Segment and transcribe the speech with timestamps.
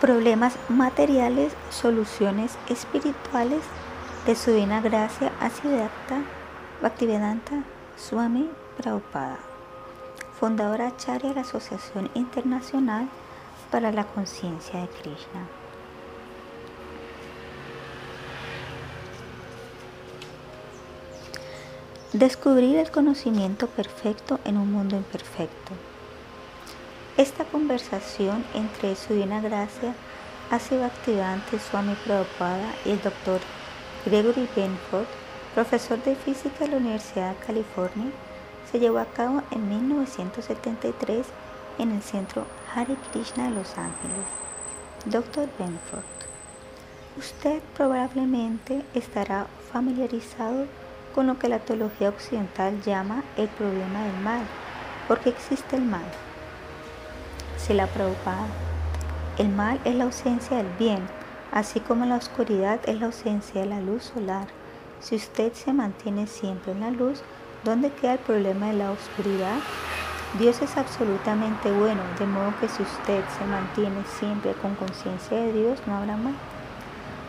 [0.00, 3.60] problemas materiales, soluciones espirituales
[4.26, 6.22] de su divina gracia Asiddhata
[6.80, 7.64] Bhaktivedanta
[7.96, 9.38] Swami Prabhupada,
[10.38, 13.08] fundadora Acharya de la Asociación Internacional
[13.72, 15.48] para la Conciencia de Krishna.
[22.12, 25.72] Descubrir el conocimiento perfecto en un mundo imperfecto.
[27.18, 29.92] Esta conversación entre su divina gracia
[30.52, 33.40] hace Bhaktivedanta Swami Prabhupada y el doctor
[34.06, 35.08] Gregory Benford,
[35.52, 38.12] profesor de física de la Universidad de California,
[38.70, 41.26] se llevó a cabo en 1973
[41.80, 44.28] en el centro Hare Krishna de Los Ángeles.
[45.06, 45.48] Dr.
[45.58, 46.04] Benford,
[47.18, 50.66] usted probablemente estará familiarizado
[51.16, 54.42] con lo que la teología occidental llama el problema del mal.
[55.08, 56.27] ¿Por qué existe el mal?
[57.68, 58.34] La preocupa.
[59.36, 61.06] El mal es la ausencia del bien,
[61.52, 64.48] así como la oscuridad es la ausencia de la luz solar.
[65.00, 67.22] Si usted se mantiene siempre en la luz,
[67.64, 69.58] ¿dónde queda el problema de la oscuridad?
[70.38, 75.52] Dios es absolutamente bueno, de modo que si usted se mantiene siempre con conciencia de
[75.52, 76.34] Dios, no habrá mal.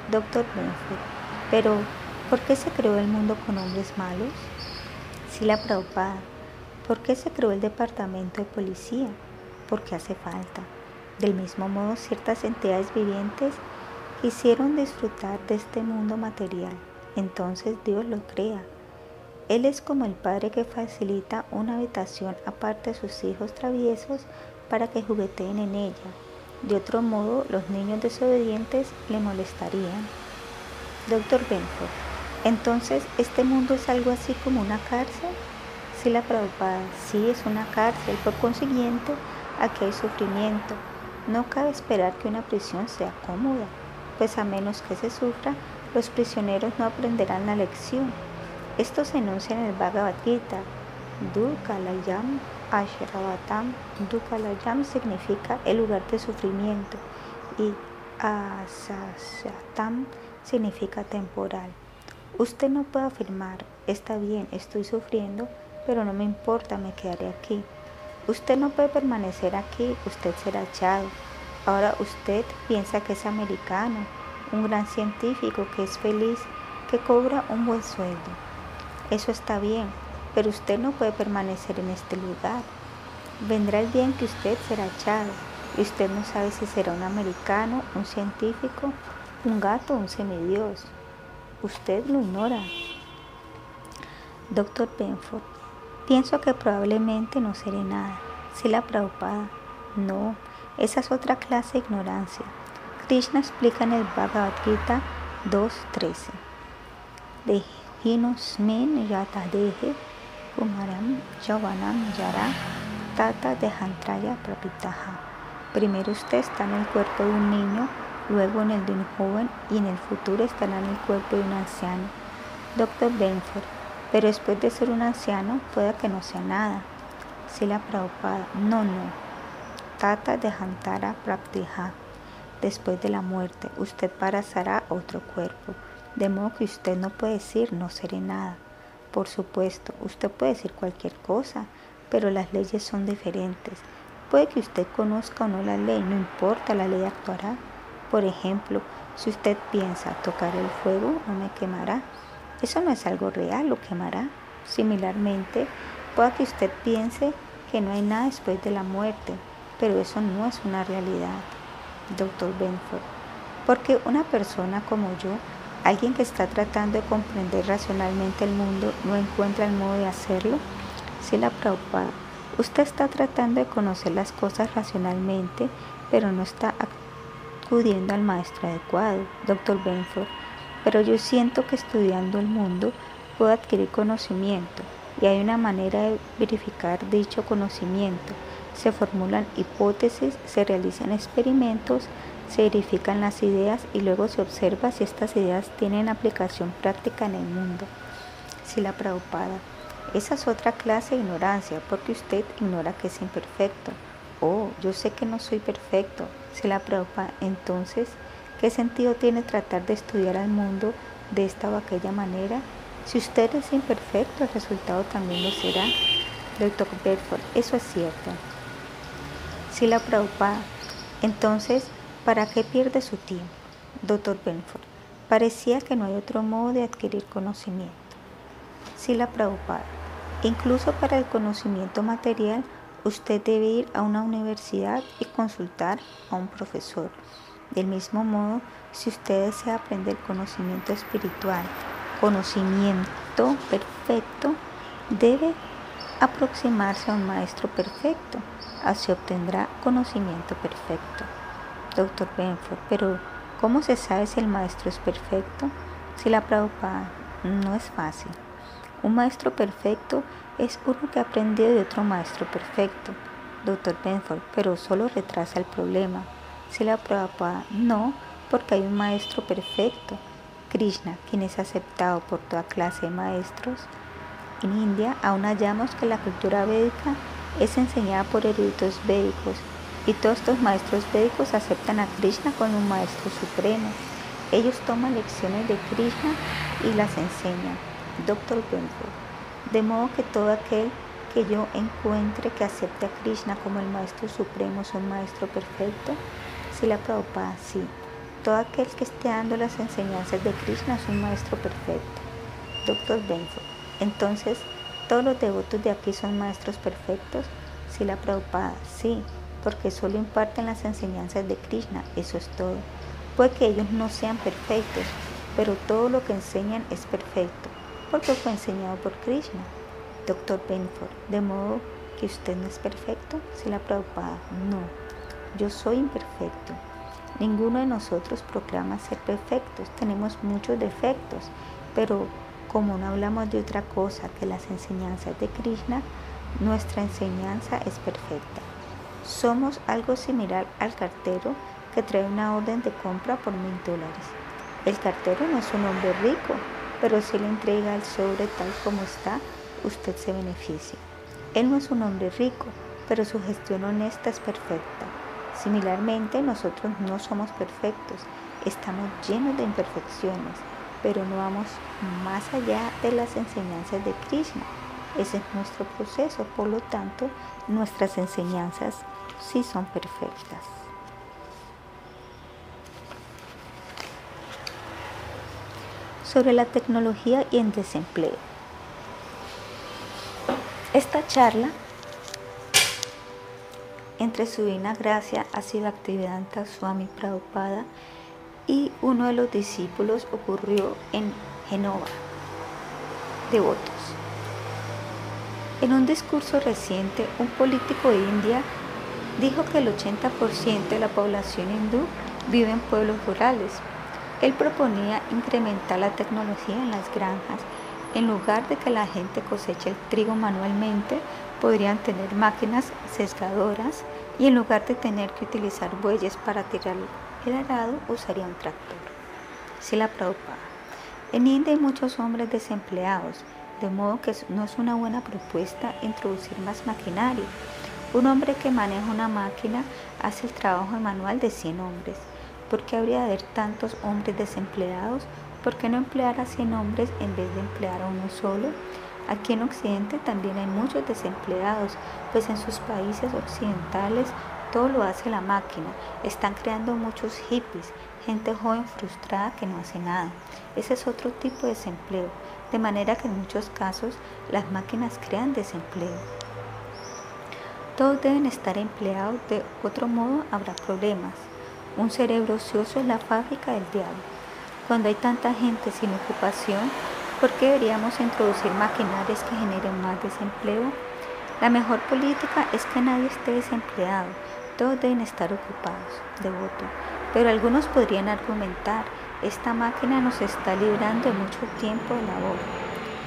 [0.09, 0.99] Doctor Benford,
[1.51, 1.77] pero
[2.29, 4.29] ¿Por qué se creó el mundo con hombres malos?
[5.31, 6.17] Si la preocupada.
[6.87, 9.07] ¿Por qué se creó el departamento de policía?
[9.69, 10.61] Porque hace falta.
[11.19, 13.53] Del mismo modo, ciertas entidades vivientes
[14.21, 16.73] quisieron disfrutar de este mundo material.
[17.15, 18.63] Entonces Dios lo crea.
[19.47, 24.21] Él es como el padre que facilita una habitación aparte de sus hijos traviesos
[24.69, 26.11] para que jugueteen en ella.
[26.63, 30.07] De otro modo, los niños desobedientes le molestarían.
[31.09, 31.89] Doctor Benford,
[32.45, 35.29] entonces, ¿este mundo es algo así como una cárcel?
[36.01, 36.79] Sí, la preocupada,
[37.11, 38.15] sí es una cárcel.
[38.23, 39.13] Por consiguiente,
[39.59, 40.75] aquí hay sufrimiento.
[41.27, 43.65] No cabe esperar que una prisión sea cómoda,
[44.17, 45.53] pues a menos que se sufra,
[45.93, 48.11] los prisioneros no aprenderán la lección.
[48.77, 50.59] Esto se enuncia en el Bhagavad Gita.
[51.33, 52.39] Dukalayam
[52.71, 53.73] Ashravatam.
[54.09, 56.97] Dukalayam significa el lugar de sufrimiento
[57.57, 57.73] y
[58.19, 60.05] Asasatam
[60.43, 61.71] significa temporal.
[62.37, 65.47] Usted no puede afirmar, está bien, estoy sufriendo,
[65.85, 67.63] pero no me importa, me quedaré aquí.
[68.29, 71.07] Usted no puede permanecer aquí, usted será echado.
[71.65, 74.05] Ahora usted piensa que es americano,
[74.51, 76.37] un gran científico que es feliz,
[76.91, 78.29] que cobra un buen sueldo.
[79.09, 79.87] Eso está bien,
[80.35, 82.61] pero usted no puede permanecer en este lugar.
[83.47, 85.31] Vendrá el día en que usted será echado
[85.75, 88.93] y usted no sabe si será un americano, un científico,
[89.43, 90.85] un gato o un semidios.
[91.63, 92.61] Usted lo ignora.
[94.51, 95.41] Doctor Benford,
[96.09, 98.19] pienso que probablemente no seré nada.
[98.55, 99.47] Si la preocupada.
[99.95, 100.35] No,
[100.77, 102.45] esa es otra clase de ignorancia.
[103.07, 105.01] Krishna explica en el Bhagavad Gita
[105.51, 106.31] 2.13.
[107.45, 109.93] Dejinos min yata deje
[110.57, 112.47] kumaram yavanam yara
[113.15, 115.13] tata dejantraya prapitaha.
[115.73, 117.87] Primero usted está en el cuerpo de un niño
[118.29, 121.43] luego en el de un joven y en el futuro estará en el cuerpo de
[121.43, 122.07] un anciano.
[122.77, 123.78] Doctor Benford,
[124.11, 126.81] pero después de ser un anciano puede que no sea nada.
[127.51, 129.11] Si la Prabhupada, no, no.
[129.99, 131.91] Tata de Hantara Praptiha.
[132.61, 135.73] Después de la muerte, usted pasará a otro cuerpo,
[136.15, 138.57] de modo que usted no puede decir no seré nada.
[139.11, 141.65] Por supuesto, usted puede decir cualquier cosa,
[142.09, 143.79] pero las leyes son diferentes.
[144.29, 147.55] Puede que usted conozca o no la ley, no importa, la ley actuará.
[148.11, 148.81] Por ejemplo,
[149.15, 152.01] si usted piensa tocar el fuego, no me quemará.
[152.61, 154.27] Eso no es algo real, lo quemará.
[154.65, 155.67] Similarmente,
[156.15, 157.33] puede que usted piense
[157.71, 159.33] que no hay nada después de la muerte,
[159.79, 161.39] pero eso no es una realidad,
[162.17, 163.01] doctor Benford.
[163.65, 165.31] Porque una persona como yo,
[165.83, 170.57] alguien que está tratando de comprender racionalmente el mundo, no encuentra el modo de hacerlo,
[171.21, 172.05] si la preocupa,
[172.57, 175.69] usted está tratando de conocer las cosas racionalmente,
[176.11, 176.73] pero no está
[177.63, 179.81] acudiendo al maestro adecuado, Dr.
[179.83, 180.27] Benford,
[180.83, 182.91] pero yo siento que estudiando el mundo
[183.37, 184.83] puedo adquirir conocimiento
[185.21, 188.33] y hay una manera de verificar dicho conocimiento.
[188.73, 192.03] Se formulan hipótesis, se realizan experimentos,
[192.49, 197.35] se verifican las ideas y luego se observa si estas ideas tienen aplicación práctica en
[197.35, 197.85] el mundo.
[198.65, 199.57] Si la preocupada.
[200.13, 203.91] Esa es otra clase de ignorancia porque usted ignora que es imperfecto.
[204.41, 207.31] Oh, yo sé que no soy perfecto, se la preocupa.
[207.41, 208.07] Entonces,
[208.59, 210.93] ¿qué sentido tiene tratar de estudiar al mundo
[211.31, 212.61] de esta o aquella manera?
[213.05, 215.85] Si usted es imperfecto, el resultado también lo será.
[216.59, 218.31] Doctor Bedford, eso es cierto.
[219.71, 220.55] Si la preocupa,
[221.21, 221.87] entonces,
[222.25, 223.47] ¿Para qué pierde su tiempo?
[224.01, 224.81] Doctor Benford,
[225.29, 227.93] parecía que no hay otro modo de adquirir conocimiento.
[229.07, 229.85] la Prabhupada,
[230.43, 232.63] incluso para el conocimiento material,
[233.03, 237.09] usted debe ir a una universidad y consultar a un profesor.
[237.71, 238.61] Del mismo modo,
[238.91, 241.63] si usted desea aprender conocimiento espiritual,
[242.19, 244.55] conocimiento perfecto,
[245.09, 245.53] debe
[246.19, 248.39] aproximarse a un maestro perfecto.
[248.83, 251.25] Así obtendrá conocimiento perfecto.
[251.95, 253.19] Doctor Benford, pero
[253.61, 255.69] ¿cómo se sabe si el maestro es perfecto?
[256.15, 257.09] Si la Prabhupada
[257.43, 258.31] no es fácil.
[259.03, 260.23] Un maestro perfecto
[260.57, 263.13] es uno que ha aprendido de otro maestro perfecto.
[263.63, 266.23] Doctor Benford, pero solo retrasa el problema.
[266.71, 268.13] Si la Prabhupada no,
[268.49, 270.17] porque hay un maestro perfecto,
[270.69, 273.81] Krishna, quien es aceptado por toda clase de maestros.
[274.61, 277.15] En India aún hallamos que la cultura védica
[277.59, 279.55] es enseñada por eruditos védicos
[280.05, 283.89] y todos estos maestros védicos aceptan a Krishna como un maestro supremo.
[284.51, 286.33] Ellos toman lecciones de Krishna
[286.83, 287.77] y las enseñan.
[288.25, 289.71] Doctor Benford.
[289.71, 290.89] De modo que todo aquel
[291.33, 296.13] que yo encuentre que acepte a Krishna como el maestro supremo es un maestro perfecto.
[296.79, 297.81] Si la Prabhupada, sí.
[298.43, 302.21] Todo aquel que esté dando las enseñanzas de Krishna es un maestro perfecto.
[302.87, 303.63] Doctor Benford.
[303.99, 304.57] Entonces,
[305.09, 307.45] ¿todos los devotos de aquí son maestros perfectos?
[307.91, 309.21] Si la Prabhupada, sí,
[309.61, 312.77] porque solo imparten las enseñanzas de Krishna, eso es todo.
[313.35, 315.03] Puede que ellos no sean perfectos,
[315.57, 317.69] pero todo lo que enseñan es perfecto,
[318.09, 319.61] porque fue enseñado por Krishna.
[320.27, 321.81] Doctor Benford, de modo
[322.19, 324.37] que usted no es perfecto, si la Prabhupada,
[324.69, 324.79] no,
[325.57, 326.73] yo soy imperfecto.
[327.39, 331.49] Ninguno de nosotros proclama ser perfectos, tenemos muchos defectos,
[331.95, 332.27] pero
[332.71, 336.01] como no hablamos de otra cosa que las enseñanzas de Krishna,
[336.59, 338.61] nuestra enseñanza es perfecta.
[339.25, 341.53] Somos algo similar al cartero
[341.93, 344.25] que trae una orden de compra por mil dólares.
[344.85, 346.55] El cartero no es un hombre rico,
[347.01, 349.39] pero si le entrega el sobre tal como está,
[349.83, 350.99] usted se beneficia.
[351.53, 352.65] Él no es un hombre rico,
[353.07, 355.05] pero su gestión honesta es perfecta.
[355.63, 358.21] Similarmente, nosotros no somos perfectos,
[358.65, 360.55] estamos llenos de imperfecciones,
[361.03, 361.67] pero no vamos
[362.23, 364.63] más allá de las enseñanzas de Krishna.
[365.17, 367.29] Ese es nuestro proceso, por lo tanto,
[367.67, 368.95] nuestras enseñanzas
[369.41, 370.63] sí son perfectas.
[376.23, 378.37] Sobre la tecnología y el desempleo.
[380.93, 381.69] Esta charla
[384.19, 387.85] entre su divina gracia ha sido actividad Swami Prabhupada
[388.67, 391.33] y uno de los discípulos ocurrió en
[391.69, 392.05] Genova,
[393.51, 393.79] devotos.
[395.81, 398.61] En un discurso reciente, un político de India
[399.39, 402.05] dijo que el 80% de la población hindú
[402.51, 403.71] vive en pueblos rurales.
[404.41, 407.61] Él proponía incrementar la tecnología en las granjas.
[408.13, 411.19] En lugar de que la gente coseche el trigo manualmente,
[411.61, 414.03] podrían tener máquinas sesgadoras
[414.37, 416.95] y en lugar de tener que utilizar bueyes para tirar
[417.45, 418.97] el arado, usarían tractor.
[419.79, 420.57] Si la Prabhupada.
[421.31, 423.43] En India hay muchos hombres desempleados,
[423.81, 427.45] de modo que no es una buena propuesta introducir más maquinaria.
[428.13, 429.83] Un hombre que maneja una máquina
[430.21, 432.17] hace el trabajo manual de 100 hombres.
[432.69, 435.23] ¿Por qué habría de haber tantos hombres desempleados?
[435.63, 438.69] ¿Por qué no emplear a 100 hombres en vez de emplear a uno solo?
[439.29, 441.91] Aquí en Occidente también hay muchos desempleados,
[442.31, 444.27] pues en sus países occidentales
[444.71, 445.85] todo lo hace la máquina.
[446.23, 447.93] Están creando muchos hippies,
[448.25, 450.31] gente joven frustrada que no hace nada.
[450.75, 452.27] Ese es otro tipo de desempleo,
[452.71, 454.15] de manera que en muchos casos
[454.51, 456.17] las máquinas crean desempleo.
[457.97, 461.35] Todos deben estar empleados, de otro modo habrá problemas.
[461.97, 464.23] Un cerebro ocioso es la fábrica del diablo.
[464.87, 466.89] Cuando hay tanta gente sin ocupación,
[467.39, 470.91] ¿Por qué deberíamos introducir maquinarias que generen más desempleo?
[471.61, 474.27] La mejor política es que nadie esté desempleado,
[474.77, 476.83] todos deben estar ocupados, devoto.
[477.33, 479.05] Pero algunos podrían argumentar,
[479.41, 482.57] esta máquina nos está librando de mucho tiempo de labor.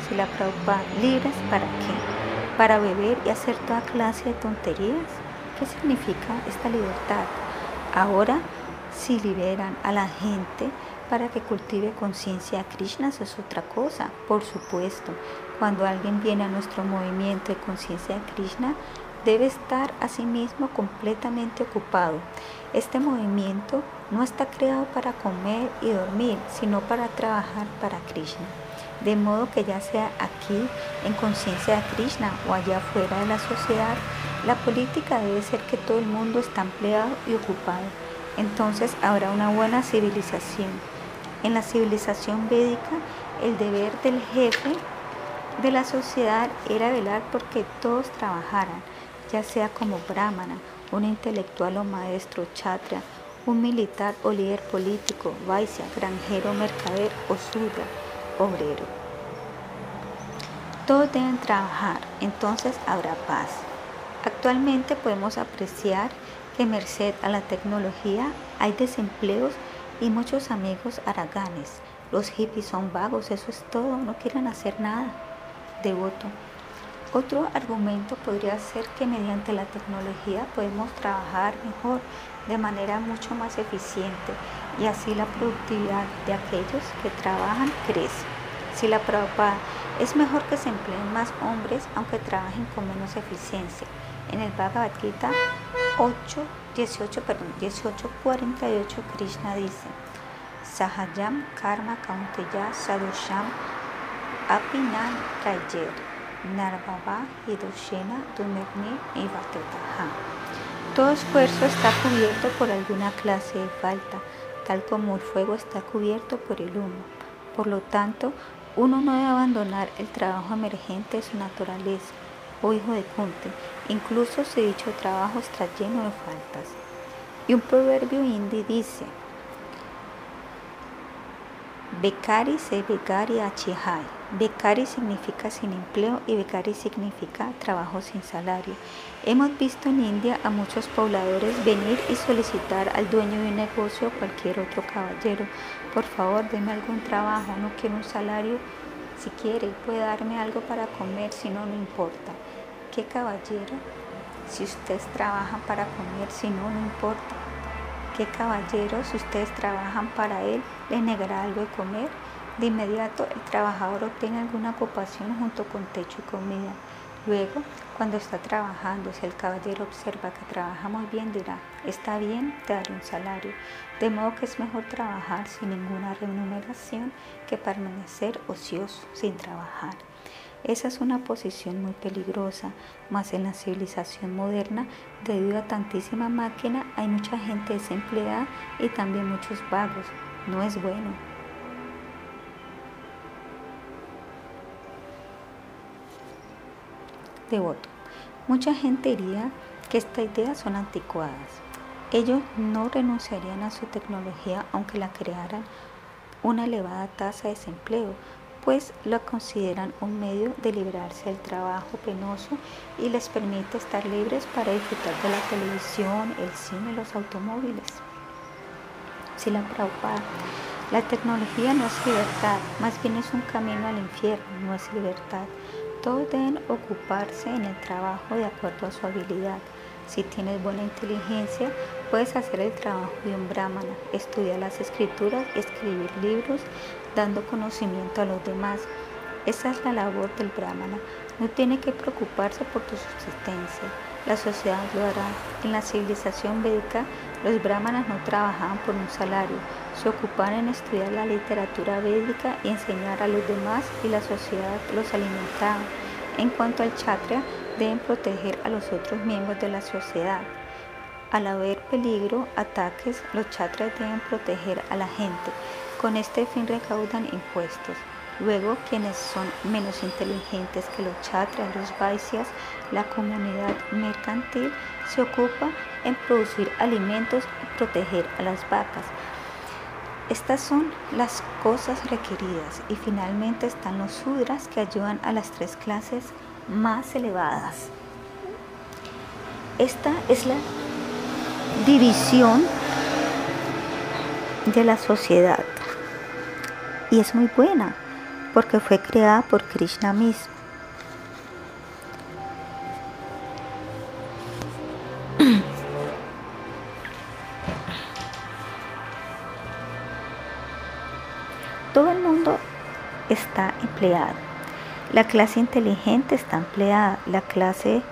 [0.06, 2.58] Si la preocupa, ¿libres para qué?
[2.58, 5.08] ¿Para beber y hacer toda clase de tonterías?
[5.58, 7.24] ¿Qué significa esta libertad?
[7.94, 8.40] Ahora,
[8.94, 10.68] si liberan a la gente,
[11.12, 15.12] para que cultive conciencia a Krishna, es otra cosa, por supuesto.
[15.58, 18.74] Cuando alguien viene a nuestro movimiento de conciencia de Krishna,
[19.26, 22.14] debe estar a sí mismo completamente ocupado.
[22.72, 28.46] Este movimiento no está creado para comer y dormir, sino para trabajar para Krishna.
[29.04, 30.66] De modo que ya sea aquí
[31.04, 33.96] en conciencia de Krishna o allá fuera de la sociedad,
[34.46, 37.84] la política debe ser que todo el mundo está empleado y ocupado
[38.36, 40.70] entonces habrá una buena civilización.
[41.42, 42.98] En la civilización védica,
[43.42, 44.72] el deber del jefe
[45.60, 48.82] de la sociedad era velar porque todos trabajaran,
[49.32, 50.58] ya sea como brahmana,
[50.92, 53.00] un intelectual o maestro, chatra,
[53.44, 57.84] un militar o líder político, vaisya, granjero, mercader o sudra,
[58.38, 58.84] obrero.
[60.86, 63.48] Todos deben trabajar, entonces habrá paz.
[64.24, 66.10] Actualmente podemos apreciar
[66.56, 68.30] que merced a la tecnología
[68.60, 69.52] hay desempleos
[70.02, 71.80] y muchos amigos haraganes.
[72.10, 75.06] Los hippies son vagos, eso es todo, no quieren hacer nada.
[75.84, 76.26] Devoto.
[77.12, 82.00] Otro argumento podría ser que mediante la tecnología podemos trabajar mejor,
[82.48, 84.32] de manera mucho más eficiente,
[84.80, 88.26] y así la productividad de aquellos que trabajan crece.
[88.74, 88.98] Si la
[90.00, 93.86] es mejor que se empleen más hombres, aunque trabajen con menos eficiencia.
[94.30, 95.30] En el Bhagavad Gita
[95.98, 96.12] 8,
[96.76, 99.88] 18, perdón, 1848 Krishna dice,
[100.64, 103.44] Sahajam Karma Kaunteya Sadusham
[104.48, 105.90] Apinan Rayer
[106.56, 109.28] Narvava Hiroshima Dumerni y
[110.96, 114.18] Todo esfuerzo está cubierto por alguna clase de falta,
[114.66, 117.04] tal como el fuego está cubierto por el humo.
[117.56, 118.32] Por lo tanto,
[118.76, 122.12] uno no debe abandonar el trabajo emergente de su naturaleza,
[122.62, 123.50] o hijo de Kunti,
[123.88, 126.68] incluso si dicho trabajo está lleno de faltas.
[127.48, 129.04] Y un proverbio hindi dice,
[132.00, 134.02] Becari se becari achihai.
[134.38, 138.74] Becari significa sin empleo y becari significa trabajo sin salario.
[139.24, 144.08] Hemos visto en India a muchos pobladores venir y solicitar al dueño de un negocio
[144.08, 145.46] o cualquier otro caballero,
[145.92, 148.58] por favor, deme algún trabajo, no quiero un salario.
[149.18, 152.32] Si quiere, puede darme algo para comer, si no, no importa.
[152.94, 153.74] ¿Qué caballero?
[154.50, 157.34] Si ustedes trabajan para comer, si no, no importa.
[158.14, 159.02] ¿Qué caballero?
[159.04, 162.10] Si ustedes trabajan para él, le negará algo de comer.
[162.58, 166.74] De inmediato el trabajador obtiene alguna ocupación junto con techo y comida.
[167.26, 167.62] Luego,
[167.96, 171.56] cuando está trabajando, si el caballero observa que trabaja muy bien, dirá,
[171.86, 173.52] está bien, te daré un salario.
[174.00, 177.10] De modo que es mejor trabajar sin ninguna remuneración
[177.48, 179.94] que permanecer ocioso, sin trabajar.
[180.64, 182.72] Esa es una posición muy peligrosa,
[183.10, 184.86] mas en la civilización moderna,
[185.24, 188.46] debido a tantísima máquina, hay mucha gente desempleada
[188.78, 190.06] y también muchos vagos.
[190.46, 191.32] No es bueno.
[197.52, 197.88] devoto.
[198.48, 199.52] Mucha gente diría
[199.88, 201.60] que estas ideas son anticuadas.
[202.12, 205.64] Ellos no renunciarían a su tecnología aunque la crearan
[206.42, 208.14] una elevada tasa de desempleo,
[208.64, 212.56] pues la consideran un medio de liberarse del trabajo penoso
[212.98, 217.86] y les permite estar libres para disfrutar de la televisión, el cine los automóviles.
[219.36, 220.22] Si la Prabhupada,
[220.92, 225.44] la tecnología no es libertad, más bien es un camino al infierno, no es libertad.
[226.02, 229.58] Todos deben ocuparse en el trabajo de acuerdo a su habilidad.
[230.06, 231.72] Si tienes buena inteligencia,
[232.10, 236.60] puedes hacer el trabajo de un brahmana, estudiar las escrituras, escribir libros,
[237.14, 238.80] dando conocimiento a los demás.
[239.46, 240.98] Esa es la labor del brahmana.
[241.38, 243.88] No tiene que preocuparse por tu subsistencia.
[244.26, 245.26] La sociedad lo hará.
[245.64, 247.04] En la civilización védica,
[247.42, 249.56] los brahmanas no trabajaban por un salario,
[250.00, 254.78] se ocupaban en estudiar la literatura védica y enseñar a los demás y la sociedad
[254.94, 255.80] los alimentaba.
[256.38, 257.42] En cuanto al chatra,
[257.78, 260.42] deben proteger a los otros miembros de la sociedad.
[261.32, 265.50] Al haber peligro, ataques, los chatras deben proteger a la gente.
[266.02, 267.96] Con este fin recaudan impuestos.
[268.40, 272.48] Luego, quienes son menos inteligentes que los chatras, los vaisyas,
[272.90, 274.72] la comunidad mercantil
[275.08, 275.70] se ocupa
[276.04, 279.04] en producir alimentos y proteger a las vacas.
[280.28, 285.76] Estas son las cosas requeridas y finalmente están los sudras que ayudan a las tres
[285.76, 286.24] clases
[286.66, 287.90] más elevadas.
[289.78, 290.56] Esta es la
[291.86, 292.64] división
[294.66, 295.62] de la sociedad
[297.12, 297.94] y es muy buena
[298.54, 300.52] porque fue creada por Krishna mismo.
[311.92, 312.58] Todo el mundo
[313.28, 314.32] está empleado.
[315.12, 318.02] La clase inteligente está empleada, la clase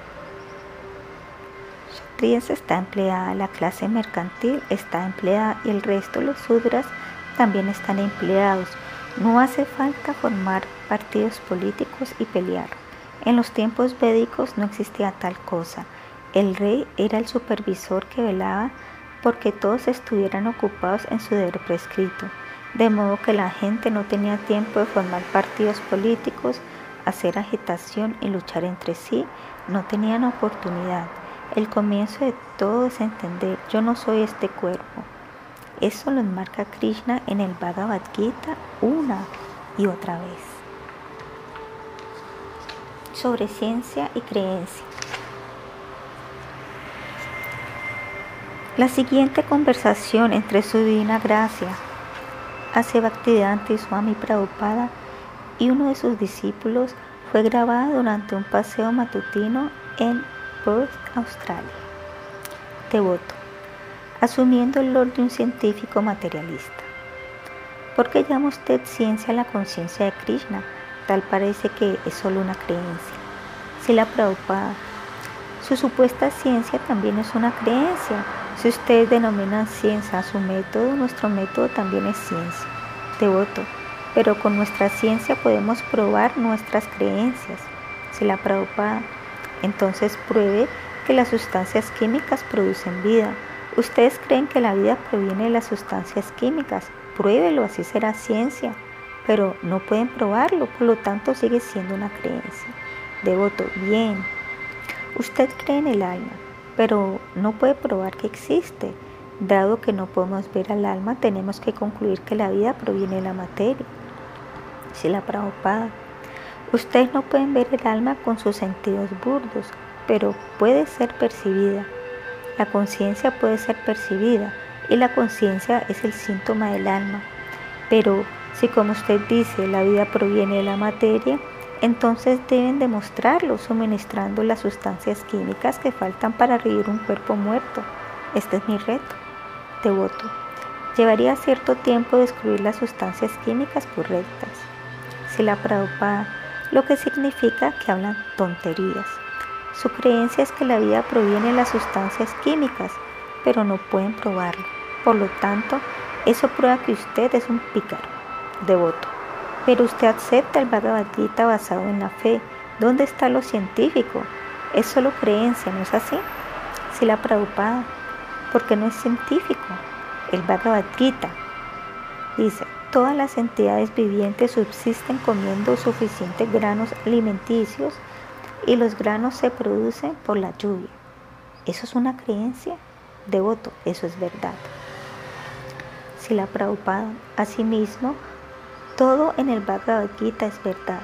[2.23, 6.85] está empleada, la clase mercantil está empleada y el resto, los sudras,
[7.39, 8.69] también están empleados.
[9.17, 12.69] No hace falta formar partidos políticos y pelear.
[13.25, 15.85] En los tiempos védicos no existía tal cosa.
[16.33, 18.71] El rey era el supervisor que velaba
[19.23, 22.27] porque todos estuvieran ocupados en su deber prescrito,
[22.75, 26.61] de modo que la gente no tenía tiempo de formar partidos políticos,
[27.05, 29.27] hacer agitación y luchar entre sí,
[29.69, 31.07] no tenían oportunidad.
[31.57, 35.03] El comienzo de todo es entender, yo no soy este cuerpo.
[35.81, 39.25] Eso lo enmarca Krishna en el Bhagavad Gita una
[39.79, 40.41] y otra vez.
[43.15, 44.85] Sobre ciencia y creencia.
[48.77, 51.69] La siguiente conversación entre su divina gracia,
[52.75, 54.91] hace Bhaktivedanta y Swami Prabhupada
[55.59, 56.95] y uno de sus discípulos
[57.33, 60.23] fue grabada durante un paseo matutino en
[60.65, 61.71] Perth, Australia.
[62.93, 63.40] Devoto,
[64.21, 66.83] asumiendo el rol de un científico materialista.
[67.97, 70.63] ¿Por qué llama usted ciencia la conciencia de Krishna?
[71.07, 73.15] Tal parece que es solo una creencia.
[73.85, 74.75] Si la Prabhupada,
[75.67, 78.25] su supuesta ciencia también es una creencia
[78.61, 82.67] si ustedes denominan ciencia a su método, nuestro método también es ciencia.
[83.19, 83.63] Devoto,
[84.15, 87.59] pero con nuestra ciencia podemos probar nuestras creencias.
[88.13, 89.01] Si la Prabhupada,
[89.63, 90.69] entonces pruebe
[91.07, 93.33] que las sustancias químicas producen vida.
[93.77, 96.91] Ustedes creen que la vida proviene de las sustancias químicas.
[97.17, 98.75] Pruébelo, así será ciencia.
[99.27, 102.69] Pero no pueden probarlo, por lo tanto sigue siendo una creencia.
[103.23, 104.25] Devoto, bien.
[105.17, 106.33] Usted cree en el alma
[106.81, 108.95] pero no puede probar que existe.
[109.39, 113.21] Dado que no podemos ver al alma, tenemos que concluir que la vida proviene de
[113.21, 113.85] la materia.
[114.95, 115.91] Si la Prabhupada,
[116.73, 119.67] ustedes no pueden ver el alma con sus sentidos burdos,
[120.07, 121.87] pero puede ser percibida.
[122.61, 124.53] La conciencia puede ser percibida
[124.91, 127.23] y la conciencia es el síntoma del alma.
[127.89, 131.39] Pero si como usted dice la vida proviene de la materia,
[131.81, 137.83] entonces deben demostrarlo suministrando las sustancias químicas que faltan para revivir un cuerpo muerto.
[138.35, 139.15] Este es mi reto.
[139.83, 140.31] Devoto.
[140.99, 144.51] Llevaría cierto tiempo descubrir las sustancias químicas correctas.
[145.35, 146.29] Si la Prabhupada,
[146.73, 149.20] lo que significa que hablan tonterías.
[149.75, 152.93] Su creencia es que la vida proviene de las sustancias químicas,
[153.45, 154.65] pero no pueden probarlo.
[155.05, 155.81] Por lo tanto,
[156.27, 158.03] eso prueba que usted es un pícaro.
[158.67, 159.09] Devoto.
[159.65, 162.41] Pero usted acepta el Bhagavad Gita basado en la fe.
[162.79, 164.23] ¿Dónde está lo científico?
[164.75, 166.17] Es solo creencia, ¿no es así?
[166.99, 167.85] Si la Prabhupada,
[168.53, 169.61] porque no es científico.
[170.33, 171.29] El Bhagavad Gita
[172.37, 177.95] dice, todas las entidades vivientes subsisten comiendo suficientes granos alimenticios
[178.67, 180.89] y los granos se producen por la lluvia.
[181.67, 182.77] ¿Eso es una creencia?
[183.27, 184.55] Devoto, eso es verdad.
[186.19, 188.15] Si la Prabhupada, asimismo,
[188.97, 191.01] todo en el Bhagavad Gita es verdad.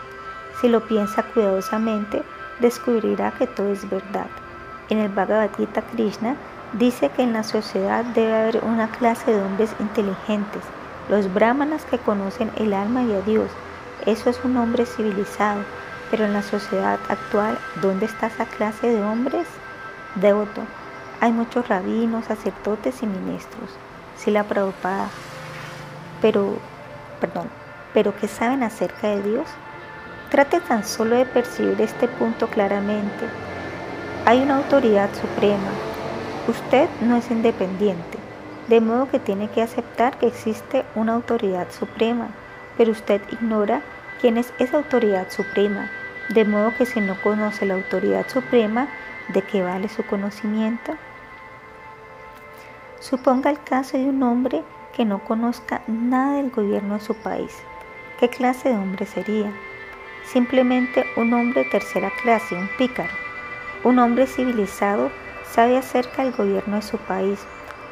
[0.60, 2.22] Si lo piensa cuidadosamente,
[2.60, 4.28] descubrirá que todo es verdad.
[4.88, 6.36] En el Bhagavad Gita Krishna
[6.72, 10.62] dice que en la sociedad debe haber una clase de hombres inteligentes,
[11.08, 13.50] los brahmanas que conocen el alma y a Dios.
[14.04, 15.60] Eso es un hombre civilizado.
[16.10, 19.46] Pero en la sociedad actual, ¿dónde está esa clase de hombres?
[20.14, 20.62] Devoto.
[21.20, 23.70] Hay muchos rabinos, sacerdotes y ministros.
[24.16, 25.08] Si la Prabhupada.
[26.22, 26.58] Pero,
[27.20, 27.48] perdón,
[27.92, 29.48] pero que saben acerca de Dios?
[30.30, 33.26] Trate tan solo de percibir este punto claramente.
[34.24, 35.70] Hay una autoridad suprema.
[36.48, 38.18] Usted no es independiente,
[38.68, 42.28] de modo que tiene que aceptar que existe una autoridad suprema,
[42.76, 43.82] pero usted ignora
[44.20, 45.90] quién es esa autoridad suprema,
[46.28, 48.88] de modo que si no conoce la autoridad suprema,
[49.28, 50.94] ¿de qué vale su conocimiento?
[53.00, 57.52] Suponga el caso de un hombre que no conozca nada del gobierno de su país
[58.18, 59.52] ¿Qué clase de hombre sería?
[60.24, 63.12] Simplemente un hombre de tercera clase, un pícaro.
[63.84, 65.10] Un hombre civilizado
[65.50, 67.38] sabe acerca del gobierno de su país.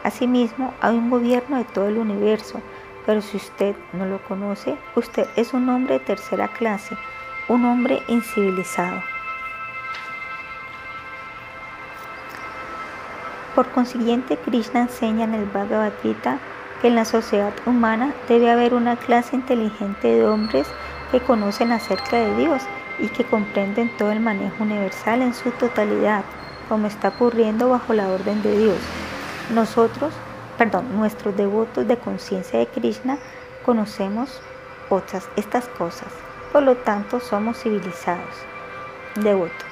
[0.03, 2.63] Asimismo, hay un gobierno de todo el universo,
[3.07, 6.97] pero si usted no lo conoce, usted es un hombre de tercera clase,
[7.49, 9.03] un hombre incivilizado.
[13.55, 16.39] Por consiguiente, Krishna enseña en el Bhagavad Gita
[16.89, 20.67] en la sociedad humana debe haber una clase inteligente de hombres
[21.11, 22.63] que conocen acerca de Dios
[22.99, 26.25] y que comprenden todo el manejo universal en su totalidad,
[26.69, 28.79] como está ocurriendo bajo la orden de Dios.
[29.51, 30.13] Nosotros,
[30.57, 33.19] perdón, nuestros devotos de conciencia de Krishna
[33.65, 34.41] conocemos
[34.89, 36.09] otras estas cosas,
[36.53, 38.35] por lo tanto somos civilizados.
[39.17, 39.65] Devoto.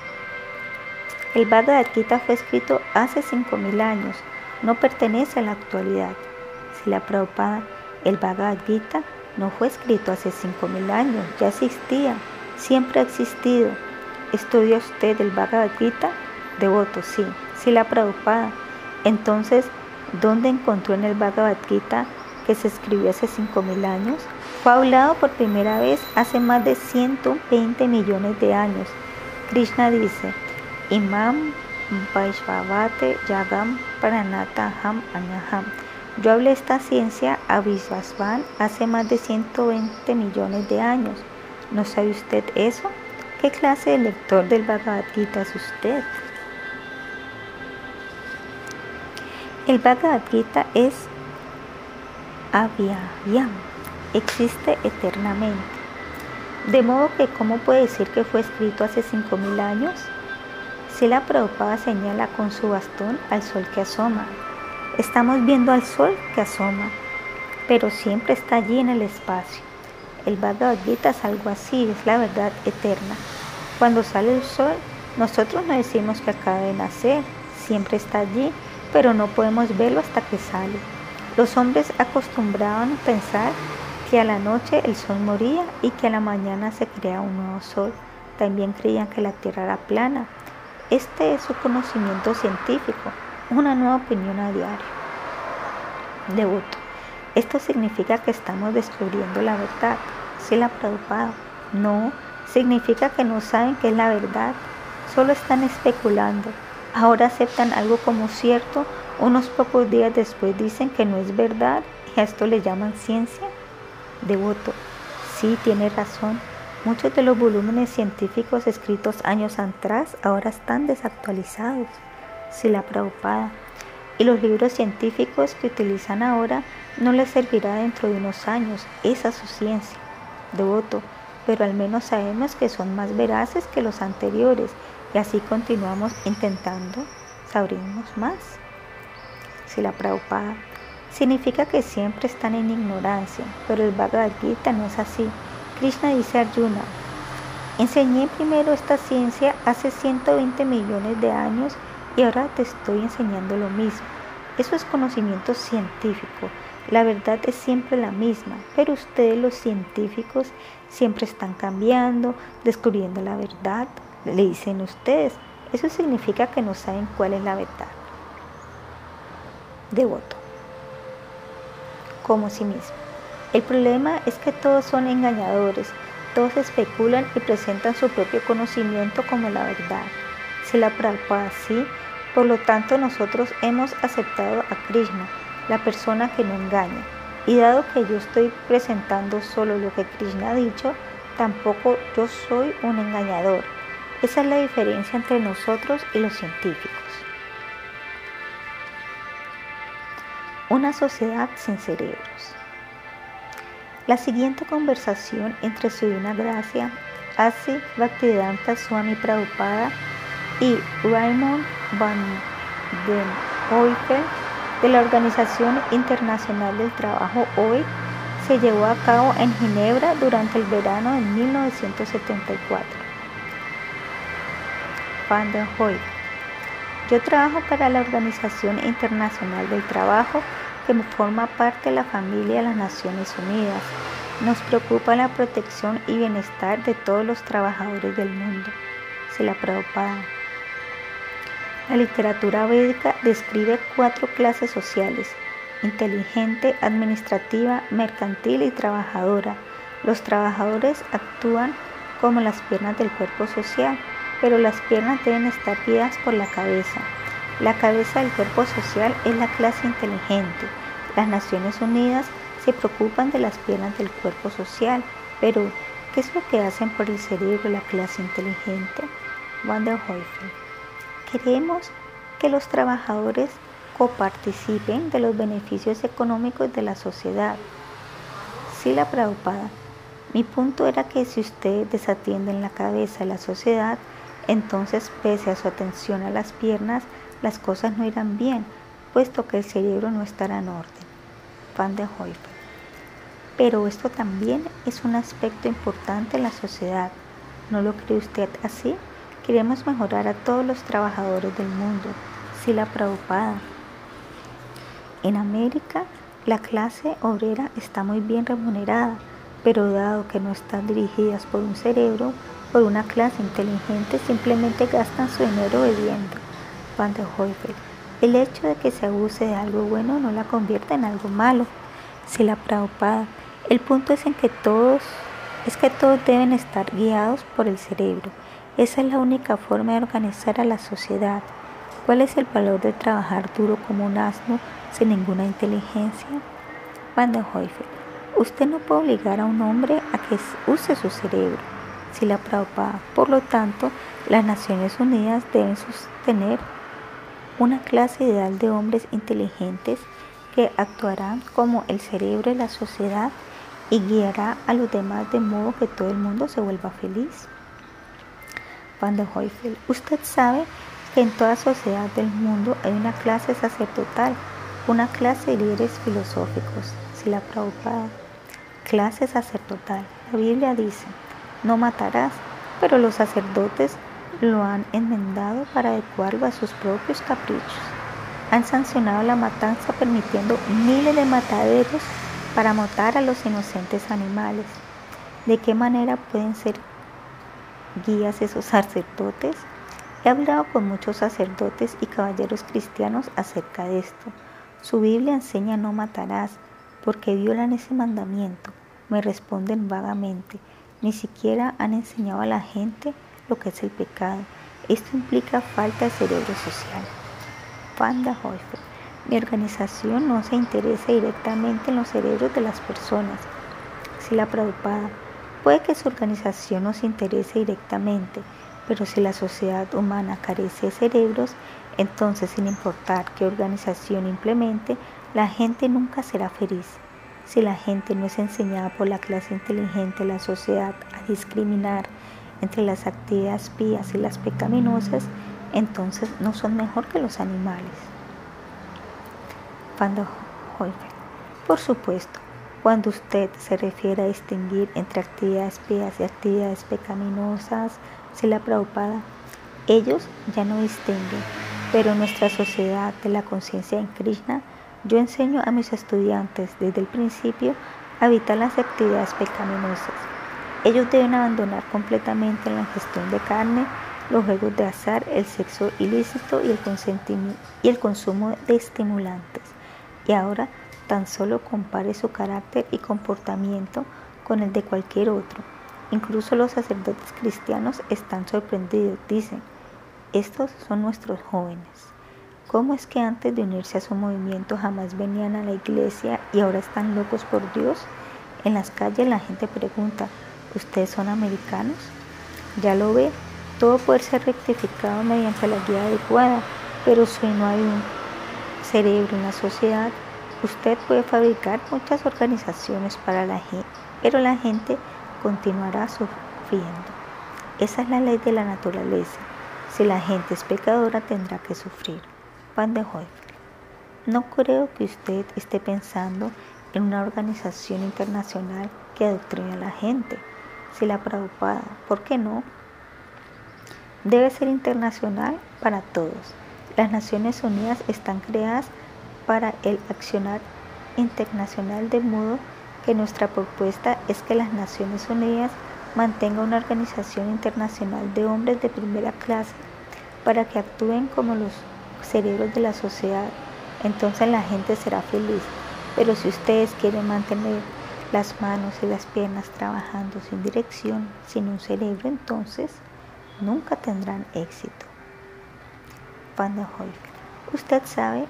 [1.35, 4.17] El Bhagavad Gita fue escrito hace 5.000 años,
[4.63, 6.13] no pertenece a la actualidad
[6.87, 7.63] la Prabhupada,
[8.05, 9.03] el Bhagavad Gita
[9.37, 12.15] no fue escrito hace 5.000 años, ya existía,
[12.57, 13.71] siempre ha existido.
[14.33, 16.11] ¿Estudia usted el Bhagavad Gita?
[16.59, 17.25] Devoto, sí.
[17.57, 18.51] Si la Prabhupada.
[19.05, 19.67] Entonces,
[20.21, 22.07] donde encontró en el Bhagavad Gita
[22.47, 24.19] que se escribió hace 5.000 años,
[24.63, 28.89] fue hablado por primera vez hace más de 120 millones de años.
[29.51, 30.33] Krishna dice,
[30.91, 31.53] Imam
[32.15, 35.65] Vaishvavate Yagam Pranata Ham Anyaham.
[36.23, 41.19] Yo hablé esta ciencia a Vishvasvan hace más de 120 millones de años.
[41.71, 42.91] ¿No sabe usted eso?
[43.41, 46.03] ¿Qué clase de lector del Bhagavad Gita es usted?
[49.69, 50.93] El Bhagavad Gita es
[52.51, 53.49] Avyayam,
[54.13, 55.63] existe eternamente.
[56.67, 60.01] De modo que, ¿cómo puede decir que fue escrito hace 5.000 años?
[60.93, 64.27] Si la Prabhupada señala con su bastón al sol que asoma.
[64.99, 66.91] Estamos viendo al sol que asoma,
[67.69, 69.63] pero siempre está allí en el espacio.
[70.27, 73.15] El Bhagavad Gita es algo así, es la verdad eterna.
[73.79, 74.75] Cuando sale el sol,
[75.17, 77.23] nosotros no decimos que acaba de nacer,
[77.65, 78.53] siempre está allí
[78.93, 80.79] pero no podemos verlo hasta que sale.
[81.37, 83.53] Los hombres acostumbraban a pensar
[84.11, 87.37] que a la noche el sol moría y que a la mañana se crea un
[87.37, 87.93] nuevo sol.
[88.39, 90.27] También creían que la Tierra era plana.
[90.91, 93.11] Este es su conocimiento científico,
[93.51, 94.85] una nueva opinión a diario.
[96.37, 96.79] Devoto.
[97.35, 99.97] Esto significa que estamos descubriendo la verdad.
[100.39, 101.33] ¿Se la preocupado?
[101.73, 102.13] No,
[102.47, 104.53] significa que no saben qué es la verdad,
[105.15, 106.51] solo están especulando
[106.95, 108.85] ahora aceptan algo como cierto,
[109.19, 111.83] unos pocos días después dicen que no es verdad
[112.17, 113.47] y a esto le llaman ciencia.
[114.23, 114.73] Devoto,
[115.37, 116.41] sí, tiene razón.
[116.85, 121.87] Muchos de los volúmenes científicos escritos años atrás ahora están desactualizados.
[122.51, 123.51] Si la preocupada.
[124.19, 126.65] Y los libros científicos que utilizan ahora
[126.99, 128.85] no les servirá dentro de unos años.
[129.05, 129.97] Esa es su ciencia.
[130.53, 131.03] Devoto,
[131.47, 134.71] pero al menos sabemos que son más veraces que los anteriores
[135.15, 137.05] y así continuamos intentando
[137.53, 138.39] sabremos más.
[139.67, 140.57] Si la Prabhupada
[141.13, 145.29] significa que siempre están en ignorancia, pero el Bhagavad Gita no es así.
[145.79, 146.81] Krishna dice a Arjuna,
[147.79, 151.75] enseñé primero esta ciencia hace 120 millones de años
[152.17, 154.07] y ahora te estoy enseñando lo mismo.
[154.59, 156.49] Eso es conocimiento científico.
[156.91, 160.49] La verdad es siempre la misma, pero ustedes los científicos
[160.89, 163.89] siempre están cambiando, descubriendo la verdad,
[164.25, 165.35] le dicen ustedes.
[165.73, 167.89] Eso significa que no saben cuál es la verdad.
[169.91, 170.37] Devoto.
[172.23, 172.97] Como sí mismo.
[173.53, 175.89] El problema es que todos son engañadores,
[176.35, 180.05] todos especulan y presentan su propio conocimiento como la verdad.
[180.65, 181.87] Si la Prabhupada así,
[182.35, 185.29] por lo tanto nosotros hemos aceptado a Krishna,
[185.69, 187.05] la persona que no engaña.
[187.47, 190.95] Y dado que yo estoy presentando solo lo que Krishna ha dicho,
[191.37, 193.65] tampoco yo soy un engañador.
[194.23, 197.03] Esa es la diferencia entre nosotros y los científicos.
[200.69, 202.55] Una sociedad sin cerebros.
[204.07, 206.93] La siguiente conversación entre su Divina Gracia,
[207.37, 209.91] Asi Bhaktivedanta Swami Prabhupada
[210.61, 211.65] y Raymond
[211.99, 212.19] Van
[213.09, 213.27] den
[213.71, 214.23] Heuvel
[214.83, 217.85] de la Organización Internacional del Trabajo hoy
[218.47, 223.02] se llevó a cabo en Ginebra durante el verano de 1974.
[225.33, 225.67] Van der
[227.11, 230.43] Yo trabajo para la Organización Internacional del Trabajo
[230.87, 233.83] que forma parte de la familia de las Naciones Unidas.
[234.45, 238.69] Nos preocupa la protección y bienestar de todos los trabajadores del mundo.
[239.35, 240.19] Se la Prabhupada.
[241.89, 245.35] La literatura védica describe cuatro clases sociales,
[245.83, 249.57] inteligente, administrativa, mercantil y trabajadora.
[250.05, 251.73] Los trabajadores actúan
[252.21, 253.97] como las piernas del cuerpo social
[254.43, 257.01] pero las piernas deben estar guiadas por la cabeza.
[257.61, 260.67] La cabeza del cuerpo social es la clase inteligente.
[261.17, 262.27] Las Naciones Unidas
[262.65, 265.03] se preocupan de las piernas del cuerpo social,
[265.41, 265.71] pero
[266.13, 269.05] ¿qué es lo que hacen por el cerebro la clase inteligente?
[269.63, 269.99] Van der
[271.31, 271.91] Queremos
[272.41, 273.51] que los trabajadores
[273.97, 277.55] coparticipen de los beneficios económicos de la sociedad.
[278.83, 279.71] Sí, la preocupada.
[280.33, 283.99] Mi punto era que si ustedes desatienden la cabeza de la sociedad,
[284.49, 287.05] entonces, pese a su atención a las piernas,
[287.43, 288.65] las cosas no irán bien,
[289.13, 290.93] puesto que el cerebro no estará en orden.
[291.77, 292.35] Van de Heuvel.
[293.57, 297.13] Pero esto también es un aspecto importante en la sociedad.
[297.71, 298.95] ¿No lo cree usted así?
[299.47, 302.09] Queremos mejorar a todos los trabajadores del mundo.
[302.65, 303.55] Si la preocupada.
[305.23, 306.05] En América,
[306.47, 309.17] la clase obrera está muy bien remunerada,
[309.63, 312.33] pero dado que no están dirigidas por un cerebro,
[312.73, 316.37] por una clase inteligente simplemente gastan su dinero bebiendo.
[316.97, 317.23] Van de
[318.23, 321.67] El hecho de que se abuse de algo bueno no la convierte en algo malo.
[322.27, 323.27] Si la Prabhupada,
[323.69, 325.03] el punto es en que todos,
[325.67, 328.31] es que todos deben estar guiados por el cerebro.
[328.79, 331.43] Esa es la única forma de organizar a la sociedad.
[332.07, 334.59] ¿Cuál es el valor de trabajar duro como un asno
[334.93, 336.27] sin ninguna inteligencia?
[337.15, 337.87] Van de Heufel,
[338.37, 341.82] usted no puede obligar a un hombre a que use su cerebro.
[342.13, 343.91] Si la Prabhupada, por lo tanto,
[344.29, 346.59] las Naciones Unidas deben sostener
[347.59, 349.99] una clase ideal de hombres inteligentes
[350.55, 353.31] que actuarán como el cerebro de la sociedad
[353.91, 357.49] y guiará a los demás de modo que todo el mundo se vuelva feliz.
[359.01, 360.65] Van de Heufel, usted sabe
[361.15, 364.35] que en toda sociedad del mundo hay una clase sacerdotal,
[364.87, 366.93] una clase de líderes filosóficos.
[367.17, 368.07] Si la Prabhupada,
[368.85, 371.05] clase sacerdotal, la Biblia dice,
[371.63, 372.33] no matarás,
[372.81, 373.97] pero los sacerdotes
[374.41, 377.63] lo han enmendado para adecuarlo a sus propios caprichos.
[378.51, 382.03] Han sancionado la matanza permitiendo miles de mataderos
[382.55, 384.67] para matar a los inocentes animales.
[385.47, 386.75] ¿De qué manera pueden ser
[388.07, 389.57] guías esos sacerdotes?
[390.25, 394.33] He hablado con muchos sacerdotes y caballeros cristianos acerca de esto.
[394.83, 396.53] Su Biblia enseña no matarás
[397.05, 398.71] porque violan ese mandamiento.
[399.09, 400.59] Me responden vagamente.
[401.03, 403.13] Ni siquiera han enseñado a la gente
[403.49, 404.39] lo que es el pecado.
[404.89, 407.03] Esto implica falta de cerebro social.
[407.99, 408.79] Panda Hoifer.
[409.29, 413.41] Mi organización no se interesa directamente en los cerebros de las personas.
[414.21, 415.11] Si la preocupada
[415.65, 418.41] puede que su organización no se interese directamente,
[418.87, 421.55] pero si la sociedad humana carece de cerebros,
[421.99, 424.97] entonces sin importar qué organización implemente,
[425.35, 427.02] la gente nunca será feliz.
[427.53, 432.07] Si la gente no es enseñada por la clase inteligente de la sociedad a discriminar
[432.63, 435.25] entre las actividades pías y las pecaminosas,
[435.75, 437.93] entonces no son mejor que los animales.
[439.99, 440.27] Cuando
[441.67, 442.41] Por supuesto,
[442.83, 447.99] cuando usted se refiere a distinguir entre actividades pías y actividades pecaminosas,
[448.33, 449.21] se la preocupada,
[449.89, 451.43] ellos ya no distinguen,
[451.93, 454.63] pero nuestra sociedad de la conciencia en Krishna,
[455.05, 457.75] yo enseño a mis estudiantes desde el principio
[458.21, 460.15] a evitar las actividades pecaminosas
[460.85, 463.87] ellos deben abandonar completamente la gestión de carne,
[464.31, 466.79] los juegos de azar, el sexo ilícito y el,
[467.85, 469.63] y el consumo de estimulantes.
[470.27, 470.69] Y ahora
[471.07, 474.05] tan solo compare su carácter y comportamiento
[474.43, 475.63] con el de cualquier otro.
[476.11, 479.19] Incluso los sacerdotes cristianos están sorprendidos.
[479.29, 479.63] Dicen,
[480.33, 482.12] estos son nuestros jóvenes.
[482.73, 486.61] ¿Cómo es que antes de unirse a su movimiento jamás venían a la iglesia y
[486.61, 487.99] ahora están locos por Dios?
[488.65, 490.27] En las calles la gente pregunta,
[490.75, 491.99] ustedes son americanos.
[492.81, 493.31] Ya lo ve,
[493.79, 496.63] todo puede ser rectificado mediante la guía adecuada,
[497.05, 498.03] pero si no hay un
[498.83, 500.11] cerebro en la sociedad,
[500.63, 503.87] usted puede fabricar muchas organizaciones para la gente,
[504.23, 504.97] pero la gente
[505.43, 506.89] continuará sufriendo.
[507.79, 509.41] Esa es la ley de la naturaleza.
[509.91, 512.32] Si la gente es pecadora, tendrá que sufrir.
[512.75, 513.05] Van de
[514.27, 516.51] No creo que usted esté pensando
[516.95, 520.39] en una organización internacional que adoctrine a la gente
[520.99, 522.63] si la preocupada, ¿por qué no?
[524.25, 526.55] Debe ser internacional para todos.
[526.97, 528.87] Las Naciones Unidas están creadas
[529.47, 530.61] para el accionar
[531.17, 532.59] internacional de modo
[533.05, 535.71] que nuestra propuesta es que las Naciones Unidas
[536.15, 539.73] mantenga una organización internacional de hombres de primera clase
[540.45, 541.73] para que actúen como los
[542.23, 543.49] cerebros de la sociedad.
[544.05, 545.63] Entonces la gente será feliz.
[546.17, 547.81] Pero si ustedes quieren mantener
[548.33, 552.91] las manos y las piernas trabajando sin dirección, sin un cerebro, entonces
[553.61, 555.07] nunca tendrán éxito.
[556.57, 556.87] Van der
[557.73, 558.47] Usted sabe,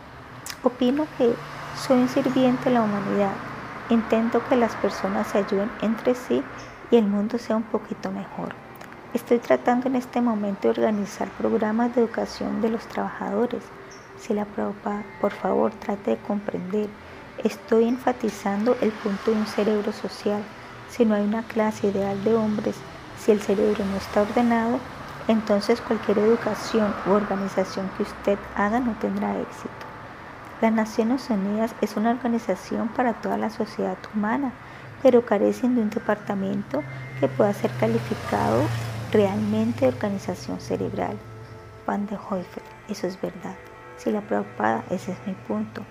[0.64, 1.34] opino que
[1.76, 3.32] soy un sirviente de la humanidad.
[3.88, 6.42] Intento que las personas se ayuden entre sí
[6.90, 8.61] y el mundo sea un poquito mejor.
[9.14, 13.62] Estoy tratando en este momento de organizar programas de educación de los trabajadores.
[14.18, 16.88] Si la preocupa, por favor, trate de comprender
[17.44, 20.42] Estoy enfatizando el punto de un cerebro social.
[20.88, 22.76] Si no hay una clase ideal de hombres,
[23.18, 24.78] si el cerebro no está ordenado,
[25.28, 29.70] entonces cualquier educación u organización que usted haga no tendrá éxito.
[30.60, 34.52] Las Naciones Unidas es una organización para toda la sociedad humana,
[35.02, 36.82] pero carecen de un departamento
[37.18, 38.62] que pueda ser calificado
[39.12, 41.16] realmente organización cerebral.
[41.86, 42.46] Van de Heuvel,
[42.88, 43.54] eso es verdad.
[43.98, 45.82] Si la preocupada, ese es mi punto.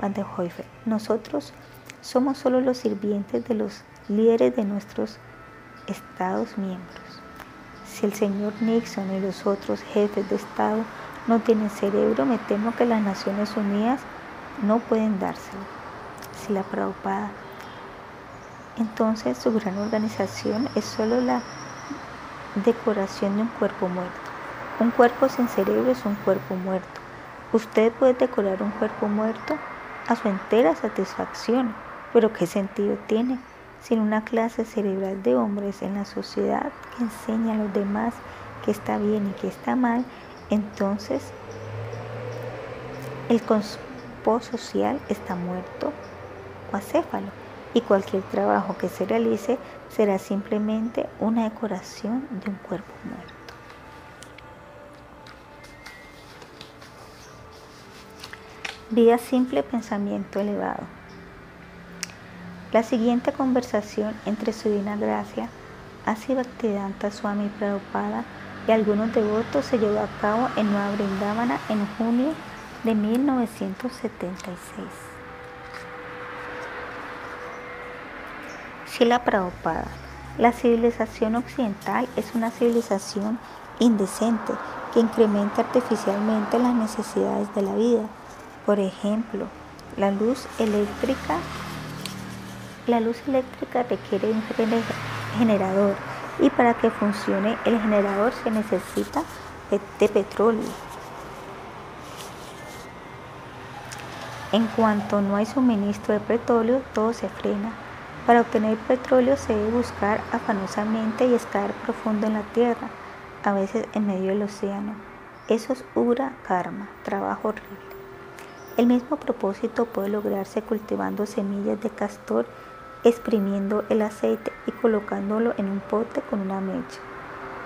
[0.00, 0.24] Van de
[0.86, 1.52] Nosotros
[2.00, 5.18] somos solo los sirvientes de los líderes de nuestros
[5.88, 7.22] Estados miembros.
[7.86, 10.84] Si el señor Nixon y los otros jefes de Estado
[11.26, 14.00] no tiene cerebro, me temo que las Naciones Unidas
[14.62, 15.62] no pueden dárselo.
[16.38, 17.30] Si la Prabhupada.
[18.76, 21.42] Entonces su gran organización es solo la
[22.62, 24.18] decoración de un cuerpo muerto.
[24.80, 27.00] Un cuerpo sin cerebro es un cuerpo muerto.
[27.52, 29.56] Usted puede decorar un cuerpo muerto
[30.06, 31.74] a su entera satisfacción,
[32.12, 33.38] pero ¿qué sentido tiene
[33.80, 38.14] sin una clase cerebral de hombres en la sociedad que enseña a los demás
[38.64, 40.04] que está bien y que está mal?
[40.50, 41.22] Entonces,
[43.28, 45.92] el conspo social está muerto
[46.72, 47.28] o acéfalo
[47.74, 49.58] y cualquier trabajo que se realice
[49.90, 53.34] será simplemente una decoración de un cuerpo muerto.
[58.90, 60.82] Vida simple, pensamiento elevado.
[62.72, 65.48] La siguiente conversación entre su divina gracia,
[66.06, 68.24] Asi Bhaktivedanta Swami Prabhupada
[68.66, 72.32] y algunos devotos se llevó a cabo en Nueva Brindavana en junio
[72.84, 75.07] de 1976.
[78.90, 79.84] Shila Prabhupada.
[80.38, 83.38] La civilización occidental es una civilización
[83.80, 84.52] indecente
[84.92, 88.02] que incrementa artificialmente las necesidades de la vida.
[88.64, 89.46] Por ejemplo,
[89.96, 91.36] la luz eléctrica.
[92.86, 94.42] La luz eléctrica requiere un
[95.38, 95.94] generador
[96.40, 99.22] y para que funcione el generador se necesita
[99.70, 100.62] de petróleo.
[104.52, 107.87] En cuanto no hay suministro de petróleo, todo se frena.
[108.28, 112.90] Para obtener petróleo se debe buscar afanosamente y escalar profundo en la tierra,
[113.42, 114.92] a veces en medio del océano.
[115.48, 117.78] Eso es ura karma, trabajo horrible.
[118.76, 122.44] El mismo propósito puede lograrse cultivando semillas de castor,
[123.02, 127.00] exprimiendo el aceite y colocándolo en un pote con una mecha.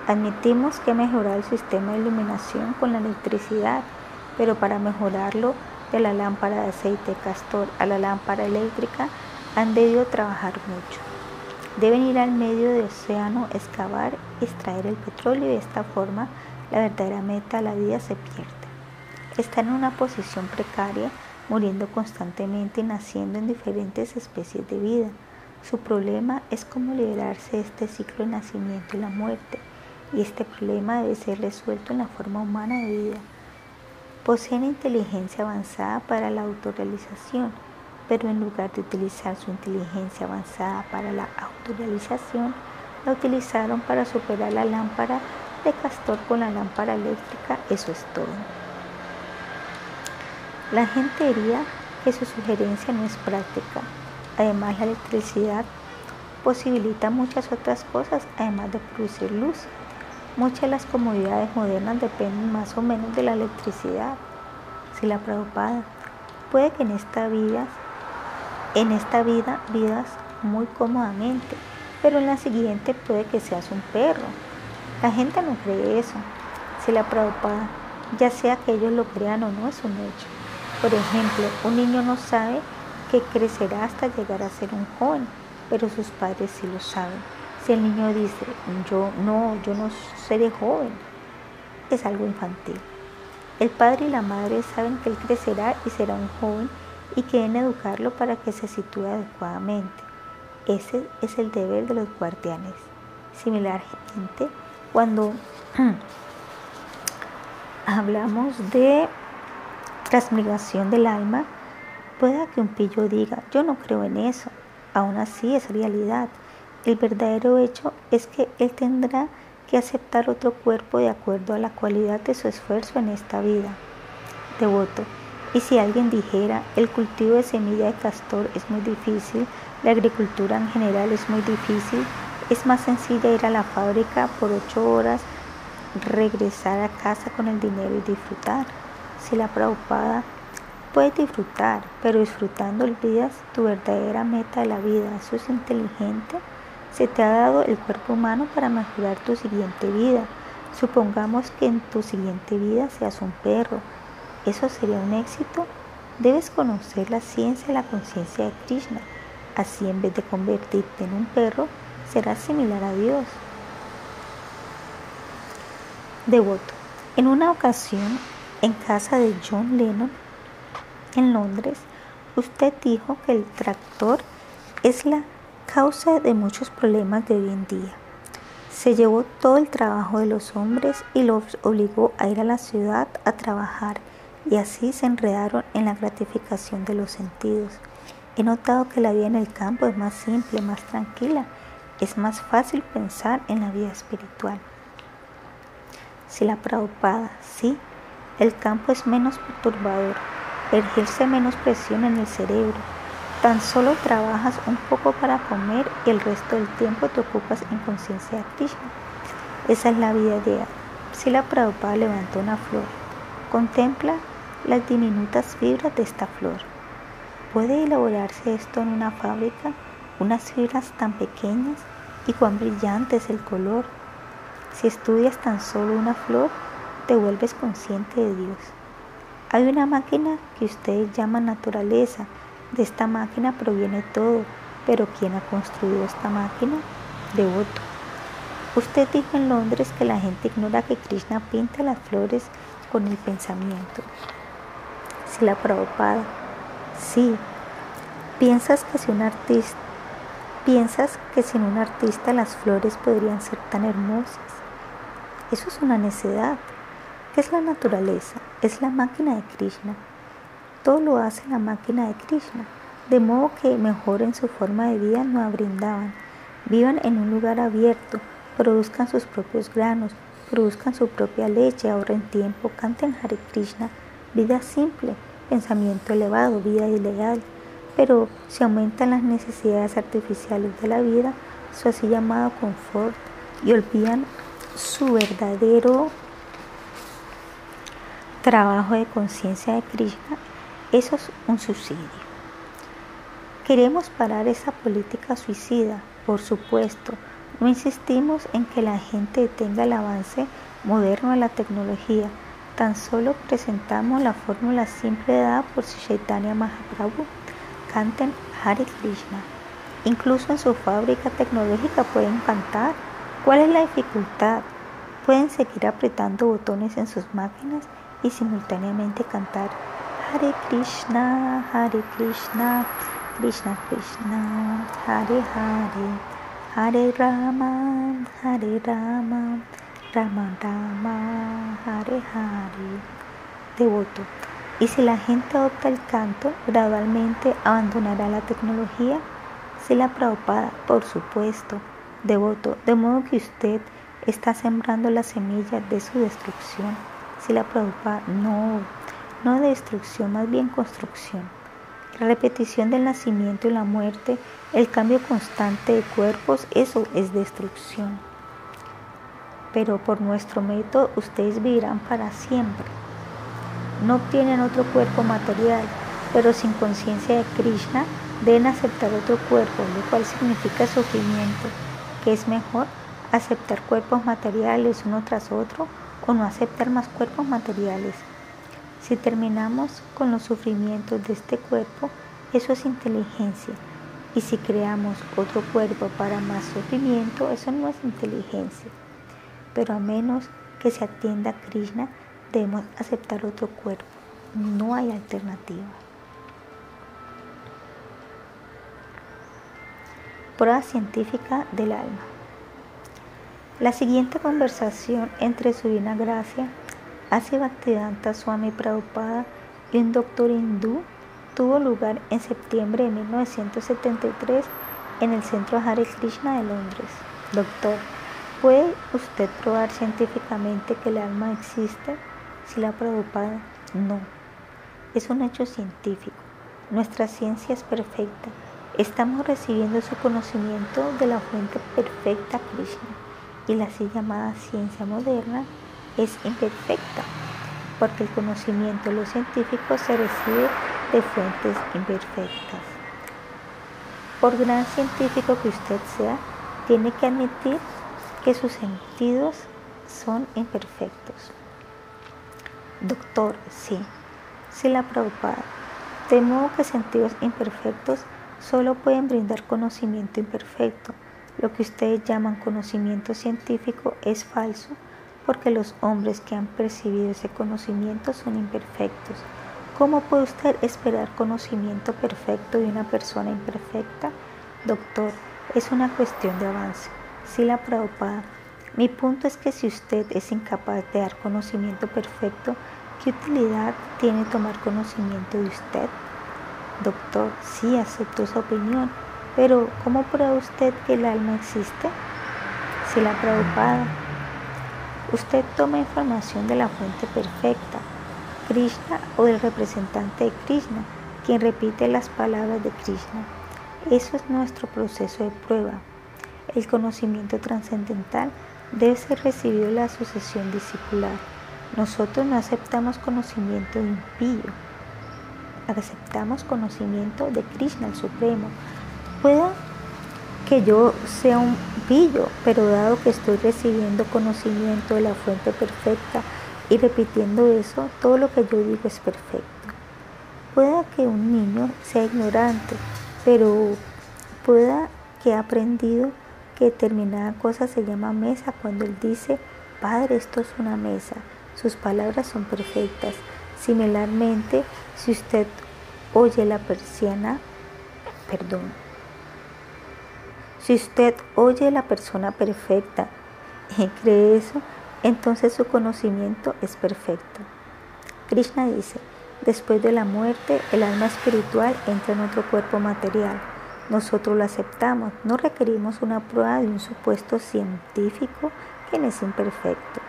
[0.07, 3.83] Admitimos que mejorar el sistema de iluminación con la electricidad,
[4.39, 5.55] pero para mejorarlo
[5.91, 9.09] de la lámpara de aceite castor a la lámpara eléctrica
[9.55, 11.01] han debido trabajar mucho.
[11.79, 16.29] Deben ir al medio del océano, excavar, extraer el petróleo y de esta forma
[16.71, 18.51] la verdadera meta de la vida se pierde.
[19.37, 21.11] Están en una posición precaria,
[21.49, 25.09] muriendo constantemente y naciendo en diferentes especies de vida.
[25.63, 29.59] Su problema es cómo liberarse de este ciclo de nacimiento y la muerte,
[30.13, 33.17] y este problema debe ser resuelto en la forma humana de vida.
[34.25, 37.53] Poseen inteligencia avanzada para la autorrealización
[38.13, 42.55] pero en lugar de utilizar su inteligencia avanzada para la autorrealización,
[43.07, 45.19] la utilizaron para superar la lámpara
[45.65, 48.27] de castor con la lámpara eléctrica, eso es todo.
[50.73, 51.63] La gente diría
[52.05, 53.81] que su sugerencia no es práctica.
[54.37, 55.65] Además, la electricidad
[56.45, 59.57] posibilita muchas otras cosas, además de producir luz.
[60.37, 64.17] Muchas de las comodidades modernas dependen más o menos de la electricidad.
[65.01, 65.83] Si la preocupada
[66.51, 67.67] puede que en esta vida
[68.75, 70.07] en esta vida vivas
[70.43, 71.57] muy cómodamente,
[72.01, 74.25] pero en la siguiente puede que seas un perro.
[75.03, 76.15] La gente no cree eso.
[76.85, 77.69] Si la preocupa,
[78.19, 80.27] ya sea que ellos lo crean o no, es un hecho.
[80.81, 82.61] Por ejemplo, un niño no sabe
[83.11, 85.27] que crecerá hasta llegar a ser un joven,
[85.71, 87.21] pero sus padres sí lo saben.
[87.65, 88.47] Si el niño dice,
[88.91, 89.91] yo no, yo no
[90.27, 90.91] seré joven,
[91.91, 92.81] es algo infantil.
[93.61, 96.69] El padre y la madre saben que él crecerá y será un joven
[97.17, 100.03] y quieren educarlo para que se sitúe adecuadamente.
[100.67, 102.75] Ese es el deber de los guardianes.
[103.35, 104.49] Similarmente,
[104.93, 105.33] cuando
[107.87, 109.09] hablamos de
[110.09, 111.45] transmigración del alma,
[112.21, 114.51] pueda que un pillo diga, yo no creo en eso.
[114.95, 116.29] Aún así es realidad.
[116.85, 119.29] El verdadero hecho es que él tendrá
[119.69, 123.71] que aceptar otro cuerpo de acuerdo a la cualidad de su esfuerzo en esta vida.
[124.61, 125.03] Devoto.
[125.55, 129.47] Y si alguien dijera, el cultivo de semilla de castor es muy difícil,
[129.83, 132.07] la agricultura en general es muy difícil,
[132.49, 135.21] es más sencilla ir a la fábrica por ocho horas,
[136.07, 138.65] regresar a casa con el dinero y disfrutar.
[139.21, 140.23] Si la preocupada
[140.95, 145.17] puedes disfrutar, pero disfrutando olvidas tu verdadera meta de la vida.
[145.21, 146.39] Eso es inteligente.
[146.95, 150.25] Se te ha dado el cuerpo humano para mejorar tu siguiente vida.
[150.79, 153.81] Supongamos que en tu siguiente vida seas un perro
[154.45, 155.67] ¿Eso sería un éxito?
[156.19, 159.01] Debes conocer la ciencia y la conciencia de Krishna.
[159.55, 161.69] Así en vez de convertirte en un perro,
[162.13, 163.25] serás similar a Dios.
[166.27, 166.75] Devoto.
[167.17, 168.19] En una ocasión,
[168.63, 170.11] en casa de John Lennon,
[171.15, 171.79] en Londres,
[172.35, 174.21] usted dijo que el tractor
[174.83, 175.23] es la
[175.73, 177.93] causa de muchos problemas de hoy en día.
[178.73, 182.59] Se llevó todo el trabajo de los hombres y los obligó a ir a la
[182.59, 184.01] ciudad a trabajar
[184.51, 187.73] y así se enredaron en la gratificación de los sentidos.
[188.37, 191.47] He notado que la vida en el campo es más simple, más tranquila,
[192.01, 194.59] es más fácil pensar en la vida espiritual.
[196.29, 197.77] Si la Prabhupada, sí,
[198.39, 200.17] el campo es menos perturbador,
[200.73, 202.79] ejerce menos presión en el cerebro,
[203.43, 207.79] Tan solo trabajas un poco para comer y el resto del tiempo te ocupas en
[207.79, 208.79] conciencia de Krishna.
[209.67, 210.69] Esa es la vida ideal.
[211.11, 212.85] Si la Prabhupada levantó una flor,
[213.51, 214.15] contempla
[214.67, 216.59] las diminutas fibras de esta flor.
[217.53, 219.73] ¿Puede elaborarse esto en una fábrica?
[220.21, 221.81] Unas fibras tan pequeñas
[222.27, 223.85] y cuán brillante es el color.
[224.75, 226.51] Si estudias tan solo una flor,
[227.07, 228.59] te vuelves consciente de Dios.
[229.51, 232.27] Hay una máquina que ustedes llaman naturaleza
[232.73, 234.45] de esta máquina proviene todo,
[234.87, 236.77] pero ¿quién ha construido esta máquina?
[237.35, 237.83] Devoto.
[238.75, 242.45] Usted dijo en Londres que la gente ignora que Krishna pinta las flores
[242.91, 244.03] con el pensamiento.
[245.33, 246.23] Si la Prabhupada,
[246.99, 247.37] sí.
[248.39, 249.77] ¿Piensas que si un artista
[250.65, 254.39] ¿Piensas que sin un artista las flores podrían ser tan hermosas?
[255.51, 256.57] Eso es una necedad.
[257.35, 258.37] ¿Qué es la naturaleza?
[258.63, 259.97] Es la máquina de Krishna.
[260.85, 262.65] Todo lo hace la máquina de Krishna,
[263.11, 266.15] de modo que mejoren su forma de vida no abrindaban.
[266.67, 268.21] Vivan en un lugar abierto,
[268.57, 270.13] produzcan sus propios granos,
[270.49, 273.89] produzcan su propia leche, ahorren tiempo, canten Hare Krishna,
[274.35, 275.15] vida simple,
[275.49, 277.43] pensamiento elevado, vida ilegal.
[277.97, 281.35] Pero si aumentan las necesidades artificiales de la vida,
[281.75, 283.15] su así llamado confort,
[283.65, 284.25] y olvidan
[284.75, 286.09] su verdadero
[288.43, 290.37] trabajo de conciencia de Krishna,
[290.91, 292.23] eso es un subsidio.
[293.67, 297.13] Queremos parar esa política suicida, por supuesto.
[297.61, 300.47] No insistimos en que la gente detenga el avance
[300.83, 302.29] moderno de la tecnología.
[302.77, 307.27] Tan solo presentamos la fórmula simple dada por Chaitanya Mahaprabhu.
[307.93, 308.33] Canten
[308.65, 309.39] Hare Krishna.
[310.05, 312.95] Incluso en su fábrica tecnológica pueden cantar.
[313.45, 314.63] ¿Cuál es la dificultad?
[315.27, 317.85] Pueden seguir apretando botones en sus máquinas
[318.23, 319.69] y simultáneamente cantar
[320.33, 322.87] Hare Krishna, Hare Krishna,
[323.39, 326.09] Krishna Krishna, Hare Hare,
[326.75, 329.59] Hare Rama, Hare Rama,
[330.15, 333.01] Rama Rama, Hare Hare.
[333.79, 334.21] Devoto.
[334.79, 339.19] Y si la gente adopta el canto, gradualmente abandonará la tecnología.
[339.83, 341.81] Si la Prabhupada, por supuesto,
[342.25, 343.81] devoto, de modo que usted
[344.27, 346.95] está sembrando la semilla de su destrucción.
[347.41, 348.81] Si la Prabhupada no
[349.45, 351.43] no de destrucción, más bien construcción.
[352.21, 354.37] La repetición del nacimiento y la muerte,
[354.75, 358.32] el cambio constante de cuerpos, eso es destrucción.
[359.73, 362.85] Pero por nuestro método ustedes vivirán para siempre.
[364.07, 365.83] No tienen otro cuerpo material,
[366.33, 368.05] pero sin conciencia de Krishna
[368.45, 371.69] deben aceptar otro cuerpo, lo cual significa sufrimiento.
[372.25, 372.87] ¿Qué es mejor?
[373.31, 375.87] ¿Aceptar cuerpos materiales uno tras otro
[376.27, 378.15] o no aceptar más cuerpos materiales?
[379.01, 382.11] Si terminamos con los sufrimientos de este cuerpo,
[382.53, 383.75] eso es inteligencia.
[384.35, 388.91] Y si creamos otro cuerpo para más sufrimiento, eso no es inteligencia.
[389.75, 390.45] Pero a menos
[390.81, 392.09] que se atienda a Krishna,
[392.53, 394.05] debemos aceptar otro cuerpo.
[394.55, 395.85] No hay alternativa.
[400.59, 402.21] Prueba científica del alma.
[403.81, 406.69] La siguiente conversación entre su divina gracia
[407.33, 409.47] Así Bhaktivedanta Swami Prabhupada
[409.91, 411.01] y un doctor hindú
[411.55, 414.67] tuvo lugar en septiembre de 1973
[415.23, 417.09] en el Centro Hare Krishna de Londres.
[417.55, 417.95] Doctor,
[418.63, 422.17] ¿puede usted probar científicamente que el alma existe?
[422.65, 423.59] Si la Prabhupada,
[423.93, 424.21] no.
[425.15, 426.37] Es un hecho científico.
[426.91, 428.51] Nuestra ciencia es perfecta.
[428.97, 433.09] Estamos recibiendo su conocimiento de la fuente perfecta Krishna
[433.67, 435.65] y la así llamada ciencia moderna
[436.17, 437.23] es imperfecta,
[437.99, 440.69] porque el conocimiento de los científicos se recibe
[441.13, 442.81] de fuentes imperfectas.
[444.41, 446.37] Por gran científico que usted sea,
[446.87, 447.79] tiene que admitir
[448.45, 449.57] que sus sentidos
[450.09, 451.53] son imperfectos.
[453.01, 453.99] Doctor, sí,
[454.71, 455.63] sí la preocupada.
[456.31, 458.21] De modo que sentidos imperfectos
[458.61, 461.13] solo pueden brindar conocimiento imperfecto.
[461.59, 464.89] Lo que ustedes llaman conocimiento científico es falso
[465.47, 469.37] porque los hombres que han percibido ese conocimiento son imperfectos.
[469.99, 474.31] ¿Cómo puede usted esperar conocimiento perfecto de una persona imperfecta?
[474.85, 475.31] Doctor,
[475.75, 477.11] es una cuestión de avance.
[477.45, 478.43] Si la Prabhupada,
[478.95, 482.77] Mi punto es que si usted es incapaz de dar conocimiento perfecto,
[483.25, 486.11] ¿qué utilidad tiene tomar conocimiento de usted?
[487.03, 489.11] Doctor, sí, acepto esa opinión,
[489.57, 492.11] pero ¿cómo prueba usted que el alma existe?
[493.13, 494.05] Si la preocupada,
[495.33, 497.99] usted toma información de la fuente perfecta,
[498.69, 501.03] Krishna o del representante de Krishna,
[501.47, 503.47] quien repite las palabras de Krishna.
[504.11, 505.95] Eso es nuestro proceso de prueba.
[506.75, 508.51] El conocimiento trascendental
[508.93, 511.37] debe ser recibido en la sucesión discipular.
[511.97, 514.73] Nosotros no aceptamos conocimiento impío,
[515.87, 518.69] aceptamos conocimiento de Krishna, el Supremo.
[519.43, 519.73] Pueda
[520.69, 521.77] que yo sea un
[522.09, 526.43] pillo, pero dado que estoy recibiendo conocimiento de la fuente perfecta
[526.89, 529.67] y repitiendo eso, todo lo que yo digo es perfecto.
[530.75, 532.97] Pueda que un niño sea ignorante,
[533.45, 533.97] pero
[534.65, 535.09] pueda
[535.43, 536.31] que ha aprendido
[536.77, 539.59] que determinada cosa se llama mesa cuando él dice,
[540.01, 541.37] Padre, esto es una mesa.
[541.75, 543.35] Sus palabras son perfectas.
[543.81, 544.85] Similarmente,
[545.17, 545.67] si usted
[546.35, 547.59] oye la persiana,
[548.51, 548.83] perdón,
[550.83, 553.29] si usted oye la persona perfecta
[553.97, 554.83] y cree eso,
[555.23, 557.61] entonces su conocimiento es perfecto.
[558.49, 559.21] Krishna dice,
[559.65, 563.61] después de la muerte, el alma espiritual entra en otro cuerpo material.
[564.11, 568.71] Nosotros lo aceptamos, no requerimos una prueba de un supuesto científico
[569.11, 570.21] que es imperfecto.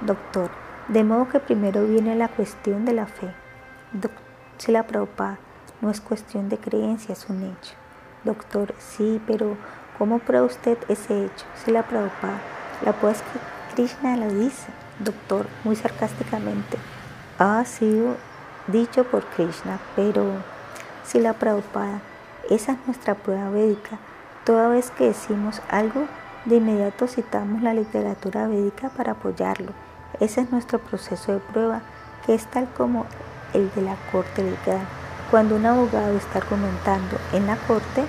[0.00, 0.50] Doctor,
[0.88, 3.32] de modo que primero viene la cuestión de la fe.
[4.58, 5.38] Si la Prabhupada
[5.80, 7.74] no es cuestión de creencia, es un hecho.
[8.24, 9.56] Doctor, sí, pero
[9.98, 11.46] ¿cómo prueba usted ese hecho?
[11.64, 12.40] Si la Prabhupada,
[12.84, 14.66] la pues que Krishna lo dice.
[14.98, 16.76] Doctor, muy sarcásticamente,
[17.38, 18.16] ha sido
[18.66, 20.24] dicho por Krishna, pero
[21.04, 22.00] si la Prabhupada,
[22.48, 23.98] esa es nuestra prueba védica.
[24.44, 26.06] Toda vez que decimos algo,
[26.44, 29.72] de inmediato citamos la literatura védica para apoyarlo.
[30.20, 31.82] Ese es nuestro proceso de prueba,
[32.24, 33.06] que es tal como
[33.52, 34.86] el de la corte legal.
[35.30, 38.04] Cuando un abogado está argumentando en la corte,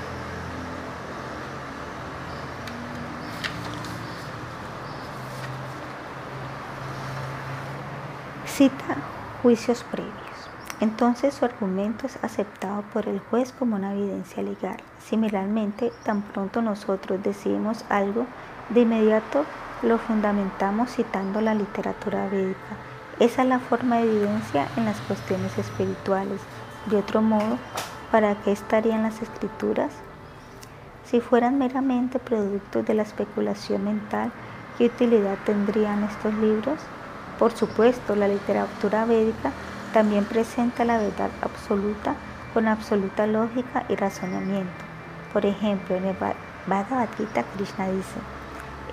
[8.46, 8.98] cita
[9.42, 10.19] juicios previos.
[10.82, 14.78] Entonces su argumento es aceptado por el juez como una evidencia legal.
[15.00, 18.26] Similarmente, tan pronto nosotros decimos algo,
[18.70, 19.46] de inmediato
[19.82, 22.78] lo fundamentamos citando la literatura védica.
[23.20, 26.40] Esa es la forma de evidencia en las cuestiones espirituales.
[26.86, 27.58] De otro modo,
[28.12, 29.92] ¿para qué estarían las escrituras?
[31.04, 34.32] Si fueran meramente productos de la especulación mental,
[34.78, 36.80] ¿qué utilidad tendrían estos libros?
[37.38, 39.52] Por supuesto, la literatura védica
[39.94, 42.16] también presenta la verdad absoluta
[42.54, 44.84] con absoluta lógica y razonamiento.
[45.34, 46.16] Por ejemplo, en el
[46.68, 48.20] Bhagavad Gita Krishna dice,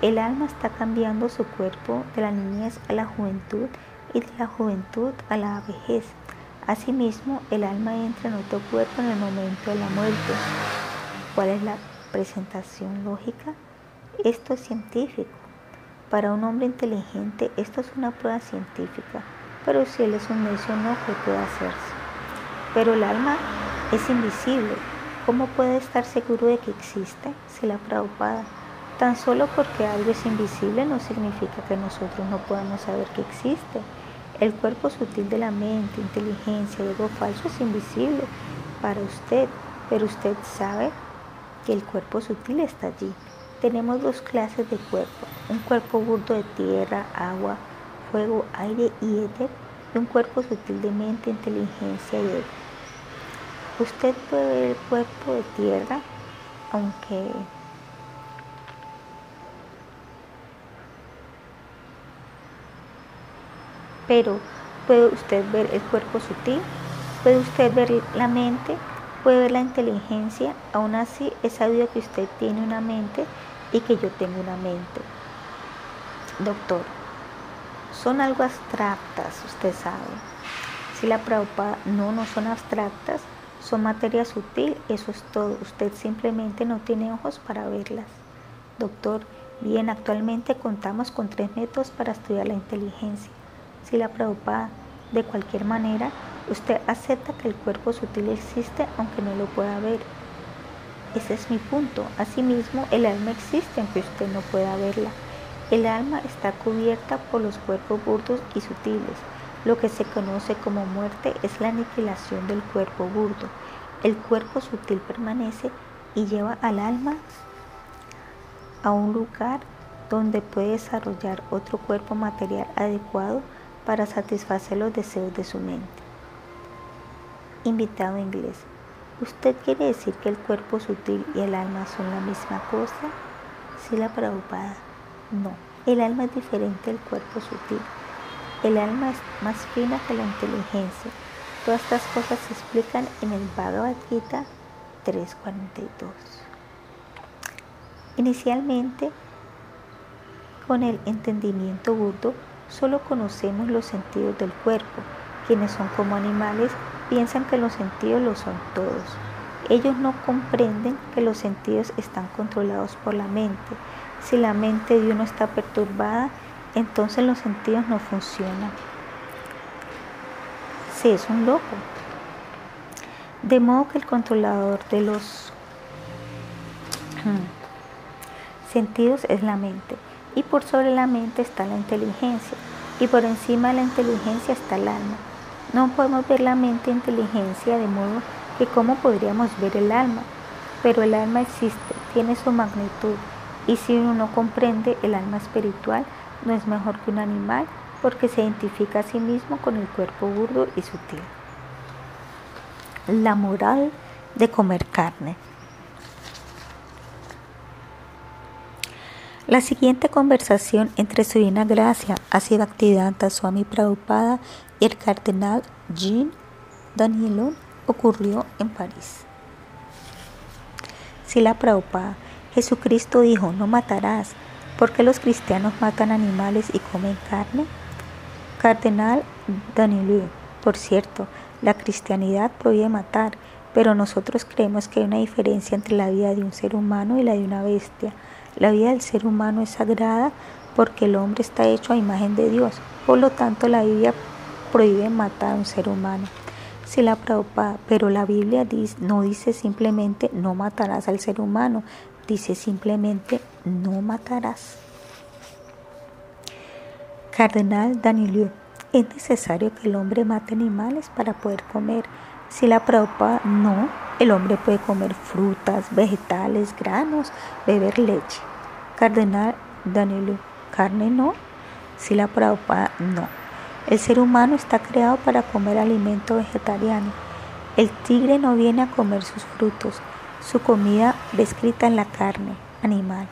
[0.01, 3.67] el alma está cambiando su cuerpo de la niñez a la juventud
[4.13, 6.05] y de la juventud a la vejez.
[6.67, 10.33] Asimismo, el alma entra en otro cuerpo en el momento de la muerte.
[11.33, 11.77] ¿Cuál es la
[12.11, 13.53] presentación lógica?
[14.23, 15.29] Esto es científico.
[16.09, 19.23] Para un hombre inteligente esto es una prueba científica,
[19.67, 21.91] pero si él es un necio no, ¿qué puede hacerse?
[22.73, 23.35] Pero el alma
[23.91, 24.73] es invisible.
[25.25, 27.33] ¿Cómo puede estar seguro de que existe?
[27.49, 28.45] Si la preocupada
[28.97, 33.81] Tan solo porque algo es invisible no significa que nosotros no podamos saber que existe.
[34.39, 38.23] El cuerpo sutil de la mente, inteligencia ego falso es invisible
[38.81, 39.49] para usted,
[39.89, 40.91] pero usted sabe
[41.65, 43.13] que el cuerpo sutil está allí.
[43.61, 47.57] Tenemos dos clases de cuerpo, un cuerpo burdo de tierra, agua,
[48.11, 49.49] fuego, aire y éter,
[49.95, 52.43] un cuerpo sutil de mente, inteligencia y ego.
[53.79, 55.99] Usted puede ver el cuerpo de tierra,
[56.71, 57.31] aunque
[64.07, 64.39] pero
[64.87, 66.61] puede usted ver el cuerpo sutil,
[67.21, 68.75] puede usted ver la mente,
[69.23, 73.25] puede ver la inteligencia, aún así es sabido que usted tiene una mente
[73.73, 75.01] y que yo tengo una mente.
[76.39, 76.81] Doctor,
[78.03, 79.97] son algo abstractas, usted sabe.
[80.99, 83.21] Si la preocupa no, no son abstractas,
[83.61, 85.57] son materia sutil, eso es todo.
[85.61, 88.07] Usted simplemente no tiene ojos para verlas.
[88.79, 89.21] Doctor,
[89.61, 93.31] bien, actualmente contamos con tres métodos para estudiar la inteligencia
[93.89, 94.69] si la preocupa
[95.11, 96.11] de cualquier manera,
[96.49, 99.99] usted acepta que el cuerpo sutil existe aunque no lo pueda ver.
[101.15, 102.03] Ese es mi punto.
[102.17, 105.09] Asimismo, el alma existe aunque usted no pueda verla.
[105.69, 109.17] El alma está cubierta por los cuerpos burdos y sutiles.
[109.65, 113.49] Lo que se conoce como muerte es la aniquilación del cuerpo burdo.
[114.01, 115.69] El cuerpo sutil permanece
[116.15, 117.15] y lleva al alma
[118.81, 119.59] a un lugar
[120.09, 123.41] donde puede desarrollar otro cuerpo material adecuado
[123.85, 125.85] para satisfacer los deseos de su mente.
[127.65, 128.57] Invitado inglés.
[129.19, 133.11] ¿Usted quiere decir que el cuerpo sutil y el alma son la misma cosa?
[133.81, 134.86] Sí, la preocupada.
[135.31, 135.51] No,
[135.85, 137.81] el alma es diferente del cuerpo sutil.
[138.63, 141.11] El alma es más fina que la inteligencia.
[141.65, 144.45] Todas estas cosas se explican en el Bhagavad Gita
[145.03, 146.11] 342.
[148.15, 149.11] Inicialmente,
[150.65, 152.33] con el entendimiento burdo,
[152.69, 155.01] solo conocemos los sentidos del cuerpo.
[155.45, 156.71] Quienes son como animales
[157.09, 159.03] piensan que los sentidos lo son todos.
[159.69, 163.75] Ellos no comprenden que los sentidos están controlados por la mente.
[164.29, 166.29] Si la mente de uno está perturbada,
[166.75, 168.71] entonces los sentidos no funcionan.
[170.97, 171.61] Si es un loco.
[173.41, 175.53] De modo que el controlador de los
[178.73, 179.95] sentidos es la mente.
[180.35, 182.57] Y por sobre la mente está la inteligencia.
[182.99, 185.15] Y por encima de la inteligencia está el alma.
[185.71, 188.21] No podemos ver la mente e inteligencia de modo
[188.57, 190.23] que cómo podríamos ver el alma.
[190.83, 193.15] Pero el alma existe, tiene su magnitud.
[193.67, 196.05] Y si uno no comprende el alma espiritual,
[196.45, 197.65] no es mejor que un animal
[198.01, 201.19] porque se identifica a sí mismo con el cuerpo burdo y sutil.
[203.07, 203.91] La moral
[204.35, 205.35] de comer carne.
[209.47, 212.67] La siguiente conversación entre su Divina Gracia, Asiva
[213.29, 214.39] Swami Prabhupada
[214.79, 215.63] y el cardenal
[215.95, 216.31] Jean
[216.95, 217.55] Danielon
[217.85, 219.21] ocurrió en París.
[221.25, 222.17] Sila Prabhupada,
[222.57, 224.31] Jesucristo dijo, no matarás.
[224.79, 227.65] ¿Por qué los cristianos matan animales y comen carne?
[228.59, 229.21] Cardenal
[229.75, 230.23] Danielou,
[230.63, 231.27] por cierto,
[231.61, 233.33] la cristianidad prohíbe matar,
[233.75, 237.23] pero nosotros creemos que hay una diferencia entre la vida de un ser humano y
[237.23, 238.11] la de una bestia.
[238.55, 240.31] La vida del ser humano es sagrada
[240.75, 242.73] porque el hombre está hecho a imagen de Dios.
[243.05, 244.15] Por lo tanto, la Biblia
[244.71, 246.25] prohíbe matar a un ser humano.
[246.95, 247.17] La
[247.87, 248.65] pero la Biblia
[248.99, 251.83] no dice simplemente no matarás al ser humano,
[252.27, 254.77] dice simplemente no matarás.
[257.31, 258.49] Cardenal Danilo,
[258.93, 262.05] es necesario que el hombre mate animales para poder comer.
[262.49, 267.31] Si la preocupa, no, el hombre puede comer frutas, vegetales, granos,
[267.65, 268.41] beber leche.
[268.97, 269.55] Cardenal
[269.85, 270.37] Danilo,
[270.75, 271.33] carne no.
[271.97, 273.27] Si la Prabhupada, no.
[273.87, 277.11] El ser humano está creado para comer alimento vegetariano.
[277.75, 280.01] El tigre no viene a comer sus frutos.
[280.49, 283.27] Su comida descrita en la carne animal.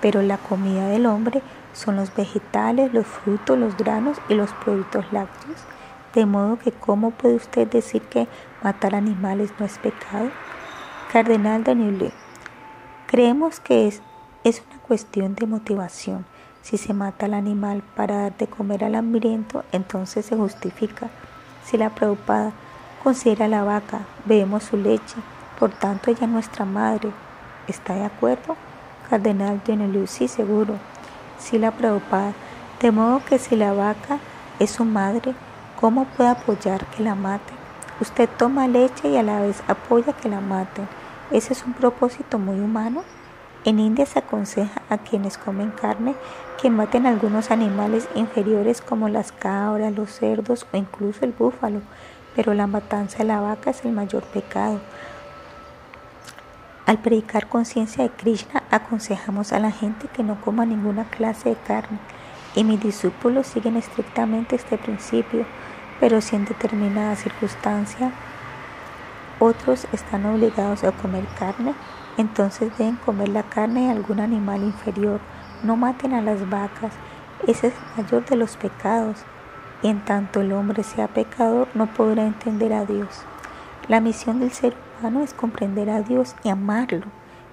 [0.00, 1.42] Pero la comida del hombre
[1.74, 5.58] son los vegetales, los frutos, los granos y los productos lácteos.
[6.14, 8.28] De modo que, ¿cómo puede usted decir que
[8.62, 10.30] matar animales no es pecado?
[11.12, 12.10] Cardenal Danilo,
[13.06, 14.00] creemos que es
[14.44, 16.24] es una cuestión de motivación.
[16.62, 21.10] Si se mata al animal para dar de comer al hambriento, entonces se justifica.
[21.64, 22.52] Si la preocupada
[23.02, 25.16] considera la vaca, bebemos su leche,
[25.58, 27.10] por tanto ella es nuestra madre.
[27.66, 28.56] ¿Está de acuerdo?
[29.10, 30.74] Cardenal de sí, seguro.
[31.38, 32.32] Si la preocupada,
[32.80, 34.18] de modo que si la vaca
[34.58, 35.34] es su madre,
[35.80, 37.52] ¿cómo puede apoyar que la mate?
[38.00, 40.88] Usted toma leche y a la vez apoya que la maten.
[41.30, 43.02] ¿Ese es un propósito muy humano?
[43.64, 46.14] En India se aconseja a quienes comen carne
[46.62, 51.80] que maten algunos animales inferiores como las cabras, los cerdos o incluso el búfalo,
[52.36, 54.80] pero la matanza de la vaca es el mayor pecado.
[56.88, 61.56] Al predicar conciencia de Krishna, aconsejamos a la gente que no coma ninguna clase de
[61.56, 61.98] carne,
[62.54, 65.44] y mis discípulos siguen estrictamente este principio,
[66.00, 68.10] pero si en determinada circunstancia
[69.38, 71.74] otros están obligados a comer carne,
[72.16, 75.20] entonces deben comer la carne de algún animal inferior.
[75.62, 76.94] No maten a las vacas.
[77.46, 79.18] Ese es el mayor de los pecados.
[79.82, 83.24] Y en tanto el hombre sea pecador, no podrá entender a Dios.
[83.88, 87.06] La misión del ser humano es comprender a Dios y amarlo.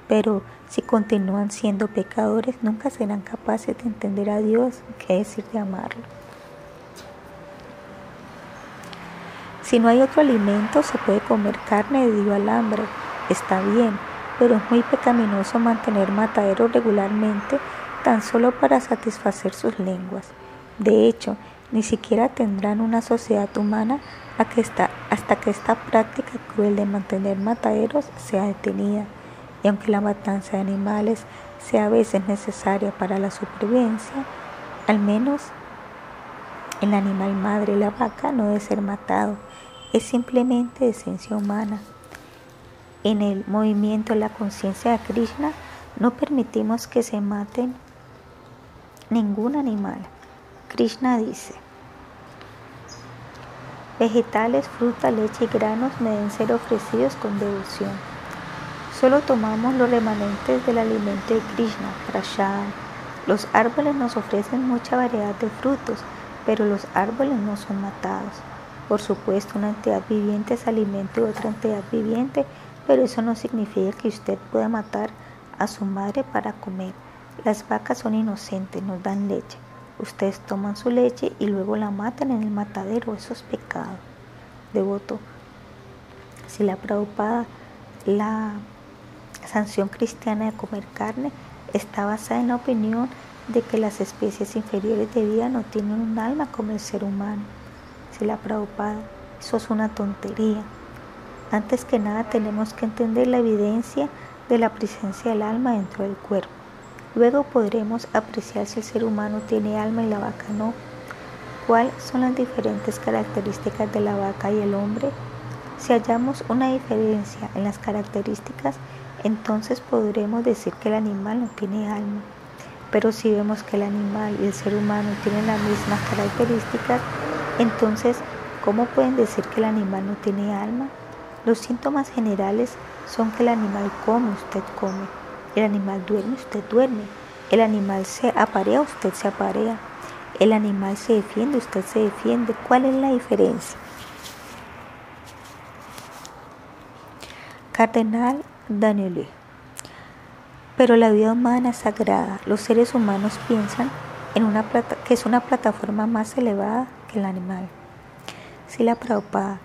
[0.08, 5.60] Pero si continúan siendo pecadores, nunca serán capaces de entender a Dios, qué decir de
[5.60, 6.04] amarlo.
[9.64, 12.84] Si no hay otro alimento, se puede comer carne debido al hambre.
[13.30, 13.98] Está bien,
[14.38, 17.58] pero es muy pecaminoso mantener mataderos regularmente
[18.04, 20.28] tan solo para satisfacer sus lenguas.
[20.78, 21.36] De hecho,
[21.72, 24.00] ni siquiera tendrán una sociedad humana
[24.38, 29.06] hasta que esta práctica cruel de mantener mataderos sea detenida.
[29.64, 31.26] Y aunque la matanza de animales
[31.60, 34.26] sea a veces necesaria para la supervivencia,
[34.88, 35.42] al menos
[36.82, 39.38] el animal madre, la vaca, no debe ser matado.
[39.94, 41.80] Es simplemente esencia humana.
[43.04, 45.52] En el movimiento de la conciencia de Krishna
[46.00, 47.74] no permitimos que se maten
[49.10, 50.00] ningún animal.
[50.68, 51.54] Krishna dice,
[54.00, 57.92] vegetales, fruta, leche y granos deben ser ofrecidos con devoción.
[59.00, 62.64] Solo tomamos los remanentes del alimento de Krishna, Prashad.
[63.28, 66.00] Los árboles nos ofrecen mucha variedad de frutos,
[66.46, 68.34] pero los árboles no son matados.
[68.88, 72.46] Por supuesto, una entidad viviente es alimento de otra entidad viviente,
[72.86, 75.10] pero eso no significa que usted pueda matar
[75.58, 76.94] a su madre para comer.
[77.44, 79.58] Las vacas son inocentes, nos dan leche.
[80.00, 83.14] Ustedes toman su leche y luego la matan en el matadero.
[83.14, 83.98] Eso es pecado.
[84.74, 85.20] Devoto.
[86.48, 87.46] Si la preocupada,
[88.06, 88.54] la
[89.46, 91.32] sanción cristiana de comer carne
[91.74, 93.10] está basada en la opinión
[93.48, 97.42] de que las especies inferiores de vida no tienen un alma como el ser humano.
[98.18, 98.98] Si la preocupada,
[99.40, 100.62] eso es una tontería.
[101.52, 104.10] Antes que nada tenemos que entender la evidencia
[104.50, 106.55] de la presencia del alma dentro del cuerpo.
[107.16, 110.74] Luego podremos apreciar si el ser humano tiene alma y la vaca no.
[111.66, 115.10] ¿Cuáles son las diferentes características de la vaca y el hombre?
[115.78, 118.76] Si hallamos una diferencia en las características,
[119.24, 122.20] entonces podremos decir que el animal no tiene alma.
[122.92, 127.00] Pero si vemos que el animal y el ser humano tienen las mismas características,
[127.60, 128.18] entonces,
[128.66, 130.90] ¿cómo pueden decir que el animal no tiene alma?
[131.46, 132.74] Los síntomas generales
[133.08, 135.25] son que el animal come, usted come.
[135.56, 137.04] El animal duerme, usted duerme.
[137.50, 139.78] El animal se aparea, usted se aparea.
[140.40, 142.54] El animal se defiende, usted se defiende.
[142.68, 143.78] ¿Cuál es la diferencia?
[147.72, 149.28] Cardenal Daniel.
[150.76, 152.42] Pero la vida humana es sagrada.
[152.46, 153.90] Los seres humanos piensan
[154.34, 157.70] en una plata, que es una plataforma más elevada que el animal.
[158.68, 159.60] Si la Prabhupada,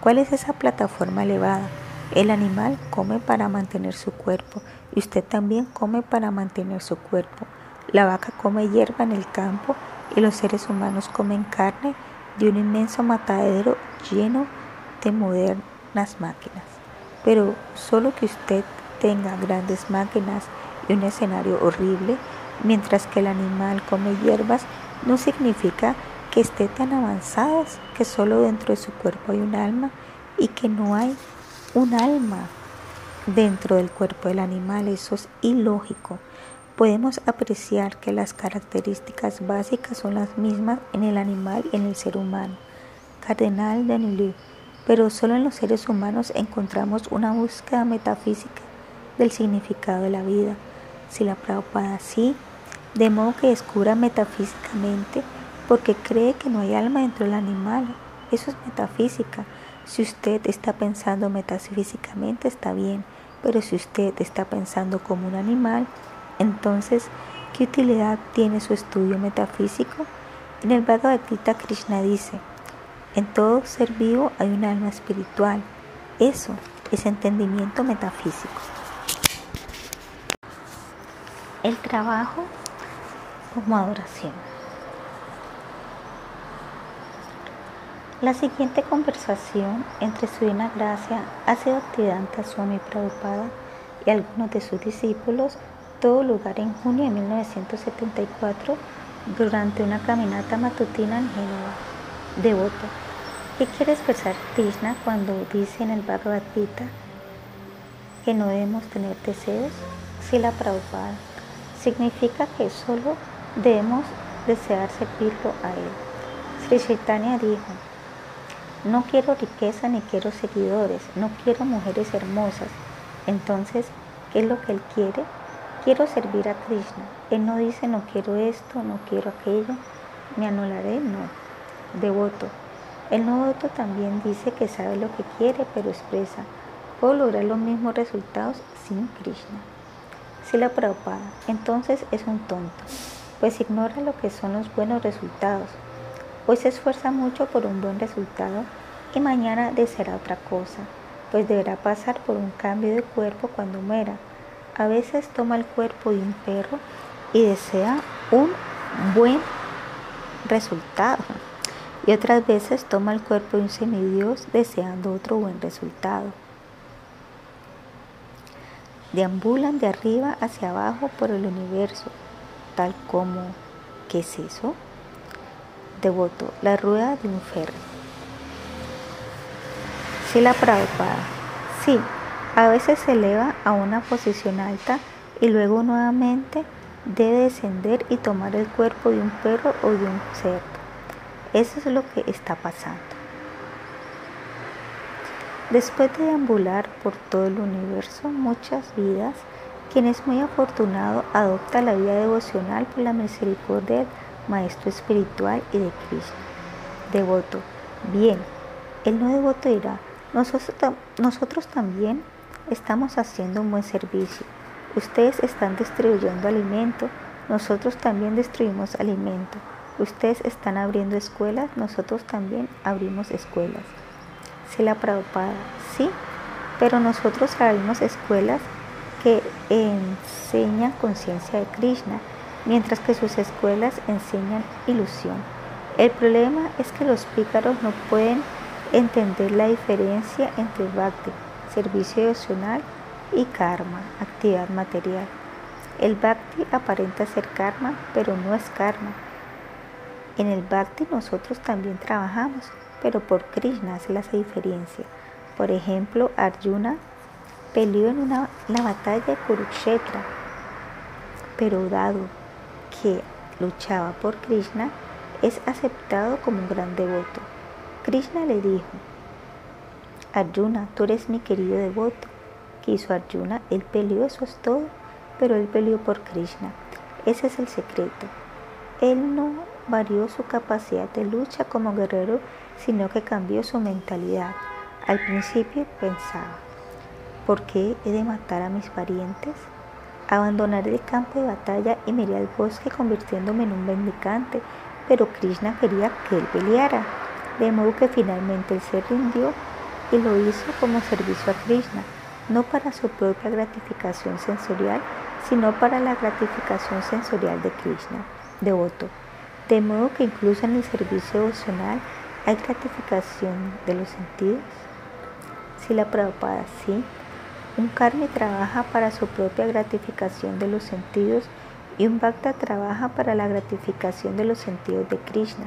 [0.00, 1.68] ¿cuál es esa plataforma elevada?
[2.14, 4.60] El animal come para mantener su cuerpo
[4.96, 7.46] y usted también come para mantener su cuerpo.
[7.92, 9.76] La vaca come hierba en el campo
[10.16, 11.94] y los seres humanos comen carne
[12.38, 13.76] de un inmenso matadero
[14.10, 14.46] lleno
[15.04, 16.64] de modernas máquinas.
[17.24, 18.64] Pero solo que usted
[19.00, 20.44] tenga grandes máquinas
[20.88, 22.16] y un escenario horrible,
[22.64, 24.62] mientras que el animal come hierbas,
[25.04, 25.94] no significa
[26.30, 29.90] que esté tan avanzadas que solo dentro de su cuerpo hay un alma
[30.38, 31.14] y que no hay
[31.74, 32.46] un alma
[33.26, 34.88] dentro del cuerpo del animal.
[34.88, 36.18] Eso es ilógico.
[36.76, 41.96] Podemos apreciar que las características básicas son las mismas en el animal y en el
[41.96, 42.56] ser humano.
[43.26, 44.34] Cardenal Danilou.
[44.86, 48.62] Pero solo en los seres humanos encontramos una búsqueda metafísica
[49.18, 50.54] del significado de la vida.
[51.10, 52.36] Si la Prabhupada sí,
[52.94, 55.22] de modo que descubra metafísicamente
[55.66, 57.86] porque cree que no hay alma dentro del animal.
[58.30, 59.44] Eso es metafísica.
[59.86, 63.04] Si usted está pensando metafísicamente está bien,
[63.42, 65.86] pero si usted está pensando como un animal,
[66.38, 67.08] entonces,
[67.56, 70.06] ¿qué utilidad tiene su estudio metafísico?
[70.62, 72.38] En el Bhagavad Gita Krishna dice,
[73.14, 75.62] en todo ser vivo hay un alma espiritual.
[76.18, 76.54] Eso
[76.92, 78.60] es entendimiento metafísico.
[81.62, 82.44] El trabajo
[83.54, 84.45] como adoración.
[88.22, 93.44] La siguiente conversación entre su Divina Gracia Actividad Swami Prabhupada
[94.06, 95.58] y algunos de sus discípulos
[96.00, 98.78] tuvo lugar en junio de 1974
[99.36, 101.74] durante una caminata matutina en Génova.
[102.42, 102.86] Devoto.
[103.58, 106.84] ¿Qué quiere expresar Krishna cuando dice en el Bhagavad Gita
[108.24, 109.72] que no debemos tener deseos?
[110.22, 111.12] Si la Prabhupada
[111.78, 113.14] significa que solo
[113.56, 114.06] debemos
[114.46, 116.06] desear servirlo a él.
[116.66, 117.75] Sri Chaitanya dijo,
[118.86, 122.68] no quiero riqueza ni quiero seguidores, no quiero mujeres hermosas.
[123.26, 123.86] Entonces,
[124.32, 125.24] ¿qué es lo que él quiere?
[125.84, 127.04] Quiero servir a Krishna.
[127.30, 129.74] Él no dice no quiero esto, no quiero aquello,
[130.36, 131.18] me anularé, no.
[132.00, 132.46] Devoto.
[133.10, 136.44] El devoto también dice que sabe lo que quiere, pero expresa,
[137.00, 138.56] puedo lograr los mismos resultados
[138.86, 139.58] sin Krishna.
[140.48, 142.84] Si la Prabhupada, entonces es un tonto,
[143.40, 145.68] pues ignora lo que son los buenos resultados,
[146.48, 148.62] Hoy se esfuerza mucho por un buen resultado
[149.12, 150.78] y mañana deseará otra cosa,
[151.32, 154.16] pues deberá pasar por un cambio de cuerpo cuando muera.
[154.76, 156.78] A veces toma el cuerpo de un perro
[157.32, 158.52] y desea un
[159.16, 159.40] buen
[160.48, 161.24] resultado.
[162.06, 166.26] Y otras veces toma el cuerpo de un semidios deseando otro buen resultado.
[169.12, 172.04] Deambulan de arriba hacia abajo por el universo,
[172.76, 173.40] tal como,
[174.08, 174.74] ¿qué es eso?
[176.06, 177.72] Devoto, la rueda de un ferro.
[180.32, 181.18] Si la Prabhupada,
[181.84, 181.98] sí,
[182.54, 184.98] a veces se eleva a una posición alta
[185.40, 186.64] y luego nuevamente
[187.04, 190.76] debe descender y tomar el cuerpo de un perro o de un cerdo.
[191.52, 193.00] Eso es lo que está pasando.
[195.70, 199.34] Después de deambular por todo el universo muchas vidas,
[199.92, 204.04] quien es muy afortunado adopta la vida devocional por la misericordia
[204.48, 206.34] Maestro Espiritual y de Krishna.
[207.12, 207.60] Devoto.
[208.12, 208.38] Bien,
[209.04, 209.98] el no devoto dirá,
[210.32, 212.22] nosotros, nosotros también
[212.70, 214.46] estamos haciendo un buen servicio.
[214.94, 217.08] Ustedes están destruyendo alimento,
[217.48, 219.58] nosotros también destruimos alimento.
[219.98, 223.82] Ustedes están abriendo escuelas, nosotros también abrimos escuelas
[224.82, 225.54] la Prabhupada,
[225.96, 226.10] sí,
[226.78, 228.60] pero nosotros abrimos escuelas
[229.22, 232.20] que enseñan conciencia de Krishna,
[232.66, 235.36] mientras que sus escuelas enseñan ilusión.
[235.96, 238.42] El problema es que los pícaros no pueden
[238.92, 241.30] entender la diferencia entre bhakti,
[241.72, 242.82] servicio devocional,
[243.32, 245.26] y karma, actividad material.
[245.98, 249.12] El bhakti aparenta ser karma, pero no es karma.
[250.36, 252.70] En el bhakti nosotros también trabajamos,
[253.02, 255.04] pero por Krishna se hace diferencia.
[255.56, 256.96] Por ejemplo, Arjuna
[257.72, 260.22] peleó en una, la batalla de Kurukshetra,
[261.56, 262.20] pero dado
[263.02, 263.20] que
[263.60, 264.90] luchaba por Krishna,
[265.42, 267.40] es aceptado como un gran devoto.
[268.04, 268.84] Krishna le dijo,
[270.32, 272.28] Arjuna, tú eres mi querido devoto.
[272.84, 273.62] ¿Qué hizo Arjuna?
[273.70, 274.82] Él peleó, eso es todo,
[275.38, 276.72] pero él peleó por Krishna.
[277.24, 278.26] Ese es el secreto.
[279.00, 279.52] Él no
[279.88, 282.40] varió su capacidad de lucha como guerrero
[282.78, 284.54] sino que cambió su mentalidad.
[285.06, 286.58] Al principio pensaba,
[287.46, 289.54] ¿por qué he de matar a mis parientes?
[290.28, 294.60] Abandonaré el campo de batalla y me iré al bosque convirtiéndome en un mendicante,
[295.08, 297.02] pero Krishna quería que él peleara,
[297.58, 299.52] de modo que finalmente él se rindió
[300.12, 302.02] y lo hizo como servicio a Krishna,
[302.48, 305.00] no para su propia gratificación sensorial,
[305.48, 308.24] sino para la gratificación sensorial de Krishna,
[308.60, 309.08] devoto.
[309.68, 312.00] De modo que incluso en el servicio devocional
[312.46, 314.62] ¿Hay gratificación de los sentidos?
[315.80, 317.02] Si la Prabhupada sí,
[317.76, 321.44] un karmi trabaja para su propia gratificación de los sentidos
[321.98, 325.66] y un bhakta trabaja para la gratificación de los sentidos de Krishna.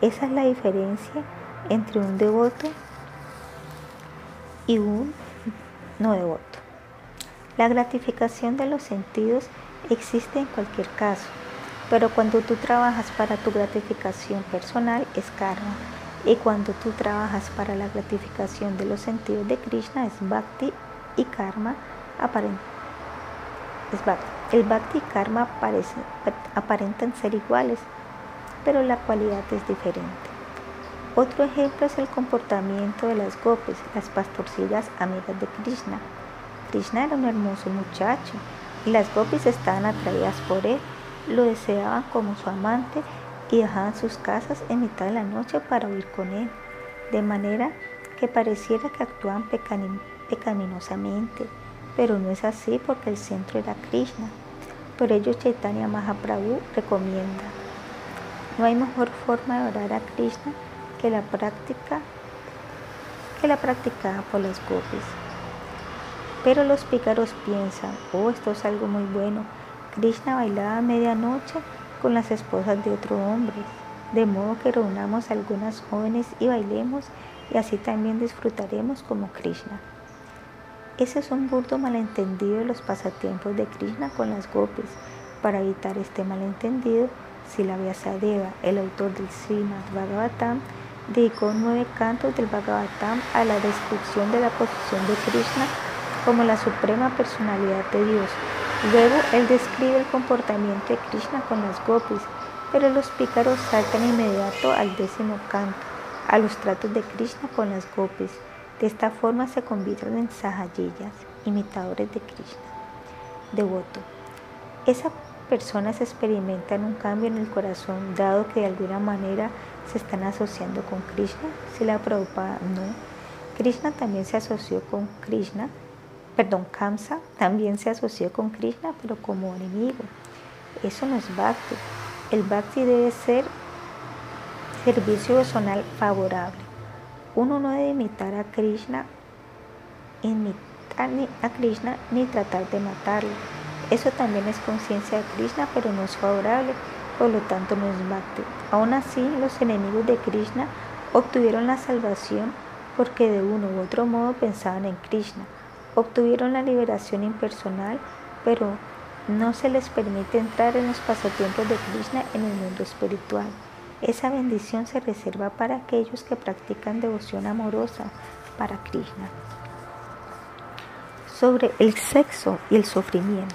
[0.00, 1.22] Esa es la diferencia
[1.68, 2.68] entre un devoto
[4.66, 5.12] y un
[5.98, 6.58] no devoto.
[7.58, 9.46] La gratificación de los sentidos
[9.90, 11.26] existe en cualquier caso,
[11.90, 15.74] pero cuando tú trabajas para tu gratificación personal es karma
[16.24, 20.72] y cuando tú trabajas para la gratificación de los sentidos de Krishna es bhakti
[21.16, 21.74] y karma
[24.04, 24.26] bhakti.
[24.52, 25.48] El bhakti y karma
[26.54, 27.78] aparentan ser iguales,
[28.64, 30.32] pero la cualidad es diferente.
[31.14, 35.98] Otro ejemplo es el comportamiento de las gopis, las pastorcillas amigas de Krishna.
[36.70, 38.32] Krishna era un hermoso muchacho
[38.86, 40.78] y las gopis estaban atraídas por él,
[41.28, 43.02] lo deseaban como su amante
[43.50, 46.50] y dejaban sus casas en mitad de la noche para huir con él,
[47.10, 47.72] de manera
[48.18, 49.44] que pareciera que actúan
[50.32, 51.46] pecaminosamente,
[51.94, 54.28] pero no es así porque el centro era Krishna.
[54.96, 57.44] Por ello Chaitanya Mahaprabhu recomienda,
[58.56, 60.52] no hay mejor forma de orar a Krishna
[61.00, 62.00] que la práctica
[63.40, 65.04] que la practicada por los gopis.
[66.44, 69.44] Pero los pícaros piensan, oh, esto es algo muy bueno.
[69.96, 71.58] Krishna bailaba a medianoche
[72.00, 73.56] con las esposas de otro hombre,
[74.12, 77.04] de modo que reunamos algunas jóvenes y bailemos
[77.52, 79.80] y así también disfrutaremos como Krishna.
[81.02, 84.84] Ese es un burdo malentendido de los pasatiempos de Krishna con las gopis.
[85.42, 87.08] Para evitar este malentendido,
[87.50, 90.60] Sila Vyasadeva, el autor del Srimad Bhagavatam,
[91.12, 95.66] dedicó nueve cantos del Bhagavatam a la descripción de la posición de Krishna
[96.24, 98.30] como la suprema personalidad de Dios
[98.92, 102.22] Luego él describe el comportamiento de Krishna con las gopis,
[102.70, 105.74] pero los pícaros saltan inmediato al décimo canto,
[106.28, 108.30] a los tratos de Krishna con las gopis.
[108.82, 111.14] De esta forma se convierten en sahayiyas,
[111.46, 112.60] imitadores de Krishna.
[113.52, 114.00] Devoto.
[114.84, 115.12] Esas
[115.48, 119.48] personas experimentan un cambio en el corazón dado que de alguna manera
[119.90, 121.48] se están asociando con Krishna.
[121.78, 122.82] Si la Prabhupada no.
[123.56, 125.70] Krishna también se asoció con Krishna
[126.36, 130.04] perdón, Kamsa también se asoció con Krishna, pero como enemigo.
[130.82, 131.74] Eso no es bhakti.
[132.30, 133.44] El bhakti debe ser
[134.84, 136.61] servicio personal favorable.
[137.34, 139.06] Uno no debe imitar a Krishna,
[140.22, 141.10] imitar
[141.42, 143.30] a Krishna ni tratar de matarlo.
[143.90, 146.72] Eso también es conciencia de Krishna, pero no es favorable,
[147.18, 148.42] por lo tanto no es bhakti.
[148.70, 150.66] Aún así, los enemigos de Krishna
[151.12, 152.52] obtuvieron la salvación
[152.96, 155.44] porque de uno u otro modo pensaban en Krishna
[155.94, 157.98] obtuvieron la liberación impersonal,
[158.44, 158.78] pero
[159.28, 163.46] no se les permite entrar en los pasatiempos de Krishna en el mundo espiritual.
[164.02, 168.10] Esa bendición se reserva para aquellos que practican devoción amorosa
[168.58, 169.28] para Krishna.
[171.38, 173.54] Sobre el sexo y el sufrimiento.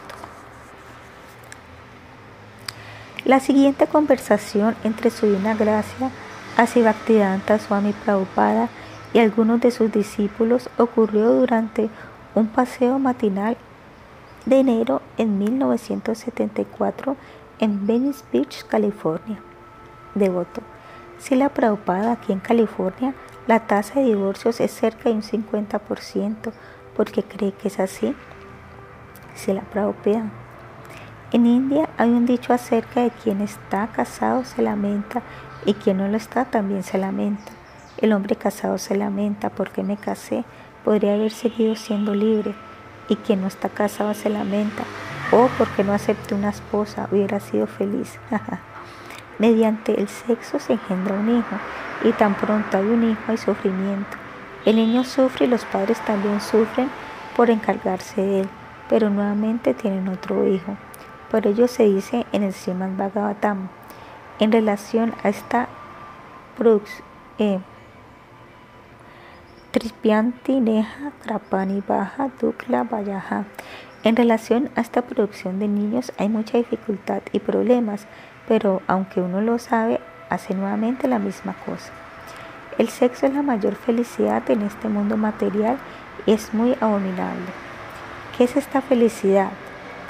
[3.25, 6.11] La siguiente conversación entre su Divina Gracia,
[6.55, 8.69] Asivaktivedanta Swami Prabhupada
[9.13, 11.89] y algunos de sus discípulos ocurrió durante
[12.35, 13.57] un paseo matinal
[14.45, 17.17] de enero en 1974
[17.59, 19.41] en Venice Beach, California.
[20.17, 20.61] Devoto.
[21.17, 23.13] Si la Prabhupada aquí en California,
[23.47, 26.51] la tasa de divorcios es cerca de un 50%,
[26.95, 28.15] porque cree que es así.
[29.35, 30.29] Si la Prabhupada.
[31.31, 35.21] En India hay un dicho acerca de quien está casado se lamenta
[35.65, 37.51] y quien no lo está también se lamenta.
[37.97, 40.45] El hombre casado se lamenta porque me casé,
[40.85, 42.55] podría haber seguido siendo libre
[43.09, 44.83] y quien no está casado se lamenta,
[45.31, 48.17] o oh, porque no acepte una esposa, hubiera sido feliz.
[49.39, 51.55] Mediante el sexo se engendra un hijo,
[52.03, 54.17] y tan pronto hay un hijo hay sufrimiento.
[54.65, 56.89] El niño sufre y los padres también sufren
[57.35, 58.49] por encargarse de él,
[58.89, 60.75] pero nuevamente tienen otro hijo.
[61.29, 63.69] Por ello se dice en el Srimad Bhagavatam,
[64.39, 65.67] en relación a esta
[67.37, 67.59] eh,
[71.87, 72.87] Baja Dukla.
[74.03, 78.07] En relación a esta producción de niños hay mucha dificultad y problemas,
[78.47, 81.91] pero aunque uno lo sabe, hace nuevamente la misma cosa.
[82.77, 85.77] El sexo es la mayor felicidad en este mundo material
[86.25, 87.47] y es muy abominable.
[88.37, 89.51] ¿Qué es esta felicidad?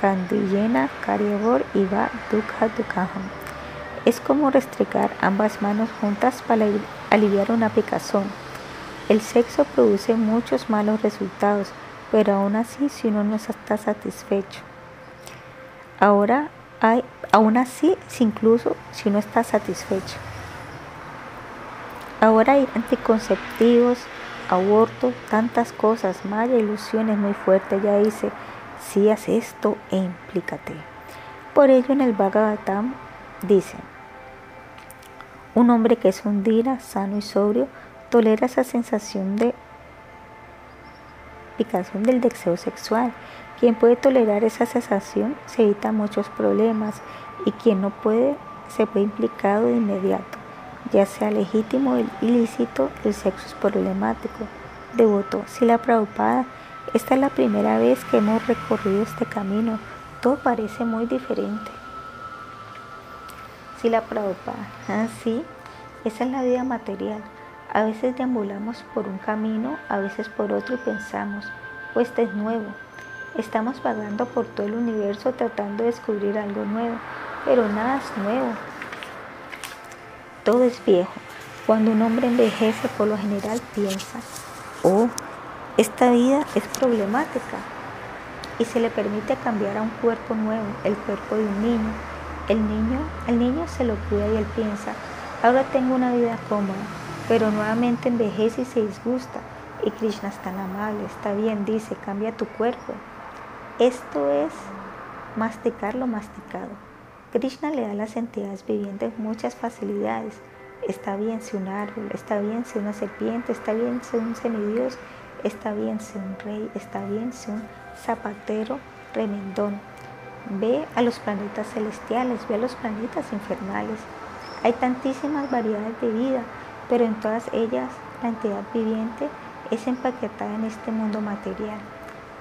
[0.02, 3.24] Kandiyena Karyavor y Va Dukha Dukhaham.
[4.06, 6.66] Es como restregar ambas manos juntas para
[7.10, 8.26] aliviar una picazón
[9.10, 11.70] el sexo produce muchos malos resultados,
[12.12, 14.60] pero aún así si uno no está satisfecho.
[15.98, 16.50] Ahora
[16.80, 20.18] hay, aún así, incluso si uno está satisfecho.
[22.20, 24.00] Ahora hay anticonceptivos,
[24.50, 27.82] aborto, tantas cosas, maya ilusiones muy fuertes.
[27.84, 28.32] Ya dice,
[28.80, 30.74] si haces esto e implícate.
[31.54, 32.94] Por ello en el Bhagavatam
[33.44, 33.78] dice,
[35.56, 37.68] un hombre que es un dira, sano y sobrio,
[38.10, 39.54] tolera esa sensación de
[41.58, 43.12] picazón del deseo sexual.
[43.60, 47.01] Quien puede tolerar esa sensación se evita muchos problemas
[47.45, 48.36] y quien no puede
[48.68, 50.38] se ve implicado de inmediato,
[50.91, 54.45] ya sea legítimo o ilícito, el sexo es problemático.
[54.93, 56.45] Devoto, si la preocupada,
[56.93, 59.80] esta es la primera vez que hemos recorrido este camino,
[60.22, 61.72] todo parece muy diferente.
[63.82, 67.22] Si la preocupada, así, ah, esa es la vida material.
[67.74, 71.45] A veces deambulamos por un camino, a veces por otro y pensamos,
[71.93, 72.87] pues este es nuevo.
[73.38, 76.96] Estamos vagando por todo el universo tratando de descubrir algo nuevo,
[77.46, 78.48] pero nada es nuevo.
[80.44, 81.14] Todo es viejo.
[81.68, 84.20] Cuando un hombre envejece, por lo general piensa,
[84.82, 85.08] oh,
[85.78, 87.58] esta vida es problemática
[88.58, 91.92] y se le permite cambiar a un cuerpo nuevo, el cuerpo de un niño.
[92.50, 94.94] El niño, el niño se lo cuida y él piensa,
[95.44, 96.74] ahora tengo una vida cómoda,
[97.28, 99.42] pero nuevamente envejece y se disgusta.
[99.84, 102.94] Y Krishna es tan amable, está bien, dice, cambia tu cuerpo.
[103.80, 104.54] Esto es
[105.36, 106.70] masticar lo masticado.
[107.32, 110.34] Krishna le da a las entidades vivientes muchas facilidades.
[110.88, 114.98] Está bien si un árbol, está bien si una serpiente, está bien si un semidios,
[115.44, 117.62] está bien si un rey, está bien si un
[118.04, 118.80] zapatero
[119.14, 119.80] remendón.
[120.50, 124.00] Ve a los planetas celestiales, ve a los planetas infernales.
[124.64, 126.44] Hay tantísimas variedades de vida
[126.90, 129.28] pero en todas ellas la entidad viviente
[129.72, 131.80] es empaquetada en este mundo material.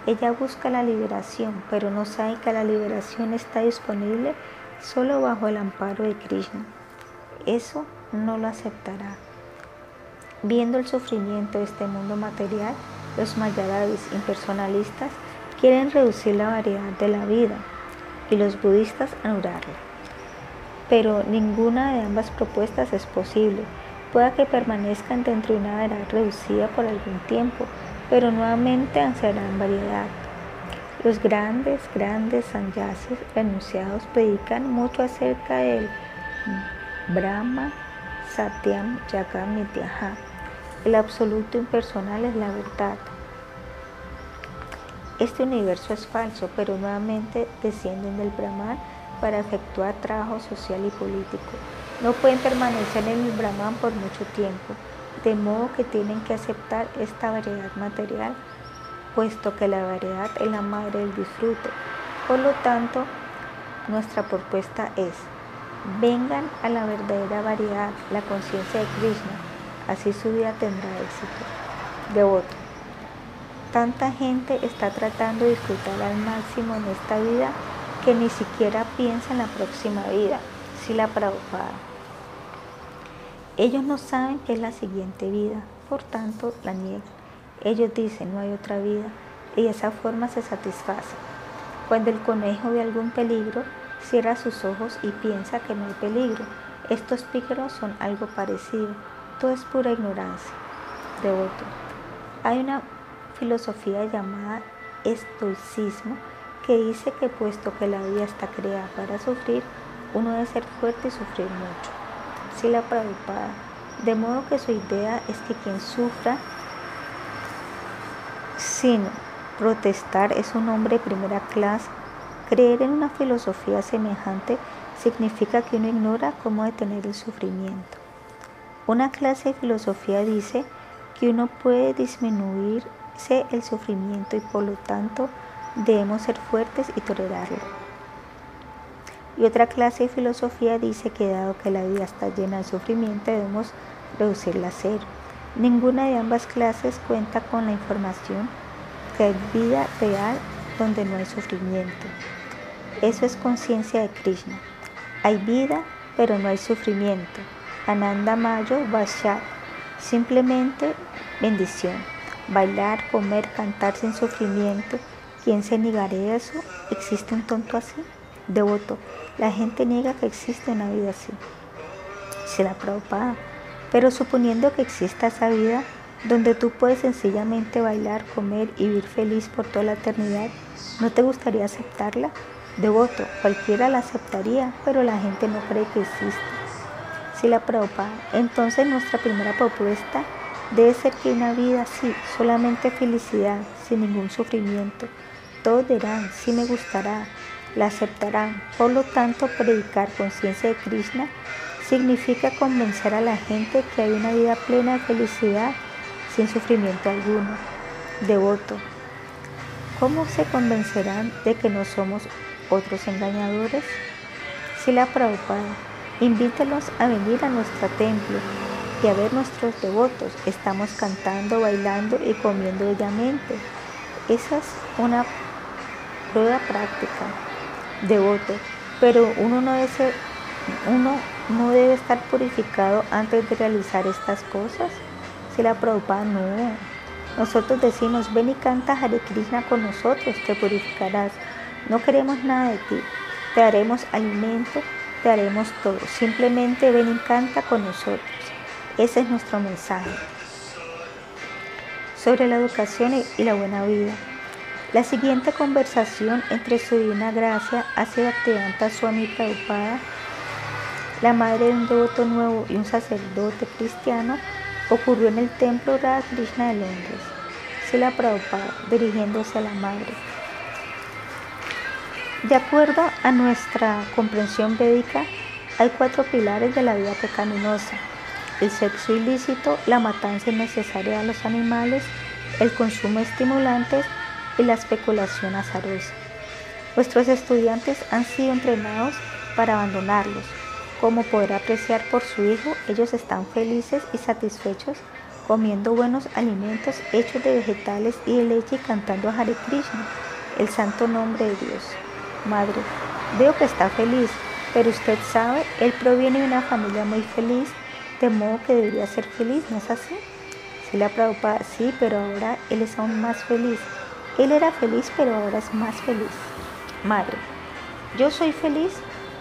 [0.07, 4.35] Ella busca la liberación, pero no sabe que la liberación está disponible
[4.81, 6.65] solo bajo el amparo de Krishna.
[7.45, 9.17] Eso no lo aceptará.
[10.43, 12.75] Viendo el sufrimiento de este mundo material,
[13.17, 15.11] los mayadavis impersonalistas
[15.61, 17.57] quieren reducir la variedad de la vida
[18.31, 19.75] y los budistas anularla.
[20.89, 23.63] Pero ninguna de ambas propuestas es posible
[24.13, 27.67] pueda que permanezcan dentro de una edad reducida por algún tiempo,
[28.11, 30.07] pero nuevamente en variedad.
[31.05, 35.89] Los grandes, grandes sanyasis renunciados predican mucho acerca del
[37.09, 37.73] Brahma
[38.35, 39.67] Satyam Yagam.
[40.85, 42.97] El absoluto impersonal es la verdad.
[45.19, 48.79] Este universo es falso, pero nuevamente descienden del Brahman
[49.21, 51.53] para efectuar trabajo social y político.
[52.03, 54.75] No pueden permanecer en el Brahman por mucho tiempo,
[55.27, 58.33] de modo que tienen que aceptar esta variedad material,
[59.17, 61.69] puesto que la variedad es la madre del disfrute.
[62.29, 63.05] Por lo tanto,
[63.89, 65.15] nuestra propuesta es,
[66.01, 69.37] vengan a la verdadera variedad, la conciencia de Krishna,
[69.89, 71.45] así su vida tendrá éxito.
[72.15, 72.55] Devoto.
[73.73, 77.51] Tanta gente está tratando de disfrutar al máximo en esta vida
[78.05, 80.39] que ni siquiera piensa en la próxima vida,
[80.87, 81.86] si la Prabhupada.
[83.59, 87.01] Ellos no saben qué es la siguiente vida, por tanto la niegan.
[87.65, 89.07] Ellos dicen no hay otra vida
[89.57, 91.17] y de esa forma se satisfacen.
[91.89, 93.63] Cuando el conejo ve algún peligro,
[94.03, 96.45] cierra sus ojos y piensa que no hay peligro.
[96.91, 98.89] Estos pícaros son algo parecido.
[99.41, 100.53] Todo es pura ignorancia.
[101.23, 101.65] Devoto.
[102.45, 102.83] Hay una
[103.39, 104.61] filosofía llamada
[105.05, 106.17] estoicismo
[106.67, 109.63] que dice que puesto que la vida está creada para sufrir,
[110.13, 112.06] uno debe ser fuerte y sufrir mucho.
[112.61, 113.51] Si la Prabhupada,
[114.05, 116.39] de modo que su idea es que quien sufra
[118.57, 119.03] sin
[119.59, 121.89] protestar es un hombre de primera clase.
[122.49, 124.57] Creer en una filosofía semejante
[125.03, 127.99] significa que uno ignora cómo detener el sufrimiento.
[128.87, 130.65] Una clase de filosofía dice
[131.19, 135.29] que uno puede disminuirse el sufrimiento y por lo tanto
[135.75, 137.86] debemos ser fuertes y tolerarlo.
[139.37, 143.31] Y otra clase de filosofía dice que dado que la vida está llena de sufrimiento
[143.31, 143.73] debemos
[144.19, 145.05] reducirla a cero.
[145.57, 148.49] Ninguna de ambas clases cuenta con la información
[149.17, 150.37] que hay vida real
[150.79, 152.07] donde no hay sufrimiento.
[153.03, 154.59] Eso es conciencia de Krishna.
[155.23, 155.83] Hay vida,
[156.17, 157.41] pero no hay sufrimiento.
[157.87, 159.41] Ananda Mayo Vashar.
[159.99, 160.95] Simplemente
[161.41, 161.95] bendición.
[162.49, 164.99] Bailar, comer, cantar sin sufrimiento
[165.47, 166.55] ¿Quién se negaría eso?
[166.91, 167.95] ¿Existe un tonto así?
[168.49, 168.99] Devoto.
[169.39, 171.31] La gente niega que existe una vida así.
[172.47, 173.35] Se la Prabhupada.
[173.93, 175.83] Pero suponiendo que exista esa vida
[176.25, 180.49] donde tú puedes sencillamente bailar, comer y vivir feliz por toda la eternidad,
[181.01, 182.31] ¿no te gustaría aceptarla?
[182.79, 186.41] Devoto, cualquiera la aceptaría, pero la gente no cree que existe.
[187.41, 190.25] Si la Prabhupada, entonces nuestra primera propuesta
[190.71, 195.07] debe ser que una vida así, solamente felicidad, sin ningún sufrimiento,
[195.63, 197.27] todos dirán, sí me gustará,
[197.77, 198.61] la aceptarán.
[198.77, 201.29] Por lo tanto, predicar conciencia de Krishna
[201.89, 205.73] significa convencer a la gente que hay una vida plena de felicidad
[206.35, 207.57] sin sufrimiento alguno.
[208.27, 208.77] Devoto.
[210.01, 212.23] ¿Cómo se convencerán de que no somos
[212.71, 213.85] otros engañadores?
[214.85, 215.77] Si la Prabhupada,
[216.21, 218.39] invítelos a venir a nuestro templo
[219.03, 220.33] y a ver nuestros devotos.
[220.45, 223.57] Estamos cantando, bailando y comiendo bellamente.
[224.29, 224.65] Esa es
[224.99, 225.25] una
[226.33, 227.46] prueba práctica,
[228.03, 228.55] devoto,
[229.01, 230.13] pero uno no, debe
[230.89, 231.17] uno
[231.49, 234.91] no debe estar purificado antes de realizar estas cosas.
[235.55, 236.41] Si la Prabhupada no.
[237.39, 241.33] Nosotros decimos, ven y canta Hare Krishna con nosotros, te purificarás.
[241.89, 242.99] No queremos nada de ti,
[243.55, 244.81] te haremos alimento,
[245.23, 245.99] te haremos todo.
[246.19, 248.21] Simplemente ven y canta con nosotros.
[248.99, 250.11] Ese es nuestro mensaje
[252.17, 254.13] sobre la educación y la buena vida.
[254.93, 259.99] La siguiente conversación entre su divina gracia hace Bhaktivedanta Swami Prabhupada,
[261.23, 264.39] la madre de un devoto nuevo y un sacerdote cristiano,
[264.89, 267.21] ocurrió en el templo Radha Krishna de Londres.
[267.91, 270.07] Sila Prabhupada, dirigiéndose a la madre.
[272.45, 275.25] De acuerdo a nuestra comprensión védica,
[275.79, 277.97] hay cuatro pilares de la vida pecaminosa.
[278.61, 282.05] El sexo ilícito, la matanza innecesaria de los animales,
[282.61, 284.07] el consumo de estimulantes
[284.59, 286.13] y la especulación azarosa.
[286.95, 289.15] Nuestros estudiantes han sido entrenados
[289.55, 290.45] para abandonarlos.
[291.01, 294.97] Como podrá apreciar por su hijo, ellos están felices y satisfechos
[295.47, 300.07] comiendo buenos alimentos hechos de vegetales y de leche y cantando a Hare Krishna,
[300.59, 301.83] el santo nombre de Dios.
[302.47, 302.75] Madre,
[303.39, 304.31] veo que está feliz,
[304.75, 307.69] pero usted sabe, él proviene de una familia muy feliz,
[308.21, 310.17] de modo que debería ser feliz, ¿no es así?
[310.91, 313.79] Si la preocupa, sí, pero ahora él es aún más feliz.
[314.39, 316.31] Él era feliz, pero ahora es más feliz.
[317.05, 317.37] Madre,
[318.19, 318.93] yo soy feliz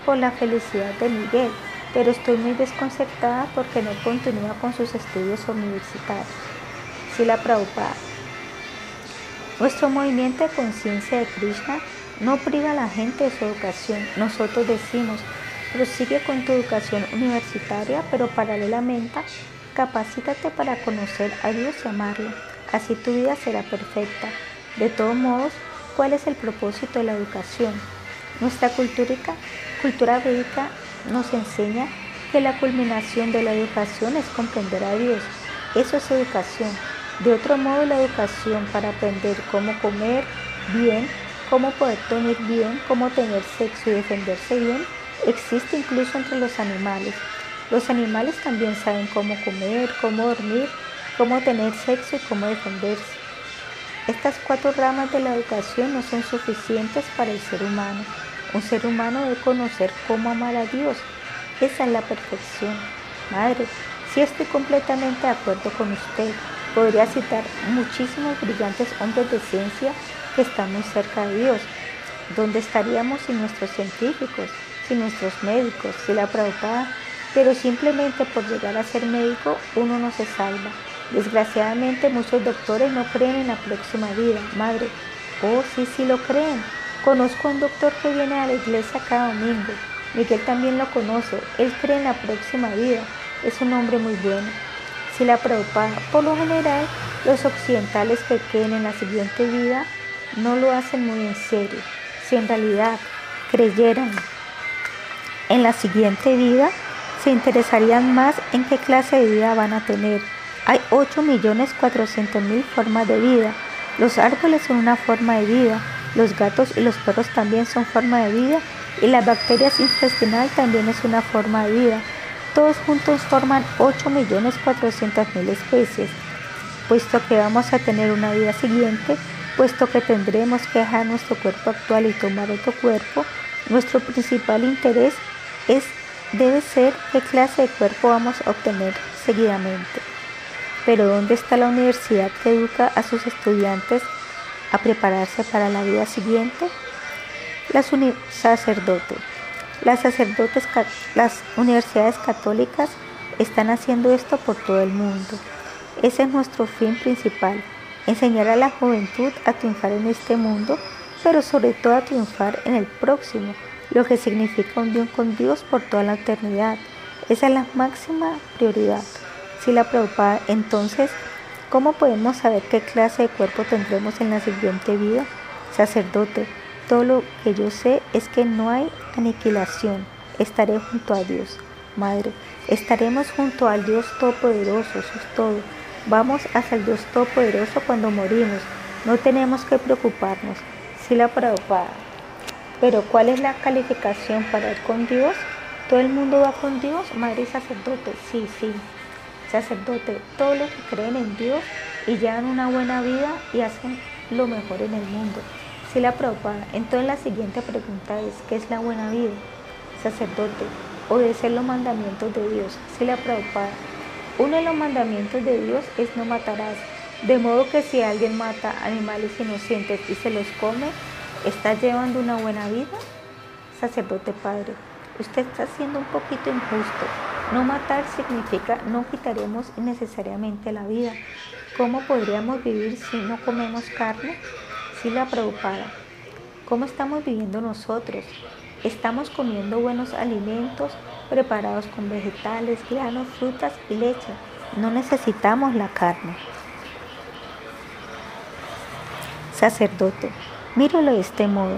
[0.06, 1.52] por la felicidad de Miguel,
[1.94, 6.28] pero estoy muy desconcertada porque no continúa con sus estudios universitarios.
[7.16, 7.96] Si la Prabhupada.
[9.60, 11.80] Nuestro movimiento de conciencia de Krishna
[12.20, 14.00] no priva a la gente de su educación.
[14.18, 15.20] Nosotros decimos,
[15.74, 19.20] prosigue con tu educación universitaria, pero paralelamente
[19.74, 22.32] capacítate para conocer a Dios y amarlo.
[22.72, 24.30] Así tu vida será perfecta.
[24.78, 25.54] De todos modos,
[25.96, 27.74] ¿cuál es el propósito de la educación?
[28.42, 30.68] Nuestra cultura, védica
[31.12, 31.88] nos enseña
[32.32, 35.22] que la culminación de la educación es comprender a Dios.
[35.76, 36.70] Eso es educación.
[37.20, 40.24] De otro modo, la educación para aprender cómo comer
[40.74, 41.08] bien
[41.50, 44.86] cómo poder dormir bien, cómo tener sexo y defenderse bien,
[45.28, 47.14] existe incluso entre los animales.
[47.72, 50.68] Los animales también saben cómo comer, cómo dormir,
[51.18, 53.25] cómo tener sexo y cómo defenderse.
[54.08, 58.06] Estas cuatro ramas de la educación no son suficientes para el ser humano.
[58.54, 60.98] Un ser humano debe conocer cómo amar a Dios.
[61.60, 62.76] Esa es la perfección.
[63.32, 63.66] Madre,
[64.14, 66.32] si estoy completamente de acuerdo con usted,
[66.76, 69.92] podría citar muchísimos brillantes hombres de ciencia
[70.36, 71.62] que están muy cerca de Dios.
[72.36, 74.52] ¿Dónde estaríamos sin nuestros científicos,
[74.88, 76.96] sin nuestros médicos, sin la Prabhupada?
[77.34, 80.70] Pero simplemente por llegar a ser médico uno no se salva.
[81.12, 84.88] Desgraciadamente muchos doctores no creen en la próxima vida, madre.
[85.44, 86.64] Oh, sí, sí lo creen.
[87.04, 89.72] Conozco a un doctor que viene a la iglesia cada domingo.
[90.16, 91.40] Miguel también lo conoce.
[91.58, 93.02] Él cree en la próxima vida.
[93.44, 94.48] Es un hombre muy bueno.
[95.16, 96.88] Si la preocupa, por lo general,
[97.26, 99.86] los occidentales que creen en la siguiente vida
[100.38, 101.80] no lo hacen muy en serio.
[102.28, 102.98] Si en realidad
[103.52, 104.12] creyeran
[105.50, 106.70] en la siguiente vida,
[107.24, 110.22] se interesarían más en qué clase de vida van a tener
[110.66, 113.54] hay 8.400.000 formas de vida.
[113.98, 115.82] Los árboles son una forma de vida,
[116.16, 118.60] los gatos y los perros también son forma de vida
[119.02, 122.02] y las bacterias intestinales también es una forma de vida.
[122.54, 126.10] Todos juntos forman 8.400.000 especies.
[126.88, 129.18] Puesto que vamos a tener una vida siguiente,
[129.58, 133.26] puesto que tendremos que dejar nuestro cuerpo actual y tomar otro cuerpo,
[133.70, 135.14] nuestro principal interés
[135.68, 135.84] es,
[136.34, 138.94] debe ser qué clase de cuerpo vamos a obtener
[139.26, 140.15] seguidamente.
[140.86, 144.04] Pero ¿dónde está la universidad que educa a sus estudiantes
[144.72, 146.68] a prepararse para la vida siguiente?
[147.74, 147.92] Las
[151.16, 152.90] las universidades católicas
[153.40, 155.38] están haciendo esto por todo el mundo.
[156.02, 157.64] Ese es nuestro fin principal,
[158.06, 160.78] enseñar a la juventud a triunfar en este mundo,
[161.24, 163.56] pero sobre todo a triunfar en el próximo,
[163.92, 166.78] lo que significa unión con Dios por toda la eternidad.
[167.30, 169.02] Esa es la máxima prioridad.
[169.72, 171.10] La preocupa, entonces,
[171.72, 175.26] ¿cómo podemos saber qué clase de cuerpo tendremos en la siguiente vida?
[175.76, 176.46] Sacerdote,
[176.88, 178.88] todo lo que yo sé es que no hay
[179.18, 180.06] aniquilación.
[180.38, 181.58] Estaré junto a Dios.
[181.98, 182.32] Madre,
[182.68, 185.58] estaremos junto al Dios Todopoderoso, eso es todo.
[186.06, 188.62] Vamos hacia el Dios Todopoderoso cuando morimos.
[189.04, 190.60] No tenemos que preocuparnos.
[191.08, 191.86] Si la preocupa.
[192.80, 195.36] Pero ¿cuál es la calificación para ir con Dios?
[195.90, 197.16] ¿Todo el mundo va con Dios?
[197.16, 198.72] Madre y sacerdote, sí, sí
[199.52, 201.62] sacerdote, todos los que creen en Dios
[202.08, 204.00] y llevan una buena vida y hacen
[204.32, 205.40] lo mejor en el mundo.
[205.94, 209.32] Si la propaga, entonces la siguiente pregunta es, ¿qué es la buena vida?
[210.04, 210.66] Sacerdote,
[211.10, 212.78] obedecer los mandamientos de Dios.
[212.98, 213.70] Si la propaga,
[214.38, 216.76] uno de los mandamientos de Dios es no matarás.
[217.24, 220.88] De modo que si alguien mata animales inocentes y se los come,
[221.46, 222.88] ¿está llevando una buena vida?
[223.80, 224.74] Sacerdote Padre,
[225.20, 227.06] usted está siendo un poquito injusto.
[227.54, 231.14] No matar significa no quitaremos innecesariamente la vida.
[231.78, 234.38] ¿Cómo podríamos vivir si no comemos carne?
[235.02, 235.86] Si la preocupada.
[236.68, 238.26] ¿Cómo estamos viviendo nosotros?
[238.84, 240.92] Estamos comiendo buenos alimentos
[241.30, 244.34] preparados con vegetales, granos, frutas y leche.
[244.78, 246.36] No necesitamos la carne.
[249.54, 250.32] Sacerdote,
[250.76, 251.78] míralo de este modo.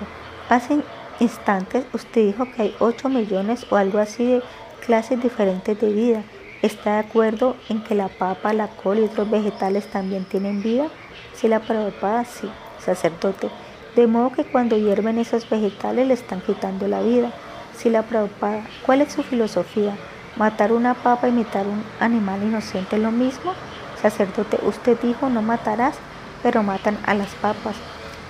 [0.49, 0.81] Hace
[1.19, 4.44] instantes usted dijo que hay 8 millones o algo así de
[4.85, 6.23] clases diferentes de vida.
[6.61, 10.88] ¿Está de acuerdo en que la papa, la col y otros vegetales también tienen vida?
[11.35, 12.49] Si la Prabhupada, sí,
[12.80, 13.49] sacerdote.
[13.95, 17.31] De modo que cuando hierven esos vegetales le están quitando la vida.
[17.77, 19.95] Si la Prabhupada, ¿cuál es su filosofía?
[20.35, 23.53] ¿Matar una papa y matar un animal inocente es lo mismo?
[24.02, 25.95] Sacerdote, usted dijo no matarás,
[26.41, 27.76] pero matan a las papas.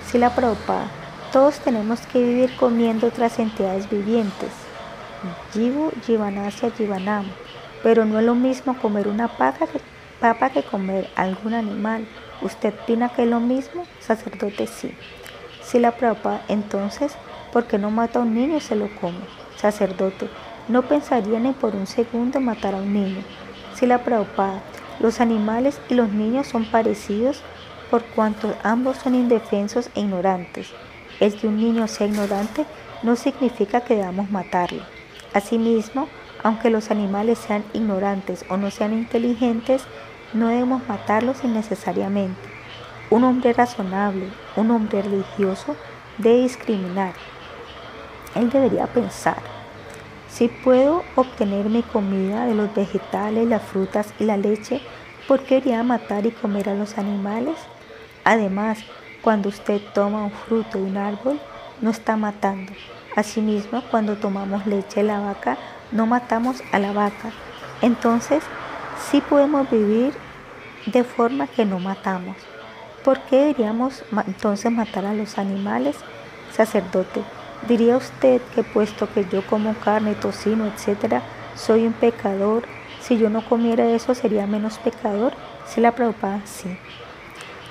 [0.06, 0.88] Si la Prabhupada,
[1.32, 4.50] todos tenemos que vivir comiendo otras entidades vivientes.
[5.52, 7.26] Jivu Jivanasya Jivanam,
[7.82, 9.80] pero no es lo mismo comer una papa que,
[10.20, 12.06] papa que comer algún animal.
[12.40, 13.84] ¿Usted opina que es lo mismo?
[14.00, 14.94] Sacerdote sí.
[15.62, 17.14] Si la papa, entonces,
[17.52, 19.18] ¿por qué no mata a un niño y se lo come?
[19.56, 20.30] Sacerdote,
[20.68, 23.22] no pensaría ni por un segundo matar a un niño.
[23.74, 24.62] Si la preocupada,
[25.00, 27.42] los animales y los niños son parecidos
[27.90, 30.72] por cuanto ambos son indefensos e ignorantes.
[31.20, 32.64] El que un niño sea ignorante
[33.02, 34.82] no significa que debamos matarlo.
[35.34, 36.08] Asimismo,
[36.42, 39.84] aunque los animales sean ignorantes o no sean inteligentes,
[40.32, 42.40] no debemos matarlos innecesariamente.
[43.10, 45.74] Un hombre razonable, un hombre religioso,
[46.18, 47.14] debe discriminar.
[48.34, 49.38] Él debería pensar,
[50.28, 54.80] si puedo obtener mi comida de los vegetales, las frutas y la leche,
[55.26, 57.56] ¿por qué iría a matar y comer a los animales?
[58.24, 58.78] Además,
[59.22, 61.40] Cuando usted toma un fruto de un árbol,
[61.80, 62.72] no está matando.
[63.16, 65.58] Asimismo, cuando tomamos leche de la vaca,
[65.90, 67.30] no matamos a la vaca.
[67.82, 68.44] Entonces,
[69.10, 70.12] sí podemos vivir
[70.86, 72.36] de forma que no matamos.
[73.04, 75.96] ¿Por qué deberíamos entonces matar a los animales?
[76.52, 77.22] Sacerdote,
[77.66, 81.22] ¿diría usted que puesto que yo como carne, tocino, etcétera,
[81.54, 82.64] soy un pecador,
[83.00, 85.32] si yo no comiera eso sería menos pecador?
[85.66, 86.76] Si la preocupa, sí.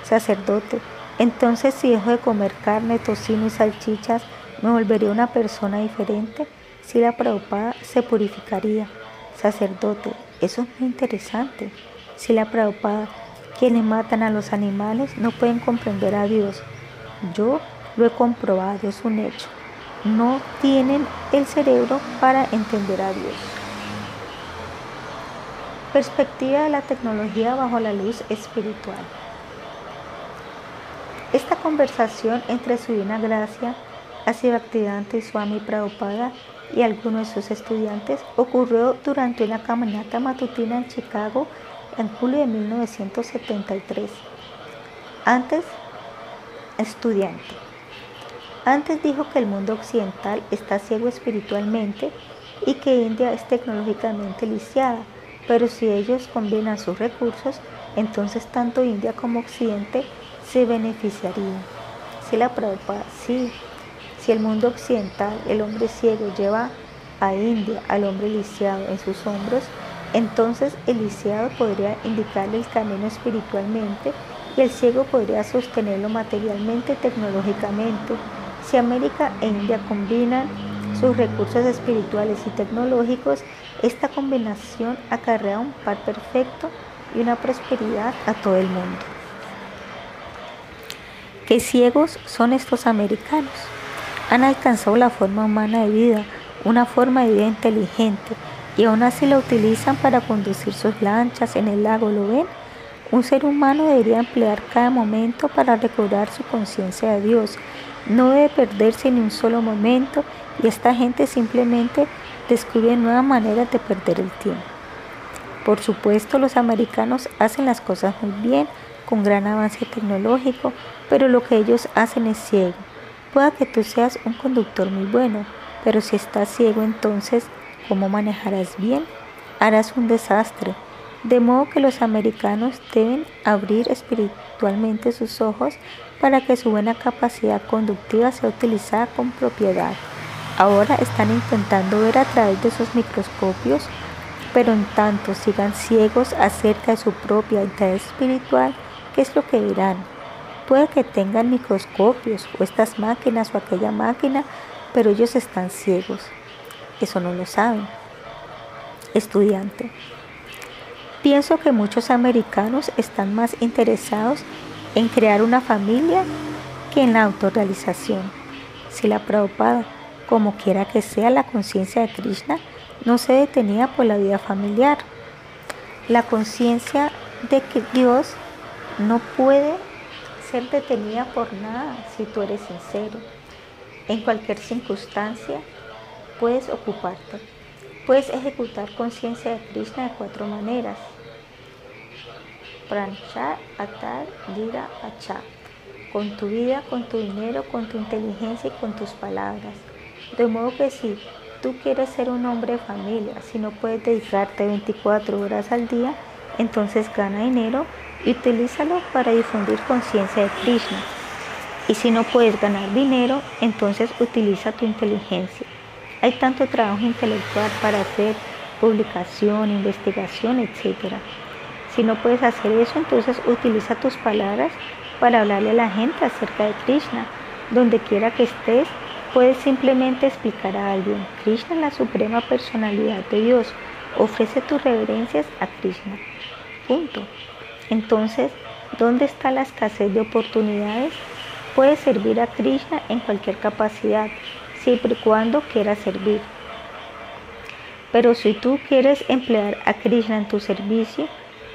[0.04, 0.80] Sacerdote,
[1.18, 4.22] entonces si dejo de comer carne, tocino y salchichas,
[4.62, 6.46] ¿me volvería una persona diferente?
[6.82, 8.88] Si la preocupada se purificaría.
[9.36, 11.70] Sacerdote, eso es muy interesante.
[12.16, 13.08] Si la preocupada
[13.58, 16.62] quienes matan a los animales no pueden comprender a Dios.
[17.34, 17.60] Yo
[17.96, 19.48] lo he comprobado, es un hecho.
[20.04, 23.34] No tienen el cerebro para entender a Dios.
[25.92, 29.04] Perspectiva de la tecnología bajo la luz espiritual.
[31.30, 33.74] Esta conversación entre su divina gracia,
[34.24, 36.32] Asivaktivedanta Swami Prabhupada
[36.74, 41.46] y algunos de sus estudiantes ocurrió durante una caminata matutina en Chicago
[41.98, 44.10] en julio de 1973.
[45.26, 45.66] Antes,
[46.78, 47.54] estudiante.
[48.64, 52.10] Antes dijo que el mundo occidental está ciego espiritualmente
[52.64, 55.00] y que India es tecnológicamente lisiada,
[55.46, 57.60] pero si ellos combinan sus recursos,
[57.96, 60.06] entonces tanto India como Occidente
[60.52, 61.62] se beneficiarían.
[62.28, 63.52] Si la prueba, sí,
[64.20, 66.70] si el mundo occidental, el hombre ciego, lleva
[67.20, 69.62] a India al hombre lisiado en sus hombros,
[70.14, 74.12] entonces el lisiado podría indicarle el camino espiritualmente
[74.56, 78.14] y el ciego podría sostenerlo materialmente y tecnológicamente.
[78.66, 80.48] Si América e India combinan
[80.98, 83.42] sus recursos espirituales y tecnológicos,
[83.82, 86.70] esta combinación acarrea un par perfecto
[87.14, 88.98] y una prosperidad a todo el mundo.
[91.48, 93.54] ¿Qué ciegos son estos americanos?
[94.28, 96.24] Han alcanzado la forma humana de vida,
[96.66, 98.34] una forma de vida inteligente,
[98.76, 102.46] y aún así la utilizan para conducir sus lanchas en el lago, ¿lo ven?
[103.10, 107.56] Un ser humano debería emplear cada momento para recobrar su conciencia de Dios.
[108.04, 110.24] No debe perderse ni un solo momento
[110.62, 112.06] y esta gente simplemente
[112.50, 114.60] descubre nuevas maneras de perder el tiempo.
[115.64, 118.68] Por supuesto, los americanos hacen las cosas muy bien,
[119.08, 120.72] con gran avance tecnológico,
[121.08, 122.74] pero lo que ellos hacen es ciego.
[123.32, 125.46] Pueda que tú seas un conductor muy bueno,
[125.84, 127.46] pero si estás ciego entonces
[127.88, 129.04] cómo manejarás bien,
[129.60, 130.74] harás un desastre.
[131.24, 135.74] De modo que los americanos deben abrir espiritualmente sus ojos
[136.20, 139.94] para que su buena capacidad conductiva sea utilizada con propiedad.
[140.58, 143.86] Ahora están intentando ver a través de sus microscopios,
[144.52, 148.74] pero en tanto sigan ciegos acerca de su propia identidad espiritual,
[149.14, 149.96] ¿qué es lo que dirán?
[150.66, 154.44] Puede que tengan microscopios o estas máquinas o aquella máquina,
[154.92, 156.20] pero ellos están ciegos.
[157.00, 157.86] Eso no lo saben.
[159.14, 159.90] Estudiante.
[161.22, 164.40] Pienso que muchos americanos están más interesados
[164.94, 166.24] en crear una familia
[166.92, 168.30] que en la autorrealización.
[168.90, 169.84] Si la Prabhupada,
[170.28, 172.58] como quiera que sea la conciencia de Krishna,
[173.04, 174.98] no se detenía por la vida familiar.
[176.08, 177.10] La conciencia
[177.50, 178.34] de que Dios
[178.98, 179.74] no puede
[180.50, 183.20] ser detenida por nada si tú eres sincero.
[184.08, 185.60] En cualquier circunstancia,
[186.40, 187.38] puedes ocuparte.
[188.06, 190.98] Puedes ejecutar conciencia de Krishna de cuatro maneras.
[192.88, 194.26] Prancha, Atar,
[194.56, 195.42] Dira, Acha.
[196.12, 199.74] Con tu vida, con tu dinero, con tu inteligencia y con tus palabras.
[200.38, 201.18] De modo que si
[201.60, 206.14] tú quieres ser un hombre de familia, si no puedes dedicarte 24 horas al día,
[206.56, 207.84] entonces gana dinero
[208.24, 210.98] y utilízalo para difundir conciencia de Krishna.
[211.88, 215.66] Y si no puedes ganar dinero, entonces utiliza tu inteligencia.
[216.20, 218.34] Hay tanto trabajo intelectual para hacer
[218.80, 221.14] publicación, investigación, etc.
[221.94, 224.72] Si no puedes hacer eso, entonces utiliza tus palabras
[225.20, 227.26] para hablarle a la gente acerca de Krishna.
[227.70, 228.88] Donde quiera que estés,
[229.32, 233.72] puedes simplemente explicar a alguien, Krishna es la suprema personalidad de Dios.
[234.16, 236.18] Ofrece tus reverencias a Krishna.
[236.86, 237.26] Punto.
[237.90, 238.52] Entonces,
[238.98, 241.12] ¿dónde está la escasez de oportunidades?
[241.74, 244.28] Puedes servir a Krishna en cualquier capacidad,
[244.82, 246.40] siempre y cuando quieras servir.
[248.12, 251.28] Pero si tú quieres emplear a Krishna en tu servicio,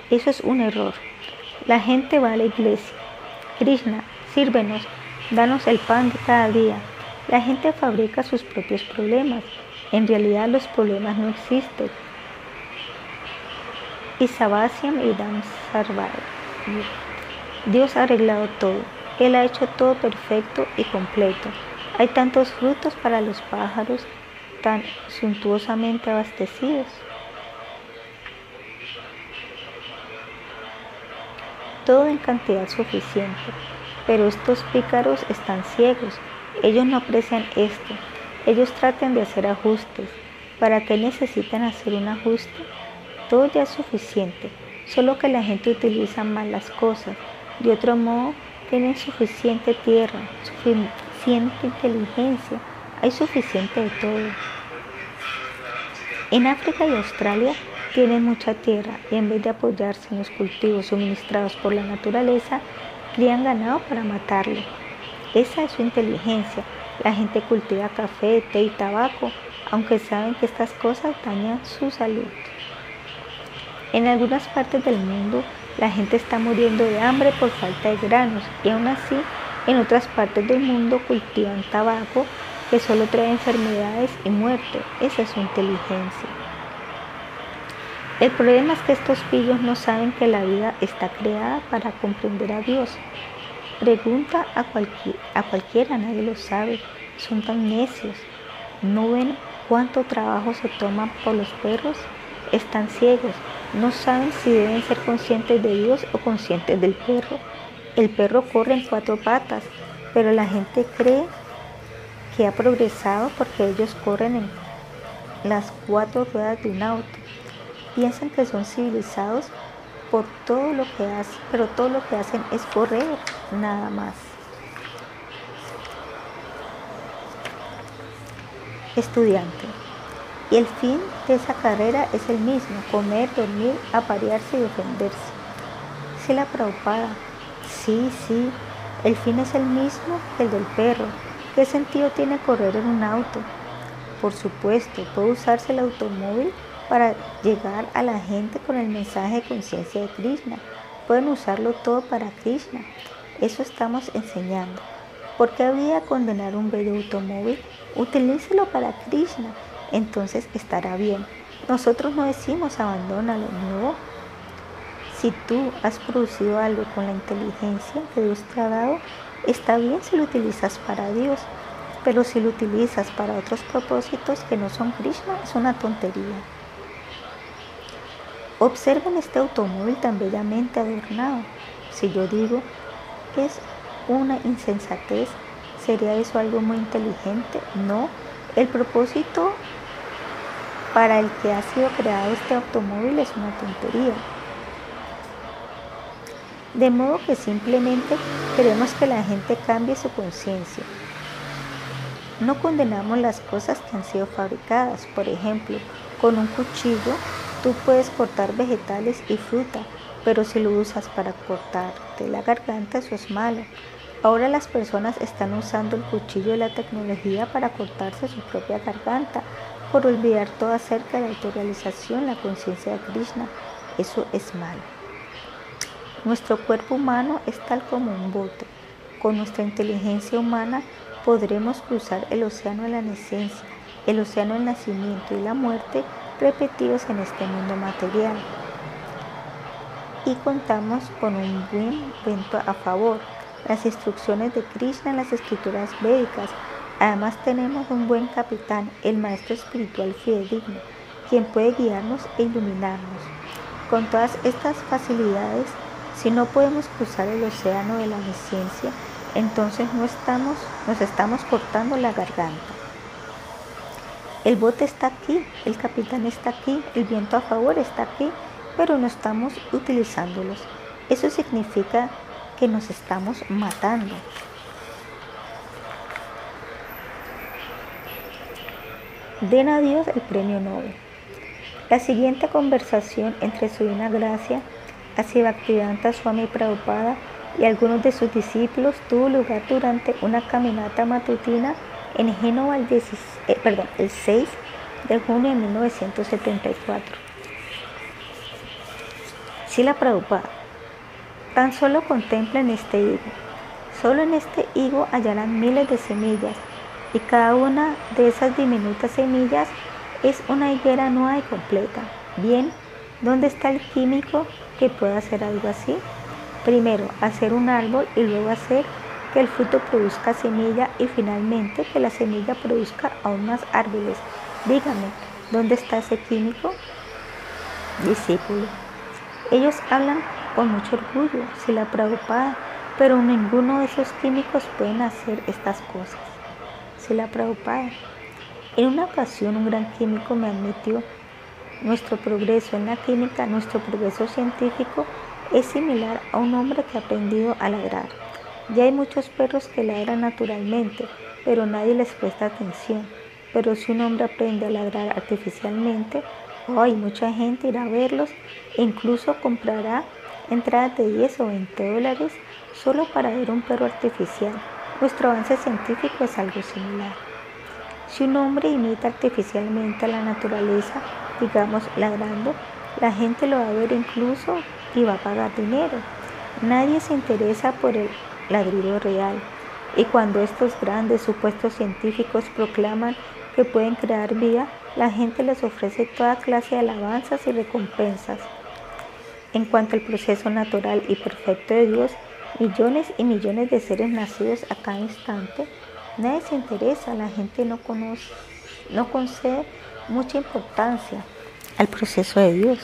[0.09, 0.93] eso es un error.
[1.67, 2.95] La gente va a la iglesia.
[3.59, 4.03] Krishna,
[4.33, 4.81] sírvenos,
[5.31, 6.75] danos el pan de cada día.
[7.27, 9.43] La gente fabrica sus propios problemas.
[9.91, 11.89] En realidad los problemas no existen.
[14.19, 15.41] Y Idam
[15.71, 16.09] Sarvai.
[17.65, 18.81] Dios ha arreglado todo.
[19.19, 21.49] Él ha hecho todo perfecto y completo.
[21.97, 24.05] Hay tantos frutos para los pájaros,
[24.61, 26.87] tan suntuosamente abastecidos.
[31.85, 33.51] Todo en cantidad suficiente.
[34.05, 36.19] Pero estos pícaros están ciegos.
[36.61, 37.93] Ellos no aprecian esto.
[38.45, 40.09] Ellos tratan de hacer ajustes.
[40.59, 42.63] ¿Para qué necesitan hacer un ajuste?
[43.33, 44.51] Todo ya es suficiente,
[44.85, 47.17] solo que la gente utiliza mal las cosas.
[47.61, 48.35] De otro modo,
[48.69, 52.59] tienen suficiente tierra, suficiente inteligencia,
[53.01, 54.29] hay suficiente de todo.
[56.29, 57.53] En África y Australia
[57.95, 62.61] tienen mucha tierra y en vez de apoyarse en los cultivos suministrados por la naturaleza,
[63.15, 64.61] crían ganado para matarlo.
[65.33, 66.63] Esa es su inteligencia.
[67.03, 69.31] La gente cultiva café, té y tabaco,
[69.71, 72.27] aunque saben que estas cosas dañan su salud.
[73.93, 75.43] En algunas partes del mundo
[75.77, 79.15] la gente está muriendo de hambre por falta de granos y aún así
[79.67, 82.25] en otras partes del mundo cultivan tabaco
[82.71, 84.79] que solo trae enfermedades y muerte.
[84.99, 86.27] Esa es su inteligencia.
[88.19, 92.51] El problema es que estos pillos no saben que la vida está creada para comprender
[92.51, 92.97] a Dios.
[93.79, 94.61] Pregunta a,
[95.39, 96.79] a cualquiera, nadie lo sabe.
[97.17, 98.17] Son tan necios.
[98.81, 99.37] ¿No ven
[99.69, 101.97] cuánto trabajo se toma por los perros?
[102.51, 103.33] Están ciegos.
[103.73, 107.39] No saben si deben ser conscientes de Dios o conscientes del perro.
[107.95, 109.63] El perro corre en cuatro patas,
[110.13, 111.25] pero la gente cree
[112.37, 114.49] que ha progresado porque ellos corren en
[115.49, 117.23] las cuatro ruedas de un auto
[117.95, 119.45] piensan que son civilizados
[120.11, 123.05] por todo lo que hacen, pero todo lo que hacen es correr,
[123.51, 124.13] nada más.
[128.95, 129.82] Estudiante.
[130.53, 135.17] Y el fin de esa carrera es el mismo, comer, dormir, aparearse y defenderse.
[136.23, 137.09] Si la preocupada.
[137.67, 138.51] Sí, sí,
[139.03, 141.05] el fin es el mismo que el del perro.
[141.55, 143.39] ¿Qué sentido tiene correr en un auto?
[144.21, 146.53] Por supuesto, puede usarse el automóvil
[146.87, 150.57] para llegar a la gente con el mensaje de conciencia de Krishna.
[151.07, 152.81] Pueden usarlo todo para Krishna.
[153.41, 154.79] Eso estamos enseñando.
[155.35, 157.57] ¿Por qué había condenar un bello automóvil?
[157.95, 159.49] Utilícelo para Krishna.
[159.93, 161.25] Entonces estará bien.
[161.69, 163.95] Nosotros no decimos abandónalo, no.
[165.17, 168.99] Si tú has producido algo con la inteligencia que Dios te ha dado,
[169.47, 171.39] está bien si lo utilizas para Dios.
[172.03, 176.35] Pero si lo utilizas para otros propósitos que no son Krishna, es una tontería.
[178.59, 181.43] Observen este automóvil tan bellamente adornado.
[181.91, 182.61] Si yo digo
[183.37, 183.59] es
[184.07, 185.29] una insensatez,
[185.85, 187.59] ¿sería eso algo muy inteligente?
[187.87, 188.09] No.
[188.55, 189.53] El propósito
[190.93, 194.13] para el que ha sido creado este automóvil es una tontería.
[196.73, 198.15] De modo que simplemente
[198.55, 200.83] queremos que la gente cambie su conciencia.
[202.39, 205.07] No condenamos las cosas que han sido fabricadas.
[205.15, 205.77] Por ejemplo,
[206.19, 207.13] con un cuchillo
[207.63, 209.79] Tú puedes cortar vegetales y fruta,
[210.25, 213.63] pero si lo usas para cortarte la garganta, eso es malo.
[214.21, 219.43] Ahora las personas están usando el cuchillo de la tecnología para cortarse su propia garganta,
[219.93, 223.47] por olvidar todo acerca de la autorrealización, la conciencia de Krishna.
[223.99, 224.81] Eso es malo.
[226.25, 228.65] Nuestro cuerpo humano es tal como un bote.
[229.21, 230.81] Con nuestra inteligencia humana
[231.23, 233.63] podremos cruzar el océano de la necencia,
[234.07, 236.03] el océano del nacimiento y la muerte
[236.41, 238.35] repetidos en este mundo material.
[240.25, 243.19] Y contamos con un buen viento a favor,
[243.67, 246.49] las instrucciones de Krishna en las escrituras védicas.
[246.99, 250.79] Además tenemos un buen capitán, el maestro espiritual fidedigno,
[251.29, 253.21] quien puede guiarnos e iluminarnos.
[253.89, 255.65] Con todas estas facilidades,
[256.15, 258.17] si no podemos cruzar el océano de la
[258.49, 258.91] ciencia,
[259.35, 260.57] entonces no estamos,
[260.87, 262.73] nos estamos cortando la garganta.
[264.43, 268.29] El bote está aquí, el capitán está aquí, el viento a favor está aquí,
[268.77, 270.59] pero no estamos utilizándolos.
[271.09, 272.09] Eso significa
[272.59, 274.15] que nos estamos matando.
[279.49, 280.93] Den a Dios el premio Nobel.
[281.89, 284.61] La siguiente conversación entre su divina gracia,
[285.17, 287.17] Bhaktivedanta Swami Prabhupada
[287.59, 291.75] y algunos de sus discípulos tuvo lugar durante una caminata matutina
[292.17, 294.47] en Génova el, eh, perdón, el 6
[295.09, 297.17] de junio de 1974.
[299.79, 300.49] la Prabhupada.
[301.53, 303.19] Tan solo contemplen este higo.
[304.01, 306.55] Solo en este higo hallarán miles de semillas
[307.13, 309.67] y cada una de esas diminutas semillas
[310.23, 312.01] es una higuera nueva y completa.
[312.37, 312.71] Bien,
[313.21, 314.47] ¿dónde está el químico
[314.79, 315.95] que pueda hacer algo así?
[316.65, 318.85] Primero, hacer un árbol y luego hacer
[319.33, 324.17] que el fruto produzca semilla y finalmente que la semilla produzca aún más árboles.
[324.65, 325.07] Dígame,
[325.51, 326.73] ¿dónde está ese químico?
[328.07, 328.65] Discípulo.
[329.51, 330.21] Ellos hablan
[330.55, 332.55] con mucho orgullo, si la preocupada,
[332.97, 336.22] pero ninguno de esos químicos pueden hacer estas cosas.
[337.05, 337.89] Si la preocupada.
[338.77, 341.03] En una ocasión un gran químico me admitió,
[341.81, 345.05] nuestro progreso en la química, nuestro progreso científico
[345.51, 348.07] es similar a un hombre que ha aprendido a ladrar.
[348.73, 351.05] Ya hay muchos perros que ladran naturalmente,
[351.43, 353.05] pero nadie les presta atención.
[353.51, 356.23] Pero si un hombre aprende a ladrar artificialmente,
[356.69, 358.29] hoy mucha gente irá a verlos
[358.77, 360.05] e incluso comprará
[360.49, 362.31] entradas de 10 o 20 dólares
[362.73, 364.53] solo para ver un perro artificial.
[365.03, 367.11] Nuestro avance científico es algo similar.
[368.07, 371.01] Si un hombre imita artificialmente a la naturaleza,
[371.41, 372.53] digamos ladrando,
[373.01, 374.59] la gente lo va a ver incluso
[374.95, 375.97] y va a pagar dinero.
[376.61, 378.07] Nadie se interesa por el
[378.47, 379.35] ladrido real.
[379.97, 383.17] Y cuando estos grandes supuestos científicos proclaman
[383.57, 388.39] que pueden crear vida, la gente les ofrece toda clase de alabanzas y recompensas.
[389.51, 392.13] En cuanto al proceso natural y perfecto de Dios,
[392.59, 395.67] millones y millones de seres nacidos a cada instante,
[396.17, 398.31] nadie se interesa, la gente no conoce,
[398.89, 399.65] no concede
[400.09, 401.23] mucha importancia
[401.77, 402.79] al proceso de Dios.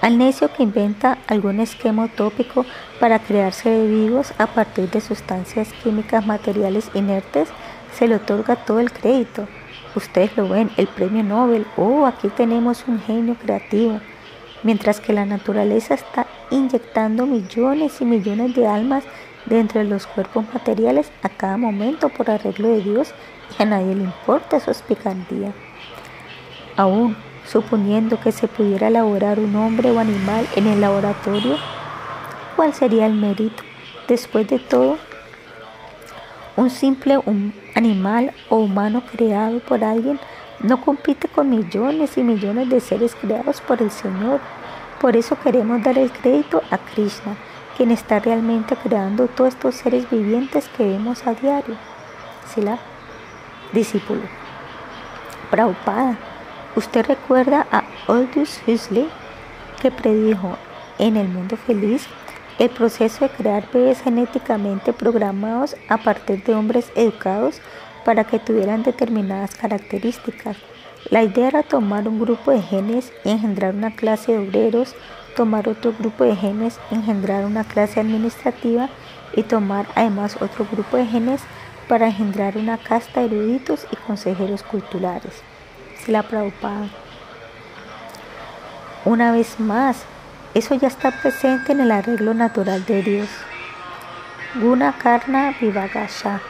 [0.00, 2.64] Al necio que inventa algún esquema utópico
[3.00, 7.48] para crear seres vivos a partir de sustancias químicas materiales inertes,
[7.92, 9.48] se le otorga todo el crédito.
[9.96, 11.66] Ustedes lo ven, el premio Nobel.
[11.76, 14.00] Oh, aquí tenemos un genio creativo.
[14.62, 19.04] Mientras que la naturaleza está inyectando millones y millones de almas
[19.46, 23.12] dentro de los cuerpos materiales a cada momento por arreglo de Dios
[23.58, 25.52] y a nadie le importa su picardía.
[26.76, 27.16] Aún
[27.46, 31.56] suponiendo que se pudiera elaborar un hombre o animal en el laboratorio,
[32.56, 33.62] ¿cuál sería el mérito?
[34.06, 34.98] Después de todo,
[36.56, 37.18] un simple
[37.74, 40.18] animal o humano creado por alguien
[40.60, 44.40] no compite con millones y millones de seres creados por el Señor.
[45.00, 47.36] Por eso queremos dar el crédito a Krishna,
[47.76, 51.76] quien está realmente creando todos estos seres vivientes que vemos a diario.
[52.52, 52.78] Sila,
[53.72, 54.22] discípulo.
[55.50, 56.18] Prabhupada
[56.78, 59.08] ¿Usted recuerda a Aldous Huxley
[59.82, 60.56] que predijo
[60.98, 62.06] en el mundo feliz
[62.58, 67.60] el proceso de crear bebés genéticamente programados a partir de hombres educados
[68.04, 70.56] para que tuvieran determinadas características?
[71.10, 74.94] La idea era tomar un grupo de genes y engendrar una clase de obreros,
[75.36, 78.88] tomar otro grupo de genes, engendrar una clase administrativa
[79.34, 81.40] y tomar además otro grupo de genes
[81.88, 85.42] para engendrar una casta de eruditos y consejeros culturales
[86.08, 86.88] la Prabhupada.
[89.04, 90.04] Una vez más,
[90.54, 93.28] eso ya está presente en el arreglo natural de Dios.
[94.54, 96.40] Guna Karna Vivagasha,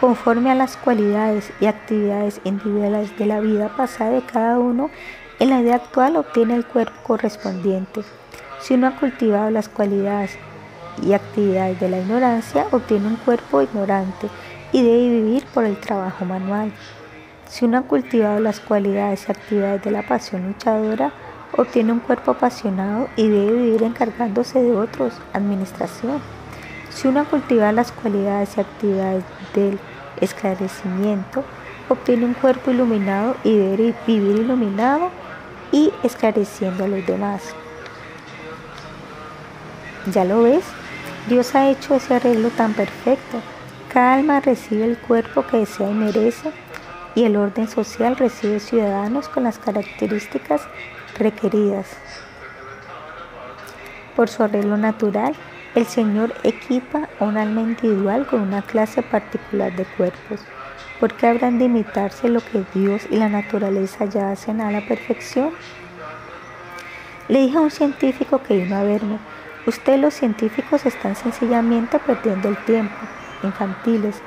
[0.00, 4.90] conforme a las cualidades y actividades individuales de la vida pasada de cada uno,
[5.38, 8.02] en la vida actual obtiene el cuerpo correspondiente.
[8.60, 10.38] Si uno ha cultivado las cualidades
[11.02, 14.28] y actividades de la ignorancia, obtiene un cuerpo ignorante
[14.72, 16.72] y debe vivir por el trabajo manual.
[17.48, 21.12] Si uno ha cultivado las cualidades y actividades de la pasión luchadora,
[21.56, 26.20] obtiene un cuerpo apasionado y debe vivir encargándose de otros, administración.
[26.96, 29.22] Si uno ha cultivado las cualidades y actividades
[29.54, 29.78] del
[30.18, 31.44] esclarecimiento,
[31.90, 35.10] obtiene un cuerpo iluminado y debe vivir iluminado
[35.72, 37.42] y esclareciendo a los demás.
[40.10, 40.64] ¿Ya lo ves?
[41.28, 43.42] Dios ha hecho ese arreglo tan perfecto.
[43.92, 46.50] Cada alma recibe el cuerpo que desea y merece
[47.14, 50.62] y el orden social recibe ciudadanos con las características
[51.18, 51.88] requeridas.
[54.14, 55.34] Por su arreglo natural,
[55.76, 60.40] el Señor equipa un alma individual con una clase particular de cuerpos,
[60.98, 65.50] porque habrán de imitarse lo que Dios y la naturaleza ya hacen a la perfección.
[67.28, 69.18] Le dije a un científico que vino a verme,
[69.66, 72.96] usted los científicos están sencillamente perdiendo el tiempo,
[73.42, 74.22] infantiles,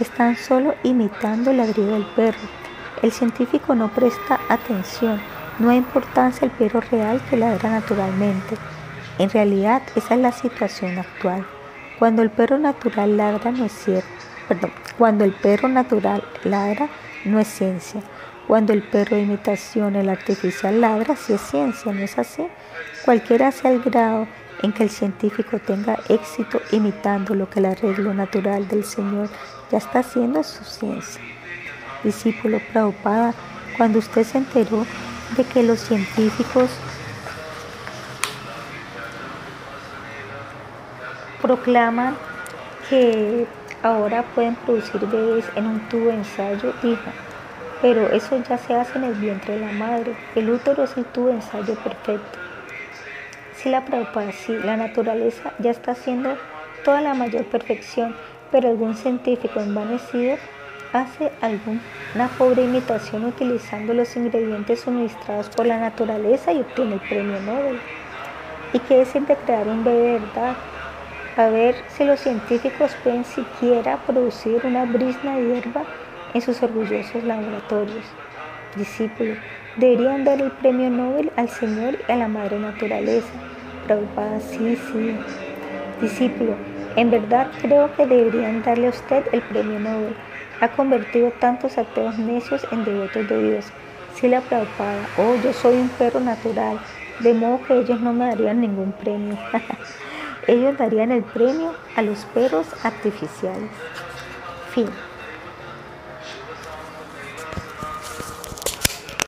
[0.00, 2.48] están solo imitando el ladrido del perro.
[3.02, 5.20] El científico no presta atención,
[5.58, 8.56] no hay importancia el perro real que ladra naturalmente.
[9.18, 11.46] En realidad, esa es la situación actual.
[11.98, 14.08] Cuando el perro natural ladra no es cierto.
[14.48, 16.88] Perdón, cuando el perro natural ladra
[17.24, 18.02] no es ciencia.
[18.48, 22.46] Cuando el perro de imitación, el artificial ladra, sí es ciencia, ¿no es así?
[23.04, 24.26] Cualquiera sea el grado
[24.62, 29.28] en que el científico tenga éxito imitando lo que el arreglo natural del Señor
[29.70, 31.22] ya está haciendo su ciencia.
[32.02, 33.32] Discípulo Prabhupada,
[33.76, 34.84] cuando usted se enteró
[35.36, 36.70] de que los científicos
[41.44, 42.16] proclaman
[42.88, 43.46] que
[43.82, 47.02] ahora pueden producir bebés en un tubo de ensayo, dijo,
[47.82, 50.16] pero eso ya se hace en el vientre de la madre.
[50.34, 52.38] El útero es el tubo de ensayo perfecto.
[53.56, 53.82] Si la
[54.32, 56.34] sí, la naturaleza ya está haciendo
[56.82, 58.16] toda la mayor perfección,
[58.50, 60.38] pero algún científico envanecido
[60.94, 67.38] hace alguna pobre imitación utilizando los ingredientes suministrados por la naturaleza y obtiene el premio
[67.40, 67.80] Nobel.
[68.72, 70.56] ¿Y qué decir de crear un bebé verdad?
[71.36, 75.82] A ver si los científicos pueden siquiera producir una brisna de hierba
[76.32, 78.04] en sus orgullosos laboratorios.
[78.76, 79.34] Discípulo,
[79.76, 83.32] deberían dar el premio Nobel al Señor y a la Madre Naturaleza.
[83.84, 85.16] Prabhupada, sí, sí.
[86.00, 86.54] Discípulo,
[86.94, 90.14] en verdad creo que deberían darle a usted el premio Nobel.
[90.60, 93.72] Ha convertido tantos ateos necios en devotos de Dios.
[94.14, 96.78] Si la Prabhupada, oh, yo soy un perro natural,
[97.18, 99.36] de modo que ellos no me darían ningún premio.
[100.46, 103.70] ellos darían el premio a los perros artificiales.
[104.72, 104.88] Fin.